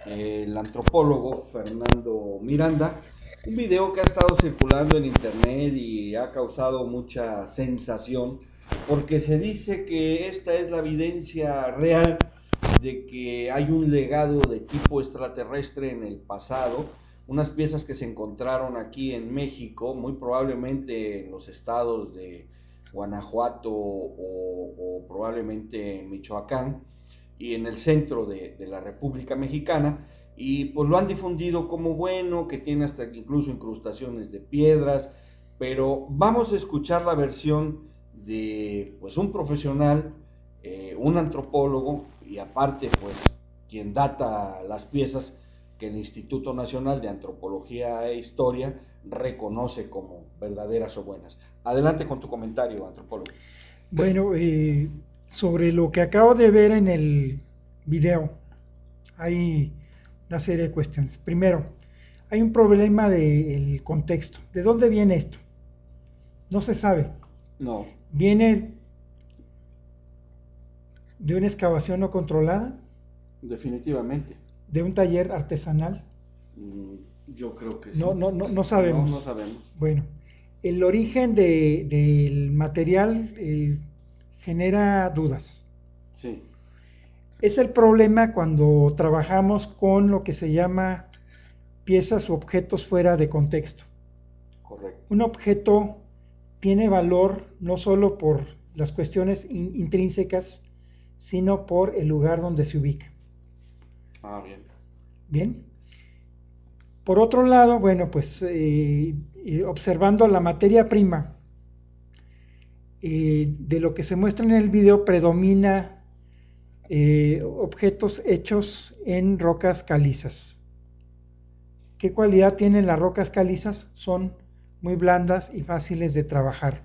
[0.07, 3.01] eh, el antropólogo Fernando Miranda,
[3.47, 8.41] un video que ha estado circulando en internet y ha causado mucha sensación
[8.87, 12.19] porque se dice que esta es la evidencia real
[12.83, 16.93] de que hay un legado de tipo extraterrestre en el pasado,
[17.27, 22.49] unas piezas que se encontraron aquí en México, muy probablemente en los estados de
[22.93, 26.83] Guanajuato o, probablemente en Michoacán
[27.39, 31.95] y en el centro de, de la República Mexicana y pues lo han difundido como
[31.95, 35.11] bueno, que tiene hasta incluso incrustaciones de piedras,
[35.59, 40.13] pero vamos a escuchar la versión de pues un profesional,
[40.63, 43.17] eh, un antropólogo y aparte pues
[43.69, 45.35] quien data las piezas
[45.79, 51.39] que el Instituto Nacional de Antropología e Historia reconoce como verdaderas o buenas.
[51.65, 53.31] Adelante con tu comentario, antropólogo.
[53.91, 54.89] Bueno, eh,
[55.27, 57.41] sobre lo que acabo de ver en el
[57.85, 58.31] video,
[59.17, 59.73] hay
[60.29, 61.19] una serie de cuestiones.
[61.19, 61.67] Primero,
[62.31, 64.39] hay un problema del contexto.
[64.53, 65.39] ¿De dónde viene esto?
[66.51, 67.11] No se sabe.
[67.59, 68.75] No, ¿Viene
[71.19, 72.79] de una excavación no controlada?
[73.43, 74.37] definitivamente.
[74.69, 76.05] ¿De un taller artesanal?
[76.57, 76.95] Mm,
[77.35, 77.99] Yo creo que sí.
[78.01, 79.11] No, no, no, no sabemos.
[79.11, 79.73] No, no sabemos.
[79.79, 80.05] Bueno,
[80.63, 83.79] el origen de- del material eh,
[84.39, 85.65] genera dudas.
[86.13, 86.43] Sí,
[87.41, 91.07] Es el problema cuando trabajamos con lo que se llama
[91.85, 93.85] piezas u objetos fuera de contexto.
[94.63, 95.03] correcto.
[95.09, 95.97] Un objeto
[96.61, 100.63] tiene valor no solo por las cuestiones in- intrínsecas,
[101.19, 103.13] sino por el lugar donde se ubica.
[104.29, 104.61] Ah, bien.
[105.29, 105.65] Bien.
[107.05, 111.37] Por otro lado, bueno, pues eh, eh, observando la materia prima,
[113.03, 115.93] eh, de lo que se muestra en el video predomina
[117.43, 120.61] objetos hechos en rocas calizas.
[121.99, 123.91] ¿Qué cualidad tienen las rocas calizas?
[123.95, 124.33] Son
[124.83, 126.85] muy blandas y fáciles de trabajar.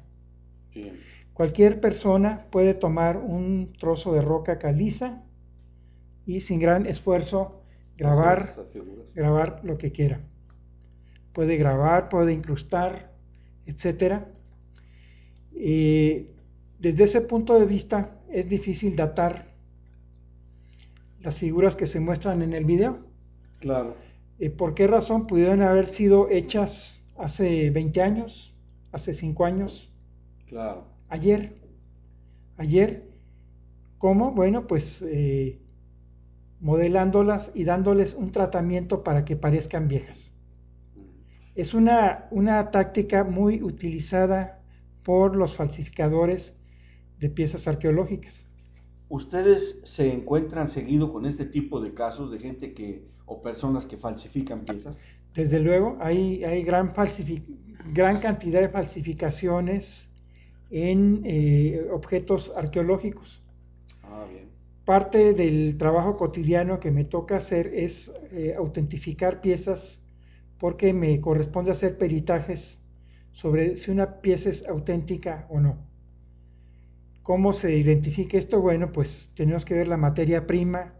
[0.73, 0.99] Bien.
[1.33, 5.23] Cualquier persona puede tomar un trozo de roca caliza
[6.25, 7.61] y sin gran esfuerzo
[7.97, 8.55] grabar,
[9.13, 10.21] grabar lo que quiera.
[11.33, 13.11] Puede grabar, puede incrustar,
[13.65, 14.27] etcétera.
[15.55, 16.31] Eh,
[16.79, 19.51] desde ese punto de vista es difícil datar
[21.19, 22.99] las figuras que se muestran en el video.
[23.59, 23.95] Claro.
[24.39, 28.55] Eh, ¿Por qué razón pudieron haber sido hechas hace 20 años,
[28.91, 29.91] hace 5 años?
[30.47, 30.85] Claro.
[31.09, 31.55] Ayer.
[32.57, 33.07] Ayer.
[33.99, 34.31] ¿Cómo?
[34.31, 35.60] Bueno, pues eh,
[36.61, 40.33] modelándolas y dándoles un tratamiento para que parezcan viejas.
[41.55, 44.61] Es una, una táctica muy utilizada
[45.03, 46.55] por los falsificadores
[47.19, 48.45] de piezas arqueológicas.
[49.09, 53.97] ¿Ustedes se encuentran seguido con este tipo de casos de gente que o personas que
[53.97, 54.99] falsifican piezas?
[55.33, 56.93] Desde luego, hay, hay gran,
[57.93, 60.09] gran cantidad de falsificaciones
[60.69, 63.41] en eh, objetos arqueológicos.
[64.03, 64.50] Ah, bien.
[64.91, 70.03] Parte del trabajo cotidiano que me toca hacer es eh, autentificar piezas
[70.57, 72.81] porque me corresponde hacer peritajes
[73.31, 75.77] sobre si una pieza es auténtica o no.
[77.23, 78.59] ¿Cómo se identifica esto?
[78.59, 80.93] Bueno, pues tenemos que ver la materia prima,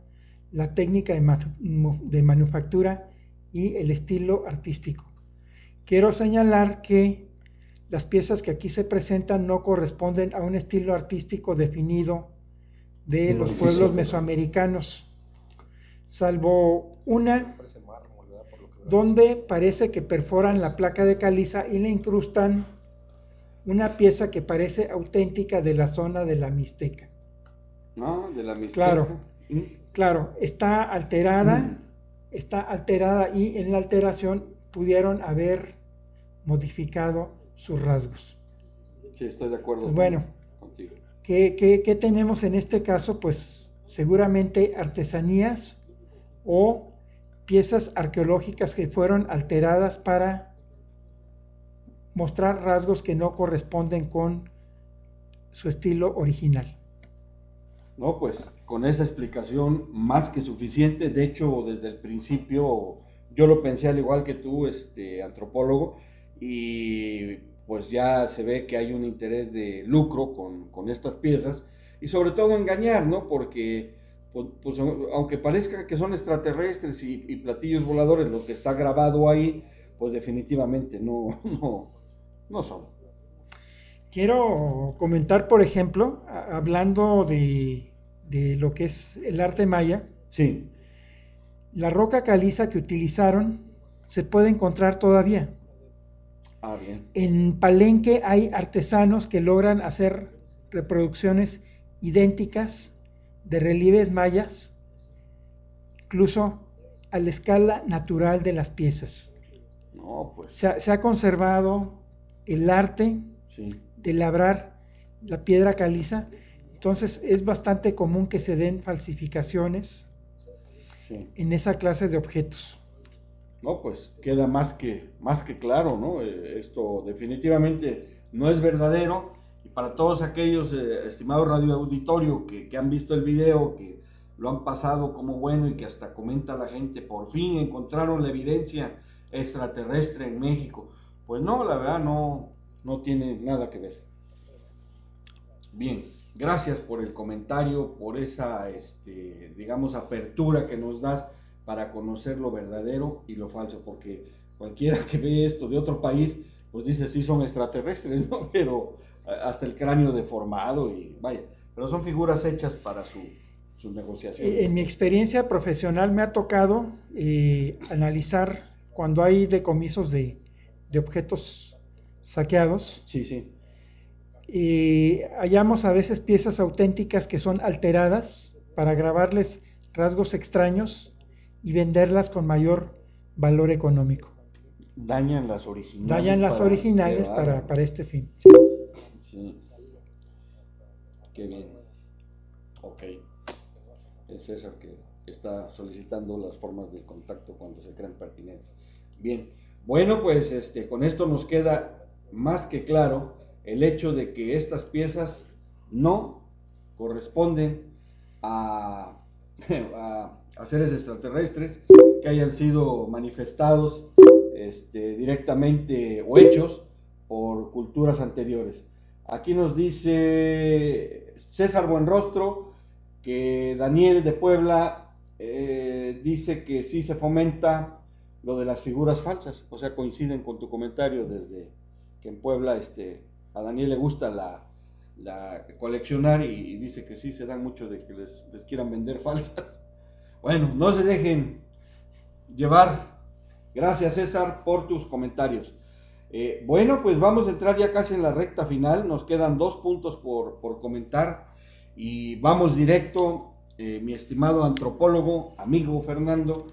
[0.53, 3.09] la técnica de, manufactura
[3.51, 5.03] y el estilo artístico.
[5.83, 7.27] Quiero señalar que
[7.89, 12.39] las piezas que aquí se presentan no corresponden a un estilo artístico definido
[13.05, 15.07] de los pueblos mesoamericanos,
[16.05, 17.55] salvo una
[18.85, 22.65] donde parece que perforan la placa de caliza y le incrustan
[23.65, 27.09] una pieza que parece auténtica de la zona de la Mixteca.
[27.95, 28.85] No, de la Mixteca.
[28.85, 29.19] Claro,
[29.91, 31.77] claro, está alterada, mm.
[32.31, 35.75] está alterada y en la alteración pudieron haber
[36.45, 38.37] modificado sus rasgos.
[39.13, 40.23] Sí, estoy de acuerdo bueno,
[41.21, 41.55] contigo.
[41.57, 43.19] ¿qué, qué tenemos en este caso?
[43.19, 45.77] Pues seguramente artesanías
[46.45, 46.91] o
[47.45, 50.55] piezas arqueológicas que fueron alteradas para
[52.13, 54.49] mostrar rasgos que no corresponden con
[55.51, 56.77] su estilo original.
[57.97, 61.09] No, pues con esa explicación más que suficiente.
[61.09, 62.99] De hecho, desde el principio
[63.35, 65.97] yo lo pensé al igual que tú, este antropólogo,
[66.39, 67.37] y
[67.71, 71.65] pues ya se ve que hay un interés de lucro con, estas piezas
[72.01, 73.29] y sobre todo engañar, ¿no?
[73.29, 73.95] Porque
[74.33, 79.29] pues, pues aunque parezca que son extraterrestres y, y, platillos voladores, lo que está grabado
[79.29, 79.63] ahí,
[79.97, 81.85] pues definitivamente no, no,
[82.49, 82.81] no son.
[84.11, 87.89] Quiero comentar, por ejemplo, hablando de,
[88.59, 90.03] lo que es el arte maya.
[90.27, 90.69] Sí.
[91.71, 93.61] La roca caliza que utilizaron
[94.07, 95.53] se puede encontrar todavía.
[96.61, 97.07] Ah, bien.
[97.13, 100.29] En Palenque hay artesanos que logran hacer
[100.69, 101.63] reproducciones
[102.01, 102.93] idénticas
[103.43, 104.73] de relieves mayas,
[106.03, 106.59] incluso
[107.09, 109.33] a la escala natural de las piezas.
[109.93, 110.53] No, pues.
[110.53, 112.01] se ha conservado
[112.45, 113.19] el arte
[113.97, 114.79] de labrar
[115.21, 116.27] la piedra caliza.
[116.73, 120.07] Entonces es bastante común que se den falsificaciones
[121.35, 122.80] en esa clase de objetos.
[123.61, 126.21] No, pues queda más que, más que claro, ¿no?
[126.21, 129.33] Eh, esto definitivamente no es verdadero.
[129.63, 134.01] Y para todos aquellos eh, estimados radio auditorio que, que han visto el video, que
[134.37, 138.29] lo han pasado como bueno y que hasta comenta la gente, por fin encontraron la
[138.29, 138.99] evidencia
[139.31, 140.89] extraterrestre en México.
[141.27, 142.49] Pues no, la verdad no,
[142.83, 144.03] no tiene nada que ver.
[145.71, 146.05] Bien,
[146.35, 151.29] gracias por el comentario, por esa, este, digamos, apertura que nos das
[151.65, 154.25] para conocer lo verdadero y lo falso, porque
[154.57, 156.37] cualquiera que ve esto de otro país,
[156.71, 158.49] pues dice sí son extraterrestres, ¿no?
[158.51, 158.97] Pero
[159.27, 161.41] eh, hasta el cráneo deformado y vaya,
[161.75, 163.19] pero son figuras hechas para su,
[163.77, 164.47] su negociación.
[164.47, 170.41] En mi experiencia profesional me ha tocado eh, analizar cuando hay decomisos de
[170.91, 171.77] de objetos
[172.21, 173.03] saqueados.
[173.05, 173.47] Sí, sí.
[174.47, 179.63] Y hallamos a veces piezas auténticas que son alteradas para grabarles
[179.93, 181.13] rasgos extraños
[181.63, 182.95] y venderlas con mayor
[183.35, 184.29] valor económico.
[184.95, 186.09] Dañan las originales.
[186.09, 188.29] Dañan las para originales para, para, este fin.
[188.37, 188.49] Sí.
[189.19, 189.61] sí.
[191.33, 191.67] Qué bien.
[192.81, 193.03] Ok.
[194.27, 198.75] Es César que está solicitando las formas de contacto cuando se crean pertinentes.
[199.19, 199.49] Bien.
[199.85, 204.85] Bueno, pues este, con esto nos queda más que claro el hecho de que estas
[204.85, 205.47] piezas
[205.89, 206.43] no
[206.97, 207.91] corresponden
[208.41, 209.20] a,
[209.95, 211.79] a, seres extraterrestres
[212.21, 214.05] que hayan sido manifestados
[214.55, 216.83] este, directamente o hechos
[217.27, 218.83] por culturas anteriores.
[219.25, 222.73] Aquí nos dice César Buenrostro
[223.23, 225.09] que Daniel de Puebla
[225.39, 227.99] eh, dice que sí se fomenta
[228.43, 231.67] lo de las figuras falsas, o sea, coinciden con tu comentario desde
[232.21, 233.21] que en Puebla este,
[233.53, 234.63] a Daniel le gusta la,
[235.23, 239.81] la coleccionar y, dice que sí se dan mucho de que les, quieran vender falsas.
[240.41, 241.61] Bueno, no se dejen
[242.55, 243.19] llevar.
[243.73, 245.73] Gracias César por tus comentarios.
[246.29, 249.07] Eh, bueno, pues vamos a entrar ya casi en la recta final.
[249.07, 251.47] Nos quedan dos puntos por, comentar
[251.95, 256.67] y vamos directo, eh, mi estimado antropólogo, amigo Fernando.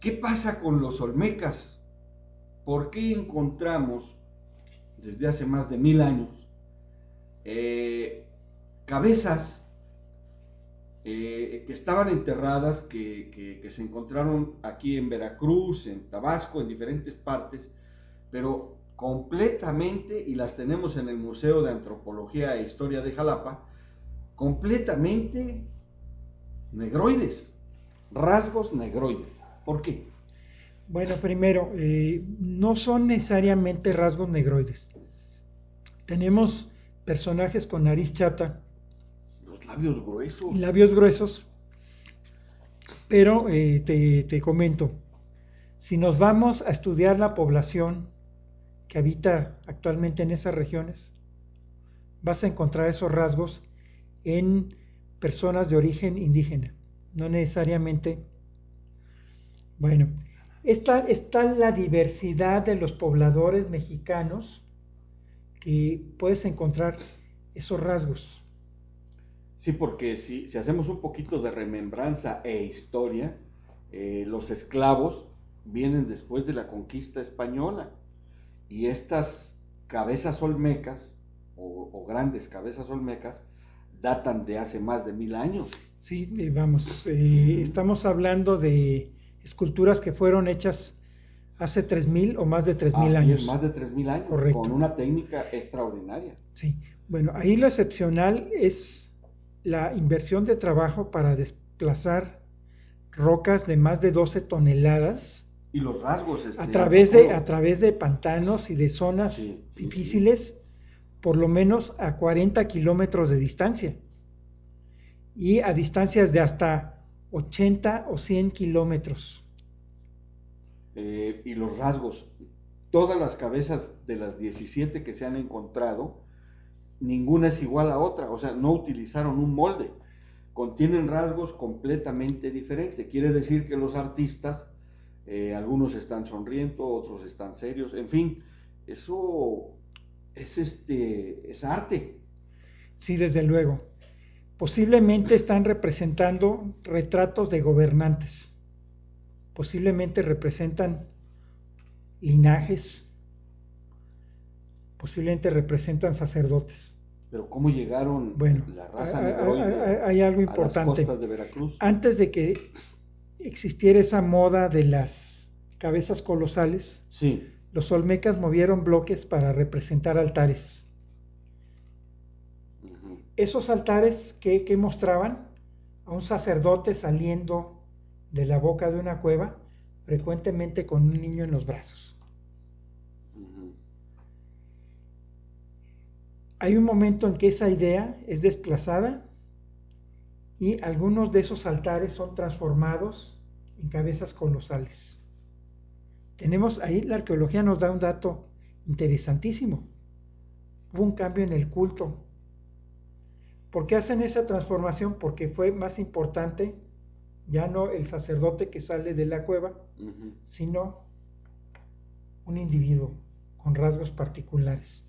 [0.00, 1.80] ¿Qué pasa con los olmecas?
[2.64, 4.16] ¿Por qué encontramos
[4.98, 6.41] desde hace más de mil años
[7.44, 8.26] eh,
[8.84, 9.58] cabezas
[11.04, 17.72] que estaban enterradas, que, que, se encontraron aquí en Veracruz, en Tabasco, en diferentes partes,
[18.30, 23.64] pero completamente, y las tenemos en el Museo de Antropología e Historia de Jalapa,
[24.36, 25.64] completamente
[26.72, 27.52] negroides,
[28.12, 29.40] rasgos negroides.
[29.64, 30.06] ¿Por qué?
[30.88, 34.88] Bueno, primero, eh, no son necesariamente rasgos negroides.
[36.06, 36.68] Tenemos
[37.04, 38.60] personajes con nariz chata.
[39.44, 40.56] Los labios gruesos.
[40.56, 41.46] Labios gruesos.
[43.08, 44.92] Pero eh, te, te comento,
[45.78, 48.08] si nos vamos a estudiar la población
[48.88, 51.12] que habita actualmente en esas regiones,
[52.22, 53.62] vas a encontrar esos rasgos
[54.24, 54.76] en
[55.18, 56.74] personas de origen indígena,
[57.14, 58.24] no necesariamente.
[59.78, 60.08] Bueno,
[60.62, 64.64] está, está la diversidad de los pobladores mexicanos
[65.62, 66.96] que puedes encontrar
[67.54, 68.42] esos rasgos.
[69.56, 73.36] Sí, porque si, si hacemos un poquito de remembranza e historia,
[73.92, 75.28] eh, los esclavos
[75.64, 77.90] vienen después de la conquista española
[78.68, 79.56] y estas
[79.86, 81.14] cabezas olmecas,
[81.56, 83.40] o, grandes cabezas olmecas,
[84.00, 85.68] datan de hace más de mil años.
[85.98, 89.12] Sí, eh, vamos, eh, estamos hablando de
[89.44, 90.98] esculturas que fueron hechas
[91.62, 93.40] hace tres mil o más de tres mil años.
[93.40, 94.62] Es, más de tres mil años, Correcto.
[94.62, 96.36] con una técnica extraordinaria.
[96.52, 96.76] Sí,
[97.08, 99.14] bueno, ahí lo excepcional es
[99.64, 102.40] la inversión de trabajo para desplazar
[103.12, 106.46] rocas de más de 12 toneladas y los rasgos.
[106.46, 109.40] Este, a, través de, a través de pantanos y de zonas
[109.76, 110.58] difíciles,
[111.20, 113.96] por lo menos a 40 kilómetros de distancia.
[115.34, 116.98] Y a distancias de hasta
[117.30, 119.44] 80 o 100 kilómetros.
[120.94, 122.30] Eh, y los rasgos,
[122.90, 126.22] todas las cabezas de las 17 que se han encontrado,
[127.00, 129.90] ninguna es igual a otra, o sea, no utilizaron un molde,
[130.52, 133.06] contienen rasgos completamente diferentes.
[133.08, 134.66] Quiere decir que los artistas
[135.26, 138.42] eh, algunos están sonriendo, otros están serios, en fin,
[138.86, 139.70] eso
[140.34, 142.18] es este es arte.
[142.96, 143.80] Sí, desde luego.
[144.58, 148.51] Posiblemente están representando retratos de gobernantes.
[149.54, 151.06] Posiblemente representan
[152.20, 153.08] linajes.
[154.96, 156.94] Posiblemente representan sacerdotes.
[157.30, 161.04] Pero ¿cómo llegaron bueno, la raza hay, hay, algo importante.
[161.04, 161.76] de Veracruz?
[161.80, 162.72] Antes de que
[163.40, 167.48] existiera esa moda de las cabezas colosales, sí.
[167.72, 170.86] los olmecas movieron bloques para representar altares.
[173.36, 175.48] Esos altares que, mostraban
[176.04, 177.81] a un sacerdote saliendo
[178.32, 179.58] de la boca de una cueva,
[180.04, 182.18] frecuentemente con un niño en los brazos.
[186.58, 189.26] Hay un momento en que esa idea es desplazada
[190.58, 193.40] y algunos de esos altares son transformados
[193.80, 195.20] en cabezas colosales.
[196.36, 198.48] Tenemos ahí, la arqueología nos da un dato
[198.86, 199.88] interesantísimo.
[200.92, 202.24] Hubo un cambio en el culto.
[203.70, 205.14] ¿Por qué hacen esa transformación?
[205.18, 206.74] Porque fue más importante
[207.48, 209.72] ya no el sacerdote que sale de la cueva,
[210.44, 211.00] sino
[212.46, 213.14] un individuo
[213.62, 215.04] con rasgos particulares.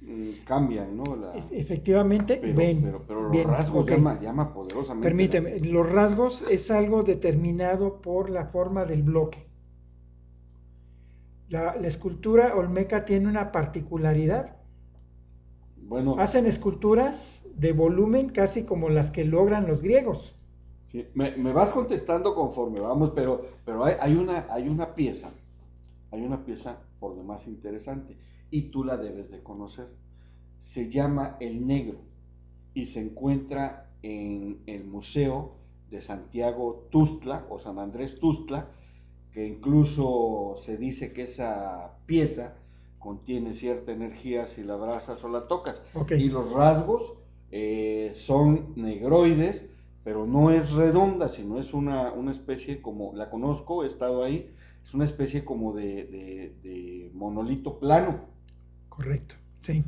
[0.00, 1.04] Mm, cambian, ¿no?
[1.50, 5.08] efectivamente, pero, pero, los rasgos llama, poderosamente.
[5.08, 9.48] Permíteme, los rasgos es algo determinado por la forma del bloque.
[11.48, 14.56] La, escultura olmeca tiene una particularidad.
[15.76, 20.34] Bueno, hacen esculturas de volumen casi como las que logran los griegos.
[20.86, 25.30] Sí, me, vas contestando conforme vamos, pero, pero hay, hay, una, hay una pieza,
[26.10, 28.16] hay una pieza por demás interesante
[28.50, 29.88] y tú la debes de conocer.
[30.60, 31.98] Se llama El Negro
[32.72, 35.56] y se encuentra en el Museo
[35.90, 38.68] de Santiago Tustla o San Andrés Tustla,
[39.32, 42.54] que incluso se dice que esa pieza
[42.98, 45.82] contiene cierta energía si la abrazas o la tocas.
[45.94, 46.12] Ok.
[46.12, 47.14] Y los rasgos
[47.50, 49.66] eh, son negroides,
[50.04, 54.54] pero no es redonda, sino es una, una especie como, la conozco, he estado ahí,
[54.82, 58.28] es una especie como de, de- de monolito plano,
[58.90, 59.84] Correcto, sí.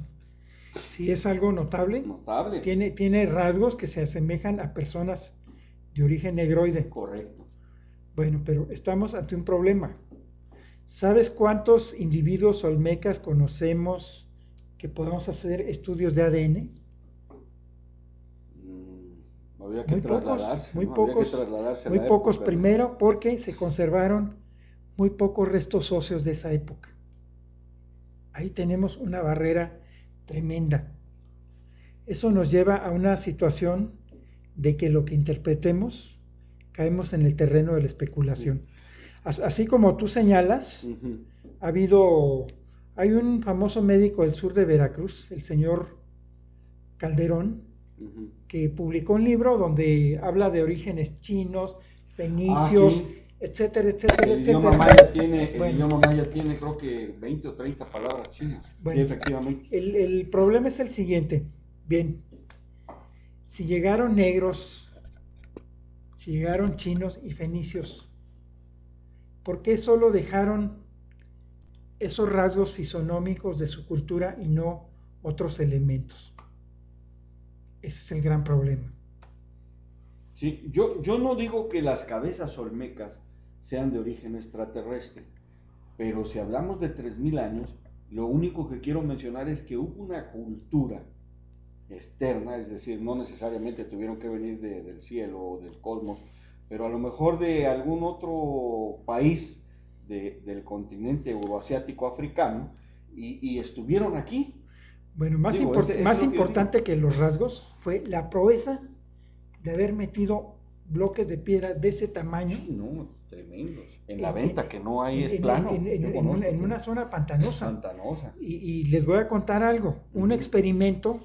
[0.85, 2.03] Sí, es algo notable.
[2.07, 2.61] notable.
[2.61, 5.37] Tiene, tiene rasgos que se asemejan a personas
[5.95, 6.89] de origen negroide.
[6.89, 7.47] Correcto.
[8.15, 9.97] Bueno, pero estamos ante un problema.
[10.87, 14.31] ¿Sabes cuántos individuos olmecas conocemos
[14.79, 16.80] que podamos hacer estudios de ADN?
[19.61, 20.43] Habría que Muy pocos,
[20.75, 21.35] muy pocos,
[21.89, 22.45] muy pocos época.
[22.45, 24.37] primero porque se conservaron
[24.97, 26.91] muy pocos restos óseos de esa época.
[28.33, 29.81] Ahí tenemos una barrera
[30.27, 30.93] tremenda.
[32.07, 33.93] Eso nos lleva a una situación
[34.57, 36.19] de que lo que interpretemos
[36.73, 38.63] caemos en el terreno de la especulación.
[39.25, 40.87] As- Así como tú señalas,
[41.61, 42.47] ha habido,
[42.97, 45.99] hay un famoso médico del sur de Veracruz, el señor
[46.97, 47.63] Calderón,
[48.49, 51.77] Que publicó un libro donde habla de orígenes chinos,
[52.15, 53.23] fenicios, Ah, sí.
[53.41, 54.73] etcétera, etcétera, El etcétera.
[54.73, 58.75] maya tiene, el idioma maya tiene creo que 20 o 30 palabras chinas.
[58.83, 59.01] Bueno.
[59.01, 59.69] Efectivamente.
[59.77, 61.47] El, el problema es el siguiente.
[61.87, 62.23] Bien,
[63.43, 64.89] si llegaron negros,
[66.17, 68.11] si llegaron chinos y fenicios,
[69.43, 70.79] ¿por qué solo dejaron
[71.99, 74.89] esos rasgos fisonómicos de su cultura y no
[75.23, 76.35] otros elementos?
[77.83, 78.93] Ese es el gran problema.
[80.35, 83.21] Sí, yo, yo no digo que las cabezas olmecas
[83.61, 85.25] sean de origen extraterrestre,
[85.97, 87.75] pero si hablamos de 3.000 años,
[88.11, 91.03] lo único que quiero mencionar es que hubo una cultura
[91.91, 96.19] externa, es decir, no necesariamente tuvieron que venir de- del cielo o del cosmos,
[96.69, 99.63] pero a lo mejor de algún otro país
[100.09, 102.73] de- del continente euroasiático africano
[103.15, 104.55] y, y estuvieron aquí.
[105.17, 108.81] Bueno, más, Digo, impor- ese- eso más importante que los rasgos fue la proeza
[109.63, 110.55] de haber metido
[110.89, 113.85] bloques de piedra de ese tamaño Sí, no, tremendos.
[114.09, 115.71] En la En- venta, que no hay en, es plano.
[115.73, 117.67] en- conozco, una, zona pantanosa.
[117.67, 118.35] Pantanosa.
[118.41, 121.21] Y, y les voy a contar algo, un experimento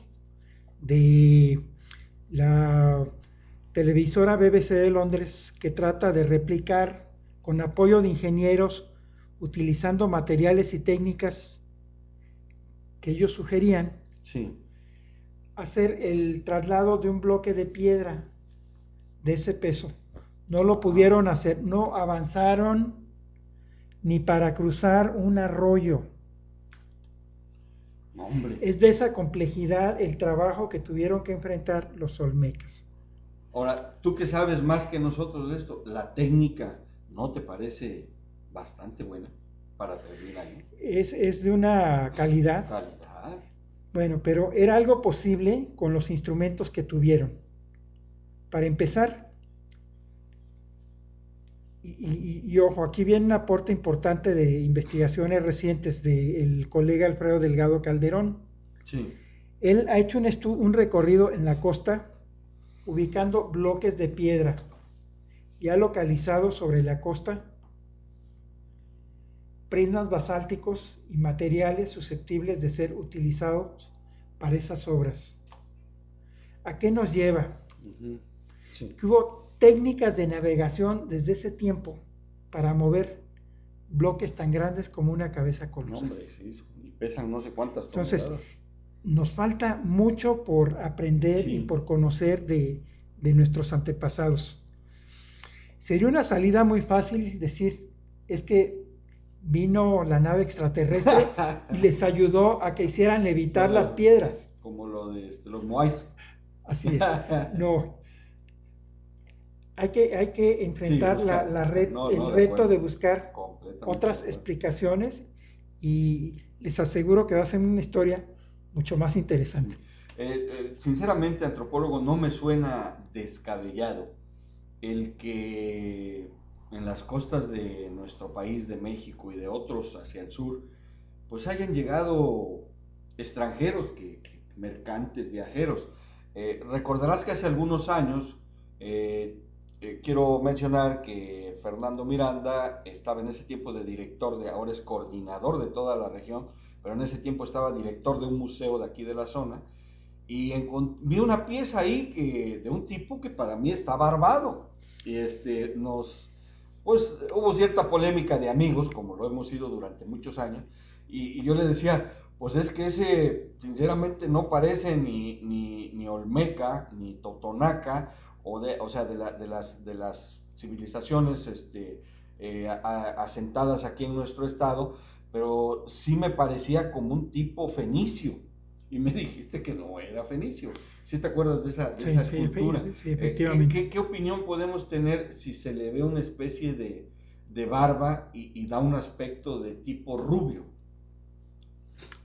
[0.82, 1.60] de
[2.30, 3.06] la
[3.74, 7.10] televisora BBC de Londres que trata de replicar
[7.42, 8.92] con apoyo de ingenieros
[9.40, 11.62] utilizando materiales y técnicas
[13.02, 14.54] que ellos sugerían Sí.
[15.56, 18.26] Hacer el traslado de un bloque de piedra
[19.24, 19.92] de ese peso.
[20.48, 22.94] No lo pudieron hacer, no avanzaron
[24.04, 26.04] ni para cruzar un arroyo.
[28.18, 28.58] Hombre.
[28.62, 32.86] Es de esa complejidad el trabajo que tuvieron que enfrentar los olmecas.
[33.54, 36.80] Ahora, tú que sabes más que nosotros de esto, la técnica,
[37.10, 38.10] ¿no te parece
[38.52, 39.30] bastante buena
[39.78, 40.64] para 3.000 años?
[40.80, 43.05] Es, es de una calidad, Calidad.
[43.96, 47.32] Bueno, pero era algo posible con los instrumentos que tuvieron.
[48.50, 49.32] Para empezar,
[51.82, 57.82] y, y- ojo, aquí viene un aporte importante de investigaciones recientes del colega Alfredo Delgado
[57.82, 58.40] Calderón.
[58.84, 59.14] Sí.
[59.62, 60.28] Él ha hecho un,
[60.60, 62.12] un recorrido en la costa
[62.86, 64.58] ubicando bloques de piedra
[65.58, 67.46] y ha localizado sobre la costa
[69.70, 73.92] prismas basálticos y materiales susceptibles de ser utilizados
[74.40, 75.38] para esas obras.
[76.64, 77.58] ¿A qué nos lleva?
[78.72, 78.90] Sí.
[79.00, 81.98] Que hubo técnicas de navegación desde ese tiempo
[82.52, 83.24] para mover
[83.90, 86.12] bloques tan grandes como una cabeza No, colosal.
[86.12, 86.52] hombre, sí,
[86.84, 88.48] y pesan no sé cuántas Entonces, toneladas.
[89.04, 91.56] nos falta mucho por aprender Sí.
[91.58, 92.82] y por conocer de,
[93.22, 94.62] de nuestros antepasados.
[95.78, 97.90] Sería una salida muy fácil decir,
[98.28, 98.85] es que
[99.46, 101.28] vino la nave extraterrestre
[101.72, 104.52] y les ayudó a que hicieran levitar las piedras.
[104.62, 106.08] Como lo de este, los Moais.
[106.64, 107.02] Así es.
[107.58, 108.04] No.
[109.78, 113.34] Hay que, hay que enfrentar Sí, la, la red, No, el de reto de buscar
[113.86, 115.28] otras explicaciones
[115.82, 118.26] y les aseguro que va a ser una historia
[118.74, 119.76] mucho más interesante.
[120.18, 124.14] Eh, eh, sinceramente, antropólogo, no me suena descabellado
[124.82, 126.30] el que
[126.72, 130.64] en las costas de nuestro país, de México y de otros hacia el sur,
[131.30, 132.66] pues hayan llegado
[133.18, 134.22] extranjeros, que,
[134.56, 135.88] mercantes, viajeros.
[136.34, 138.38] Eh, recordarás que hace algunos años,
[138.80, 139.42] eh,
[139.82, 144.82] eh, quiero mencionar que Fernando Miranda estaba en ese tiempo de director, de ahora es
[144.82, 146.48] coordinador de toda la región,
[146.82, 149.62] pero en ese tiempo estaba director de un museo de aquí de la zona,
[150.28, 150.54] y
[151.02, 154.70] vi una pieza ahí que, de un tipo que para mí está barbado.
[155.04, 156.35] Y este, nos,
[156.86, 160.64] pues hubo cierta polémica de amigos, como lo hemos sido durante muchos años,
[161.08, 166.90] Y, yo le decía, pues es que ese sinceramente no parece ni, ni, ni Olmeca,
[166.94, 168.12] ni Totonaca,
[168.44, 172.04] o, de, o sea, de, la, de, las, de las civilizaciones este,
[172.38, 174.98] eh, asentadas aquí en nuestro estado,
[175.32, 178.36] pero sí me parecía como un tipo fenicio.
[178.92, 180.72] Y me dijiste que no era fenicio.
[181.06, 182.84] ¿Sí te acuerdas de esa, de Sí, esa sí, escultura?
[182.96, 183.46] sí, Eh, efectivamente.
[183.46, 187.10] ¿qué, qué, qué opinión podemos tener si se le ve una especie de,
[187.50, 190.66] de barba y, y da un aspecto de tipo rubio?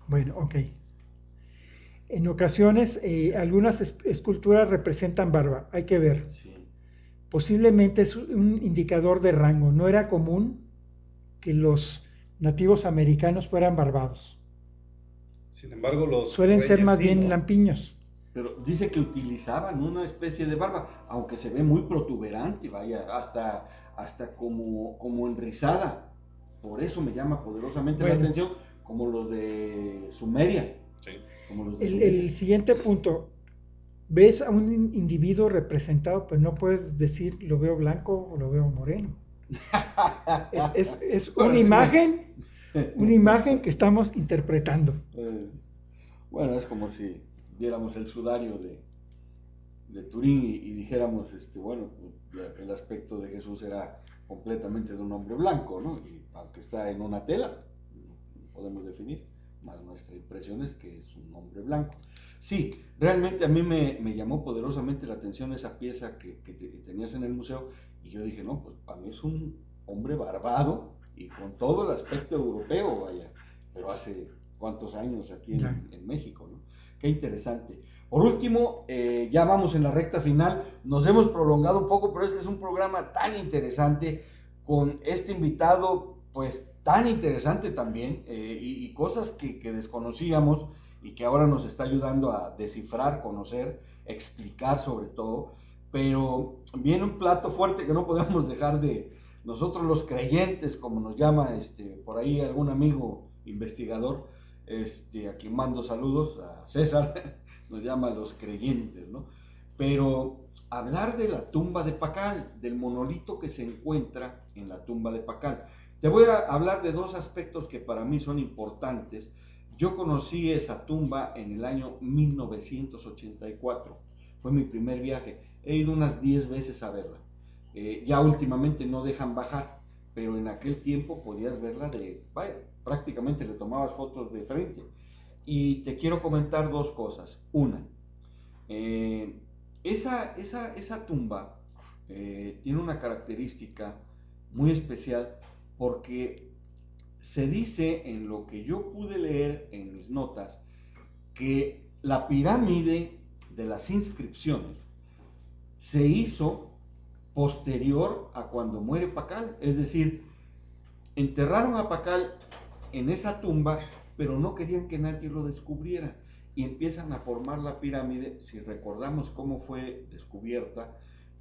[0.09, 0.57] Bueno, ok.
[2.11, 6.27] En ocasiones, eh, algunas es- esculturas representan barba, hay que ver.
[6.27, 6.55] Sí.
[7.31, 9.73] Posiblemente es un indicador de rango.
[9.73, 10.67] No era común
[11.41, 12.07] que los
[12.41, 14.41] nativos americanos fueran barbados.
[15.51, 17.29] Sin embargo, los Suelen ser más sí, bien ¿no?
[17.29, 18.00] lampiños.
[18.33, 23.69] Pero dice que utilizaban una especie de barba, aunque se ve muy protuberante, vaya, hasta,
[23.97, 26.13] hasta como, como enrizada.
[26.63, 28.51] Por eso me llama poderosamente la atención,
[28.85, 30.77] como los de Sumeria.
[31.05, 31.13] Sí.
[31.49, 32.09] Como los de El, Sumeria.
[32.23, 33.31] el siguiente punto.
[34.13, 38.51] Ves a un in- individuo representado, pues no puedes decir lo veo blanco o lo
[38.51, 39.09] veo moreno.
[40.53, 42.27] Es, es- es Bueno, una sí, imagen,
[42.97, 44.95] una imagen que estamos interpretando.
[45.15, 45.49] Eh,
[46.31, 47.21] bueno, es como si
[47.61, 48.81] viéramos el sudario de,
[49.89, 55.03] de Turín y, y dijéramos, este, bueno, pues, el aspecto de Jesús era completamente de
[55.03, 55.99] un hombre blanco, ¿no?
[55.99, 57.65] Y aunque está en una tela,
[57.95, 59.27] no podemos definir,
[59.63, 61.91] más nuestra impresión es que es un hombre blanco.
[62.39, 66.71] Sí, realmente a mí me, me llamó poderosamente la atención esa pieza que, que te-
[66.71, 67.71] que tenías en el museo
[68.03, 69.57] y yo dije, no, pues para mí es un
[69.87, 73.31] hombre barbado y con todo el aspecto europeo, vaya,
[73.75, 76.59] pero hace cuántos años aquí en, en México, ¿no?
[77.01, 77.81] Qué interesante.
[78.11, 82.27] Por último, eh, ya vamos en la recta final, nos hemos prolongado un poco, pero
[82.27, 84.25] es que es un programa tan interesante
[84.67, 90.67] con este invitado, pues tan interesante también, eh, y, cosas que, que desconocíamos
[91.03, 95.55] y que ahora nos está ayudando a descifrar, conocer, explicar sobre todo,
[95.91, 99.11] pero viene un plato fuerte que no podemos dejar de
[99.45, 104.29] nosotros los creyentes, como nos llama este, por ahí algún amigo investigador,
[104.71, 109.27] este, a quien mando saludos, a César, nos llama los creyentes, ¿no?
[109.77, 115.11] Pero hablar de la tumba de Pacal, del monolito que se encuentra en la tumba
[115.11, 115.67] de Pacal.
[116.01, 119.33] Te voy a hablar de dos aspectos que para mí son importantes.
[119.77, 123.99] Yo conocí esa tumba en el año 1984.
[124.43, 125.41] Fue mi primer viaje.
[125.65, 127.19] He ido unas 10 veces a verla.
[127.75, 129.81] Eh, ya últimamente no dejan bajar,
[130.15, 134.83] pero en aquel tiempo podías verla de, vaya, prácticamente le tomabas fotos de frente.
[135.45, 137.41] Y te quiero comentar dos cosas.
[137.53, 137.85] Una,
[138.69, 139.41] eh,
[139.83, 141.59] esa, esa, esa tumba
[142.09, 143.97] eh, tiene una característica
[144.53, 145.37] muy especial
[145.79, 146.51] porque
[147.21, 150.59] se dice en lo que yo pude leer en mis notas
[151.35, 153.19] que la pirámide
[153.57, 154.83] de las inscripciones
[155.79, 156.71] se hizo
[157.35, 160.25] posterior a cuando muere Pacal, es decir,
[161.17, 162.35] enterraron a Pacal
[162.93, 163.79] en esa tumba,
[164.17, 166.17] pero no querían que nadie lo descubriera
[166.55, 168.39] y empiezan a formar la pirámide.
[168.41, 170.93] Si recordamos cómo fue descubierta,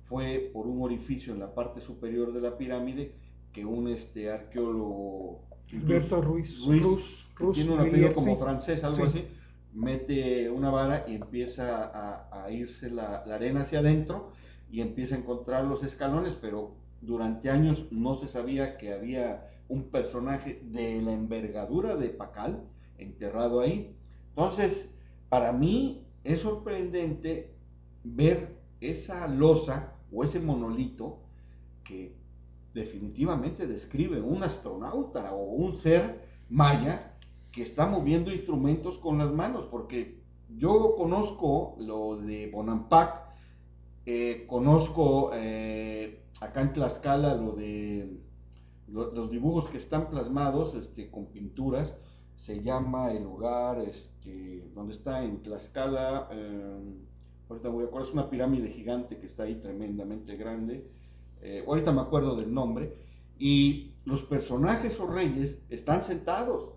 [0.04, 3.16] fue por un orificio en la parte superior de la pirámide
[3.52, 8.38] que un este arqueólogo Alberto Ruiz, Ruiz, Rus tiene un apellido como sí.
[8.38, 9.04] francés, algo Sí.
[9.06, 9.28] así,
[9.72, 14.32] mete una vara y empieza a, a irse la, la arena hacia adentro
[14.70, 19.90] y empieza a encontrar los escalones, pero durante años no se sabía que había un
[19.90, 22.64] personaje de la envergadura de Pacal
[22.98, 23.96] enterrado ahí.
[24.30, 24.96] Entonces,
[25.30, 27.54] para mí es sorprendente
[28.04, 31.20] ver esa losa o ese monolito
[31.84, 32.16] que
[32.74, 37.16] definitivamente describe un astronauta o un ser maya
[37.52, 40.20] que está moviendo instrumentos con las manos, porque
[40.56, 43.24] yo conozco lo de Bonampak,
[44.06, 48.19] eh, conozco eh, acá en Tlaxcala lo de
[48.92, 51.98] los dibujos que están plasmados este, con pinturas,
[52.36, 56.96] se llama el lugar este, donde está en Tlaxcala, eh,
[57.50, 60.90] ahorita me voy a acordar, es una pirámide gigante que está ahí tremendamente grande,
[61.42, 62.94] eh, ahorita me acuerdo del nombre,
[63.38, 66.74] y los personajes o reyes están sentados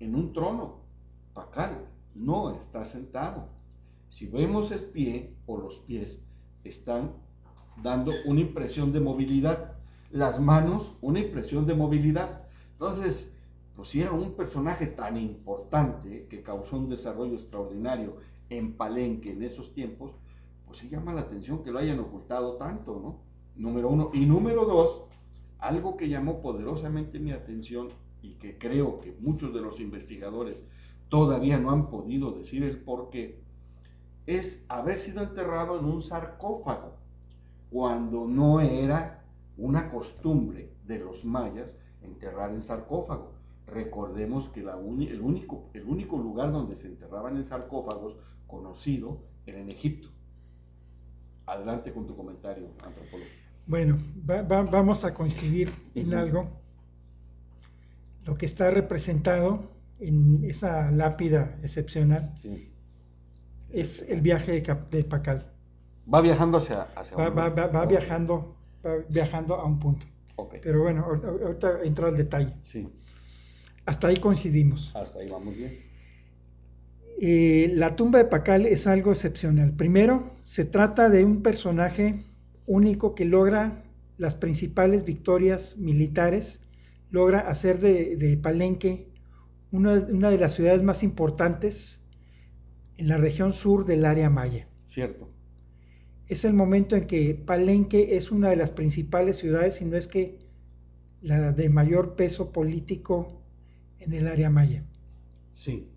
[0.00, 0.80] en un trono.
[1.34, 3.48] Pacal no está sentado.
[4.08, 6.22] Si vemos el pie o los pies,
[6.64, 7.12] están
[7.82, 9.67] dando una impresión de movilidad.
[10.10, 12.46] Las manos, una impresión de movilidad.
[12.72, 13.32] Entonces,
[13.82, 18.16] si era un personaje tan importante que causó un desarrollo extraordinario
[18.50, 20.12] en Palenque en esos tiempos,
[20.66, 23.20] pues sí llama la atención que lo hayan ocultado tanto, ¿no?
[23.54, 24.10] Número uno.
[24.12, 25.02] Y número dos,
[25.58, 27.90] algo que llamó poderosamente mi atención
[28.22, 30.62] y que creo que muchos de los investigadores
[31.08, 33.40] todavía no han podido decir el por qué,
[34.26, 36.96] es haber sido enterrado en un sarcófago,
[37.70, 39.17] cuando no era
[39.58, 43.32] una costumbre de los mayas enterrar en sarcófago.
[43.66, 48.16] Recordemos que la el, único, el único lugar donde se enterraban en sarcófagos
[48.46, 50.08] conocido era en Egipto.
[51.46, 53.30] Adelante con tu comentario, antropólogo.
[53.66, 56.48] Bueno, vamos a coincidir en algo.
[58.24, 59.70] Lo que está representado
[60.00, 62.32] en esa lápida excepcional
[63.70, 65.50] es el viaje de, Pacal.
[66.12, 68.56] Va viajando hacia, hacia va, viajando,
[69.08, 70.06] viajando a un punto.
[70.62, 72.54] Pero bueno, ahorita entro al detalle.
[72.62, 72.88] Sí.
[73.86, 74.94] Hasta ahí coincidimos.
[74.94, 75.88] Hasta ahí vamos bien.
[77.20, 79.72] Eh, la tumba de Pacal es algo excepcional.
[79.72, 82.22] Primero, se trata de un personaje
[82.66, 83.82] único que logra
[84.18, 86.60] las principales victorias militares,
[87.10, 89.08] logra hacer de, Palenque
[89.72, 92.04] una, una, de las ciudades más importantes
[92.96, 94.68] en la región sur del área maya.
[94.86, 95.28] Cierto.
[96.28, 100.06] Es el momento en que Palenque es una de las principales ciudades, y no es
[100.06, 100.38] que
[101.22, 103.40] la de mayor peso político
[103.98, 104.84] en el área maya.
[105.52, 105.88] Sí.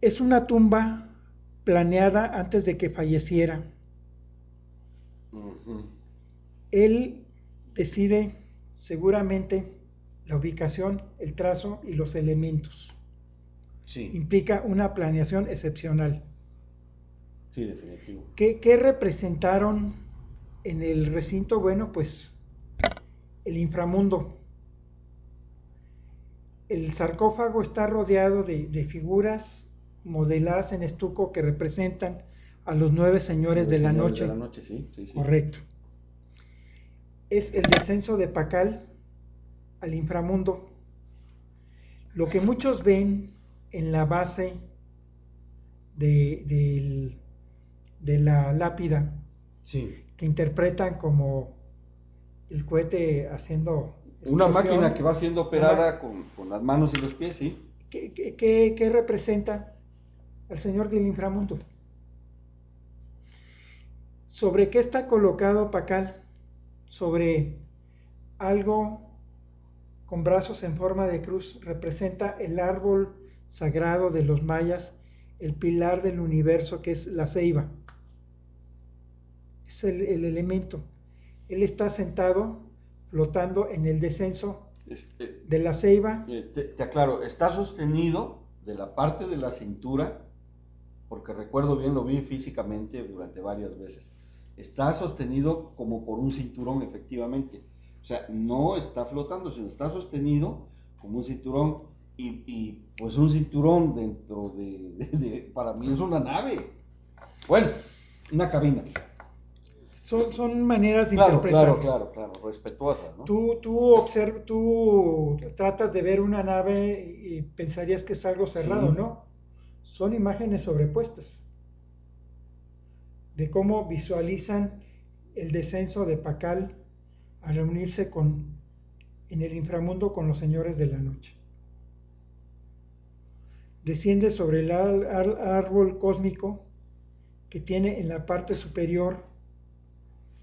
[0.00, 1.08] Es una tumba
[1.64, 3.64] planeada antes de que falleciera.
[6.70, 7.24] Él
[7.74, 8.36] decide
[8.78, 9.72] seguramente
[10.26, 12.94] la ubicación, el trazo y los elementos.
[13.84, 14.10] Sí.
[14.14, 16.22] Implica una planeación excepcional.
[17.54, 18.24] Sí, definitivo.
[18.34, 19.94] ¿Qué, ¿Qué, representaron
[20.64, 21.60] en el recinto?
[21.60, 22.34] Bueno, pues
[23.44, 24.40] el inframundo.
[26.68, 29.70] El sarcófago está rodeado de, de figuras
[30.02, 32.22] modeladas en estuco que representan
[32.64, 34.28] a los nueve señores, de, la noche.
[35.14, 35.58] Correcto.
[37.30, 38.86] Es el descenso de Pacal
[39.80, 40.70] al inframundo.
[42.14, 43.34] Lo que muchos ven
[43.72, 44.54] en la base
[45.96, 47.18] de,
[48.04, 49.12] de la lápida,
[49.70, 51.54] que interpretan como
[52.50, 53.96] el cohete haciendo...
[54.26, 57.58] Una máquina que va siendo operada con, las manos y los pies, ¿sí?
[57.90, 59.74] ¿Qué, qué, qué representa?
[60.50, 61.58] al Señor del inframundo.
[64.26, 66.22] ¿Sobre qué está colocado Pacal?
[66.86, 67.56] Sobre
[68.38, 69.00] algo
[70.06, 71.60] con brazos en forma de cruz.
[71.62, 73.14] Representa el árbol
[73.48, 74.94] sagrado de los mayas,
[75.38, 77.68] el pilar del universo que es la ceiba.
[79.74, 80.84] Es el, elemento.
[81.48, 82.60] Él está sentado,
[83.10, 86.24] flotando en el descenso este, de la ceiba.
[86.28, 90.24] Eh, te aclaro, está sostenido de la parte de la cintura
[91.14, 94.10] porque recuerdo bien, lo vi físicamente durante varias veces.
[94.56, 97.62] Está sostenido como por un cinturón, efectivamente.
[98.02, 100.66] O sea, no está flotando, sino está sostenido
[100.98, 101.94] como un cinturón.
[102.16, 106.56] Y, pues un cinturón dentro de, para mí es una nave.
[107.46, 107.68] Bueno,
[108.32, 108.82] una cabina.
[110.04, 111.64] Son, son maneras de claro, interpretar.
[111.64, 113.16] Claro, claro, claro, respetuosas.
[113.16, 113.24] ¿no?
[113.24, 114.04] Tú, tú,
[114.44, 119.24] tú tratas de ver una nave y pensarías que es algo cerrado, ¿no?
[119.82, 121.42] son imágenes sobrepuestas
[123.34, 124.82] de cómo visualizan
[125.36, 126.76] el descenso de Pacal
[127.40, 128.58] a reunirse con,
[129.30, 131.34] en el inframundo con los señores de la noche.
[133.86, 136.62] Desciende sobre el árbol cósmico
[137.48, 139.32] que tiene en la parte superior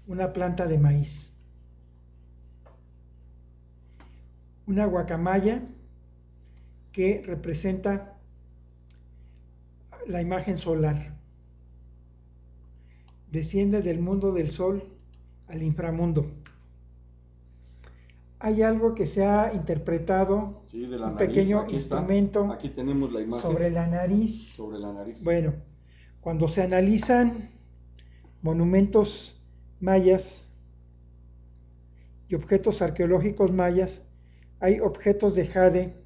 [0.06, 1.32] una planta de maíz.
[4.66, 5.62] Una guacamaya
[6.92, 8.18] que representa
[10.06, 11.14] la imagen solar.
[13.30, 14.84] Desciende del mundo del sol
[15.48, 16.30] al inframundo.
[18.38, 23.42] Hay algo que se ha interpretado, un pequeño instrumento Aquí tenemos la imagen.
[23.42, 24.54] sobre la nariz.
[24.54, 25.22] Sobre la nariz.
[25.22, 25.54] Bueno,
[26.20, 27.48] cuando se analizan
[28.42, 29.41] monumentos
[29.82, 30.46] mayas
[32.28, 34.02] y objetos arqueológicos mayas,
[34.60, 36.02] hay objetos de jade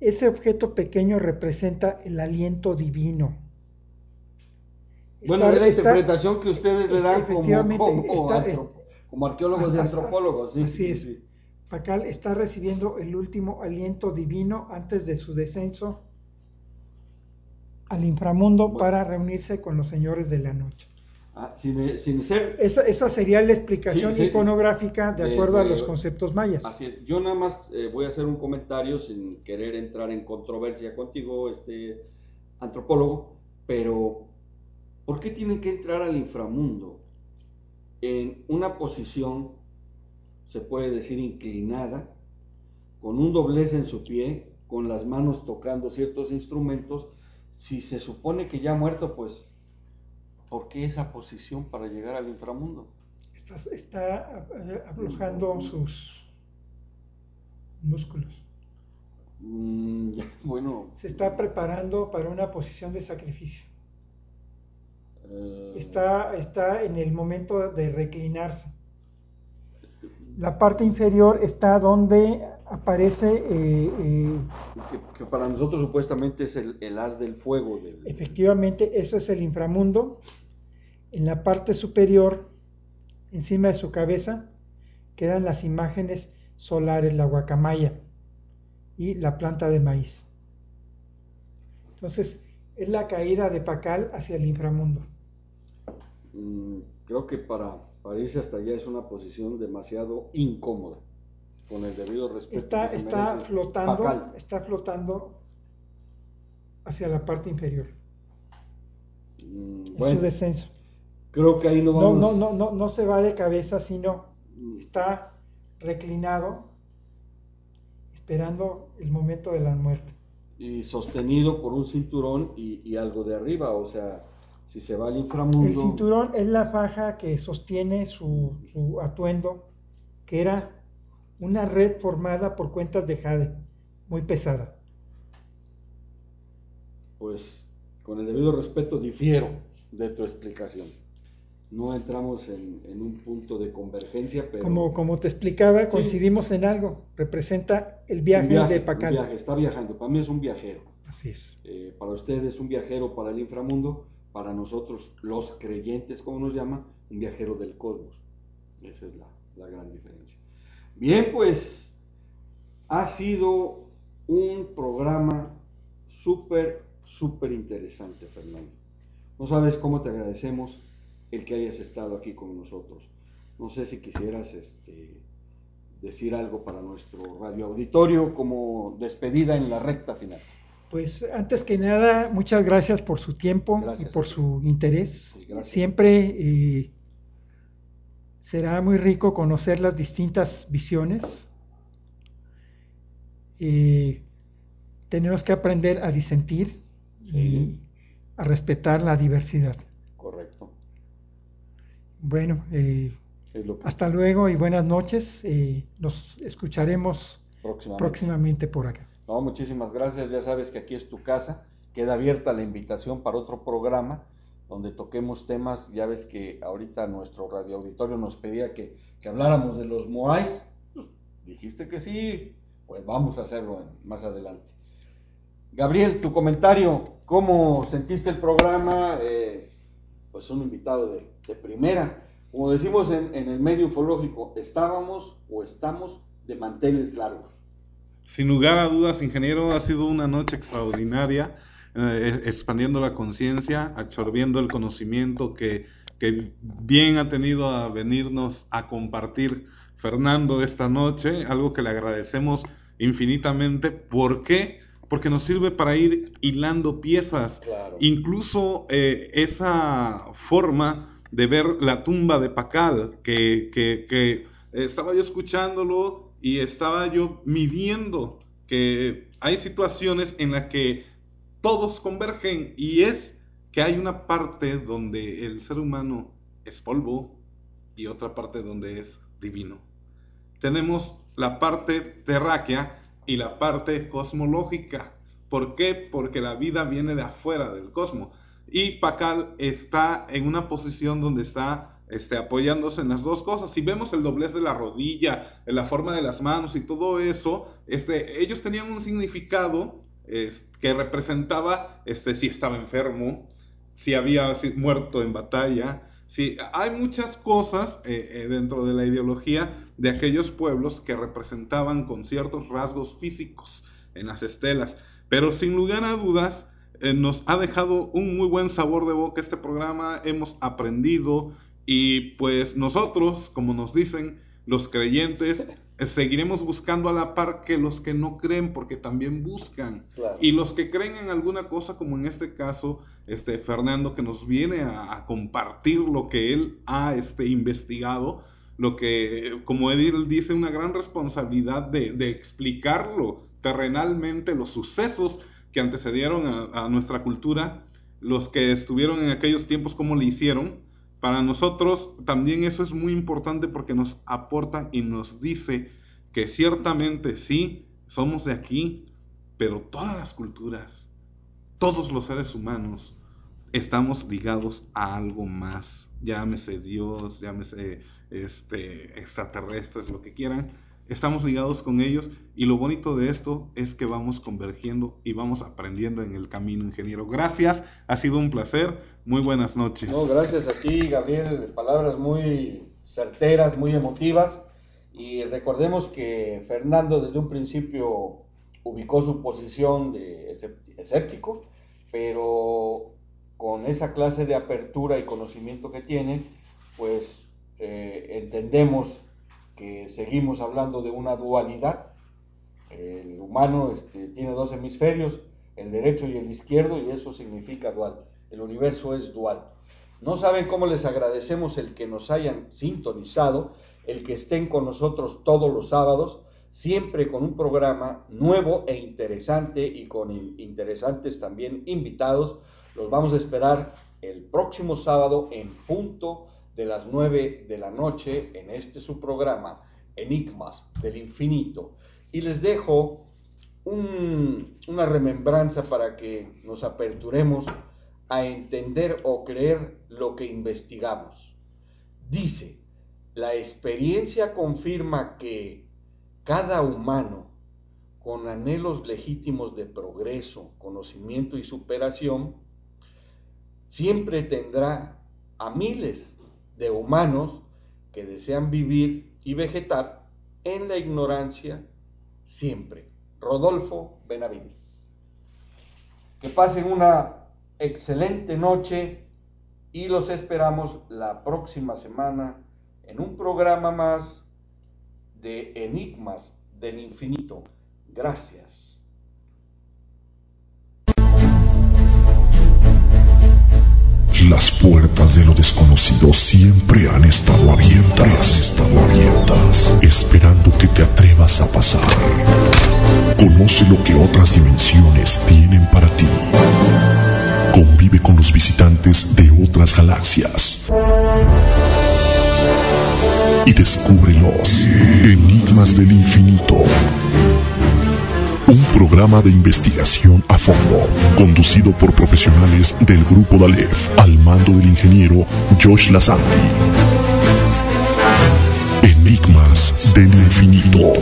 [0.00, 3.36] ese objeto pequeño representa el aliento divino.
[5.26, 10.52] bueno, es la interpretación que ustedes le dan como, arqueólogos y antropólogos.
[10.52, 11.08] Sí, así es.
[11.68, 16.02] Pacal está recibiendo el último aliento divino antes de su descenso
[17.88, 20.88] al inframundo para reunirse con los señores de la noche.
[21.38, 22.56] Ah, sin, ser...
[22.58, 26.64] Esa, sería la explicación iconográfica de acuerdo a los conceptos mayas.
[26.64, 27.04] Así es.
[27.04, 31.50] Yo nada más eh, voy a hacer un comentario sin querer entrar en controversia contigo,
[31.50, 32.02] este
[32.58, 33.36] antropólogo,
[33.66, 34.28] pero
[35.04, 37.00] ¿por qué tienen que entrar al inframundo
[38.00, 39.50] en una posición
[40.46, 42.08] se puede decir inclinada,
[43.02, 47.08] con un doblez en su pie, con las manos tocando ciertos instrumentos,
[47.56, 49.50] si se supone que ya ha muerto, pues,
[50.48, 52.86] ¿por qué esa posición para llegar al inframundo?
[53.34, 56.26] Está, está eh, aflojando sus
[57.82, 58.42] músculos.
[59.40, 63.64] Mm, ya, bueno, Se está preparando para una posición de sacrificio.
[65.24, 68.72] eh, Está, está en el momento de reclinarse.
[70.36, 74.40] La parte inferior está donde aparece eh, eh,
[74.90, 77.78] que, que para nosotros supuestamente es el, el haz del fuego.
[77.78, 80.18] Del, Efectivamente, eso es el inframundo.
[81.12, 82.48] En la parte superior,
[83.32, 84.50] encima de su cabeza,
[85.14, 88.00] quedan las imágenes solares, la guacamaya
[88.96, 90.24] y la planta de maíz.
[91.94, 92.42] Entonces,
[92.76, 95.00] es la caída de Pacal hacia el inframundo.
[96.34, 100.98] Mm, creo que para, para irse hasta allá es una posición demasiado incómoda,
[101.68, 102.56] con el debido respeto.
[102.56, 104.32] Está, está flotando, Pacal.
[104.34, 105.42] está flotando
[106.84, 107.86] hacia la parte inferior.
[109.38, 110.68] Mm, en su descenso.
[111.30, 112.18] creo que ahí no No, vamos.
[112.18, 115.34] no, no, no, no se va de cabeza, sino Mm, está
[115.80, 116.64] reclinado
[118.12, 120.14] esperando el momento de la muerte.
[120.58, 124.24] Y sostenido por un cinturón y, y algo de arriba, o sea,
[124.64, 125.66] si se va al inframundo.
[125.66, 129.70] El cinturón es la faja que sostiene su, su atuendo,
[130.24, 130.75] que era
[131.40, 133.54] una red formada por cuentas de jade,
[134.08, 134.74] muy pesada.
[137.18, 137.66] Pues
[138.02, 139.48] con el debido respeto difiero
[139.92, 140.86] de tu explicación.
[141.70, 145.88] No entramos en, en un punto de convergencia, pero Como, como te explicaba, Sí.
[145.90, 147.06] coincidimos en algo.
[147.16, 149.12] Representa el un viaje, de un Pacal.
[149.14, 149.98] viaje, está viajando.
[149.98, 150.80] Para mí es un viajero.
[151.06, 151.58] Así es.
[151.64, 156.54] Eh, para ustedes es un viajero para el inframundo, para nosotros los creyentes, como nos
[156.54, 158.14] llaman, un viajero del cosmos.
[158.82, 159.26] Esa es la,
[159.56, 160.38] la gran diferencia.
[160.96, 161.94] Bien, pues
[162.88, 163.86] ha sido
[164.26, 165.54] un programa
[166.08, 168.72] súper, súper interesante, Fernando.
[169.38, 170.82] No sabes cómo te agradecemos
[171.30, 173.08] el que hayas estado aquí con nosotros.
[173.58, 175.10] No sé si quisieras este,
[176.00, 180.40] decir algo para nuestro radio auditorio como despedida en la recta final.
[180.90, 185.36] Pues antes que nada, muchas gracias por su tiempo Gracias, y por su interés.
[185.36, 185.46] Sí.
[185.62, 186.90] Siempre eh,
[188.46, 191.48] será muy rico conocer las distintas visiones.
[193.58, 194.22] Eh,
[195.08, 196.80] tenemos que aprender a disentir
[197.24, 197.36] Sí.
[197.36, 197.80] y
[198.36, 199.74] a respetar la diversidad.
[200.16, 200.70] Correcto.
[202.22, 203.12] Bueno, eh,
[203.82, 205.40] hasta luego y buenas noches.
[205.42, 207.98] Eh, nos escucharemos próximamente.
[208.04, 209.04] próximamente por acá.
[209.26, 210.30] No, muchísimas gracias.
[210.30, 211.64] Ya sabes que aquí es tu casa.
[211.92, 214.22] Queda abierta la invitación para otro programa
[214.68, 215.88] donde toquemos temas.
[215.92, 220.66] Ya ves que ahorita nuestro radio auditorio nos pedía que, que habláramos de los Moais.
[221.44, 222.54] Dijiste que sí.
[222.86, 224.62] Pues vamos a hacerlo más adelante.
[225.72, 227.04] Gabriel, tu comentario.
[227.24, 229.18] ¿Cómo sentiste el programa?
[229.20, 229.68] Eh,
[230.30, 232.22] pues un invitado de, de primera.
[232.52, 237.50] Como decimos en, en el medio ufológico, estábamos o estamos de manteles largos.
[238.24, 241.54] Sin lugar a dudas, ingeniero, ha sido una noche extraordinaria,
[241.96, 245.86] eh, expandiendo la conciencia, absorbiendo el conocimiento que,
[246.18, 249.66] que bien ha tenido a venirnos a compartir
[249.96, 252.62] Fernando esta noche, algo que le agradecemos
[252.98, 253.90] infinitamente.
[253.90, 254.80] ¿Por qué?
[255.08, 257.60] Porque nos sirve para ir hilando piezas.
[257.60, 257.96] Claro.
[258.00, 265.20] Incluso eh, esa forma de ver la tumba de Pacal, que, que- que, estaba yo
[265.20, 271.06] escuchándolo y estaba yo midiendo que hay situaciones en las que
[271.66, 273.34] todos convergen y es
[273.72, 276.30] que hay una parte donde el ser humano
[276.64, 277.40] es polvo
[277.96, 279.78] y otra parte donde es divino.
[280.60, 285.12] Tenemos la parte terráquea y la parte cosmológica.
[285.48, 285.96] ¿Por qué?
[285.96, 288.28] Porque la vida viene de afuera del cosmos.
[288.68, 293.72] Y Pacal está en una posición donde está este, apoyándose en las dos cosas.
[293.72, 297.18] Si vemos el doblez de la rodilla, en la forma de las manos y todo
[297.18, 303.50] eso, este, ellos tenían un significado que representaba este, si estaba enfermo,
[303.94, 306.02] si había muerto en batalla.
[306.26, 312.04] Si, hay muchas cosas eh, eh, dentro de la ideología de aquellos pueblos que representaban
[312.04, 313.84] con ciertos rasgos físicos
[314.14, 314.96] en las estelas.
[315.28, 316.66] Pero sin lugar a dudas,
[317.00, 321.52] eh, nos ha dejado un muy buen sabor de boca este programa, hemos aprendido
[321.84, 325.68] y pues nosotros, como nos dicen los creyentes,
[326.04, 330.04] seguiremos buscando a la par que los que no creen porque también buscan.
[330.14, 330.36] Claro.
[330.40, 334.46] Y los que creen en alguna cosa, como en este caso, este Fernando, que nos
[334.46, 338.42] viene a, a compartir lo que él ha este, investigado,
[338.78, 345.40] lo que, como él dice, una gran responsabilidad de, de explicarlo terrenalmente, los sucesos
[345.72, 347.84] que antecedieron a, a, nuestra cultura,
[348.20, 350.76] los que estuvieron en aquellos tiempos, cómo le hicieron.
[351.20, 355.90] Para nosotros también eso es muy importante porque nos aporta y nos dice
[356.32, 359.06] que ciertamente sí, somos de aquí,
[359.56, 361.08] pero todas las culturas,
[361.78, 363.16] todos los seres humanos,
[363.72, 366.08] estamos ligados a algo más.
[366.22, 370.70] Llámese Dios, llámese este, extraterrestres, lo que quieran.
[371.08, 375.62] Estamos ligados con ellos y lo bonito de esto es que vamos convergiendo y vamos
[375.62, 377.26] aprendiendo en el camino, ingeniero.
[377.26, 378.98] Gracias, ha sido un placer.
[379.24, 380.10] Muy buenas noches.
[380.10, 381.70] No, gracias a ti, Gabriel.
[381.76, 384.60] Palabras muy certeras, muy emotivas.
[385.12, 388.38] Y recordemos que Fernando desde un principio
[388.82, 390.58] ubicó su posición de
[390.96, 391.62] escéptico,
[392.10, 393.12] pero
[393.56, 396.42] con esa clase de apertura y conocimiento que tiene,
[396.96, 397.46] pues
[397.78, 399.20] eh, entendemos
[399.76, 402.06] que seguimos hablando de una dualidad.
[402.90, 405.40] El humano este, tiene dos hemisferios,
[405.76, 408.16] el derecho y el izquierdo, y eso significa dual.
[408.50, 409.64] El universo es dual.
[410.20, 413.72] No saben cómo les agradecemos el que nos hayan sintonizado,
[414.06, 416.40] el que estén con nosotros todos los sábados,
[416.70, 422.58] siempre con un programa nuevo e interesante y con interesantes también invitados.
[422.94, 426.46] Los vamos a esperar el próximo sábado en punto
[426.76, 429.82] de las 9 de la noche en este su programa,
[430.14, 431.96] Enigmas del Infinito.
[432.30, 433.26] Y les dejo
[433.84, 437.66] una remembranza para que nos aperturemos
[438.28, 441.54] a entender o creer lo que investigamos.
[442.28, 442.80] Dice,
[443.34, 445.86] la experiencia confirma que
[446.42, 447.46] cada humano
[448.18, 452.56] con anhelos legítimos de progreso, conocimiento y superación,
[453.88, 455.22] siempre tendrá
[455.58, 456.35] a miles
[456.76, 457.62] de humanos
[458.12, 460.26] que desean vivir y vegetar
[460.64, 461.84] en la ignorancia
[462.44, 463.10] siempre.
[463.40, 465.04] Rodolfo Benavides.
[466.40, 467.46] Que pasen una
[467.78, 469.24] excelente noche
[469.92, 472.56] y los esperamos la próxima semana
[473.04, 474.44] en un programa más
[475.40, 477.62] de Enigmas del Infinito.
[478.08, 478.95] Gracias.
[484.48, 488.72] Las puertas de lo desconocido siempre han estado abiertas,
[490.02, 492.06] esperando que te atrevas a pasar.
[493.38, 496.28] Conoce lo que otras dimensiones tienen para ti.
[497.72, 500.92] Convive con los visitantes de otras galaxias.
[503.66, 504.84] Y descubre los
[505.24, 506.84] enigmas del infinito
[508.68, 511.04] un programa de investigación a fondo,
[511.36, 515.46] conducido por profesionales del Grupo Dalef, al mando del ingeniero
[515.80, 516.42] Josh Lassanti.
[519.02, 521.12] Enigmas del Infinito.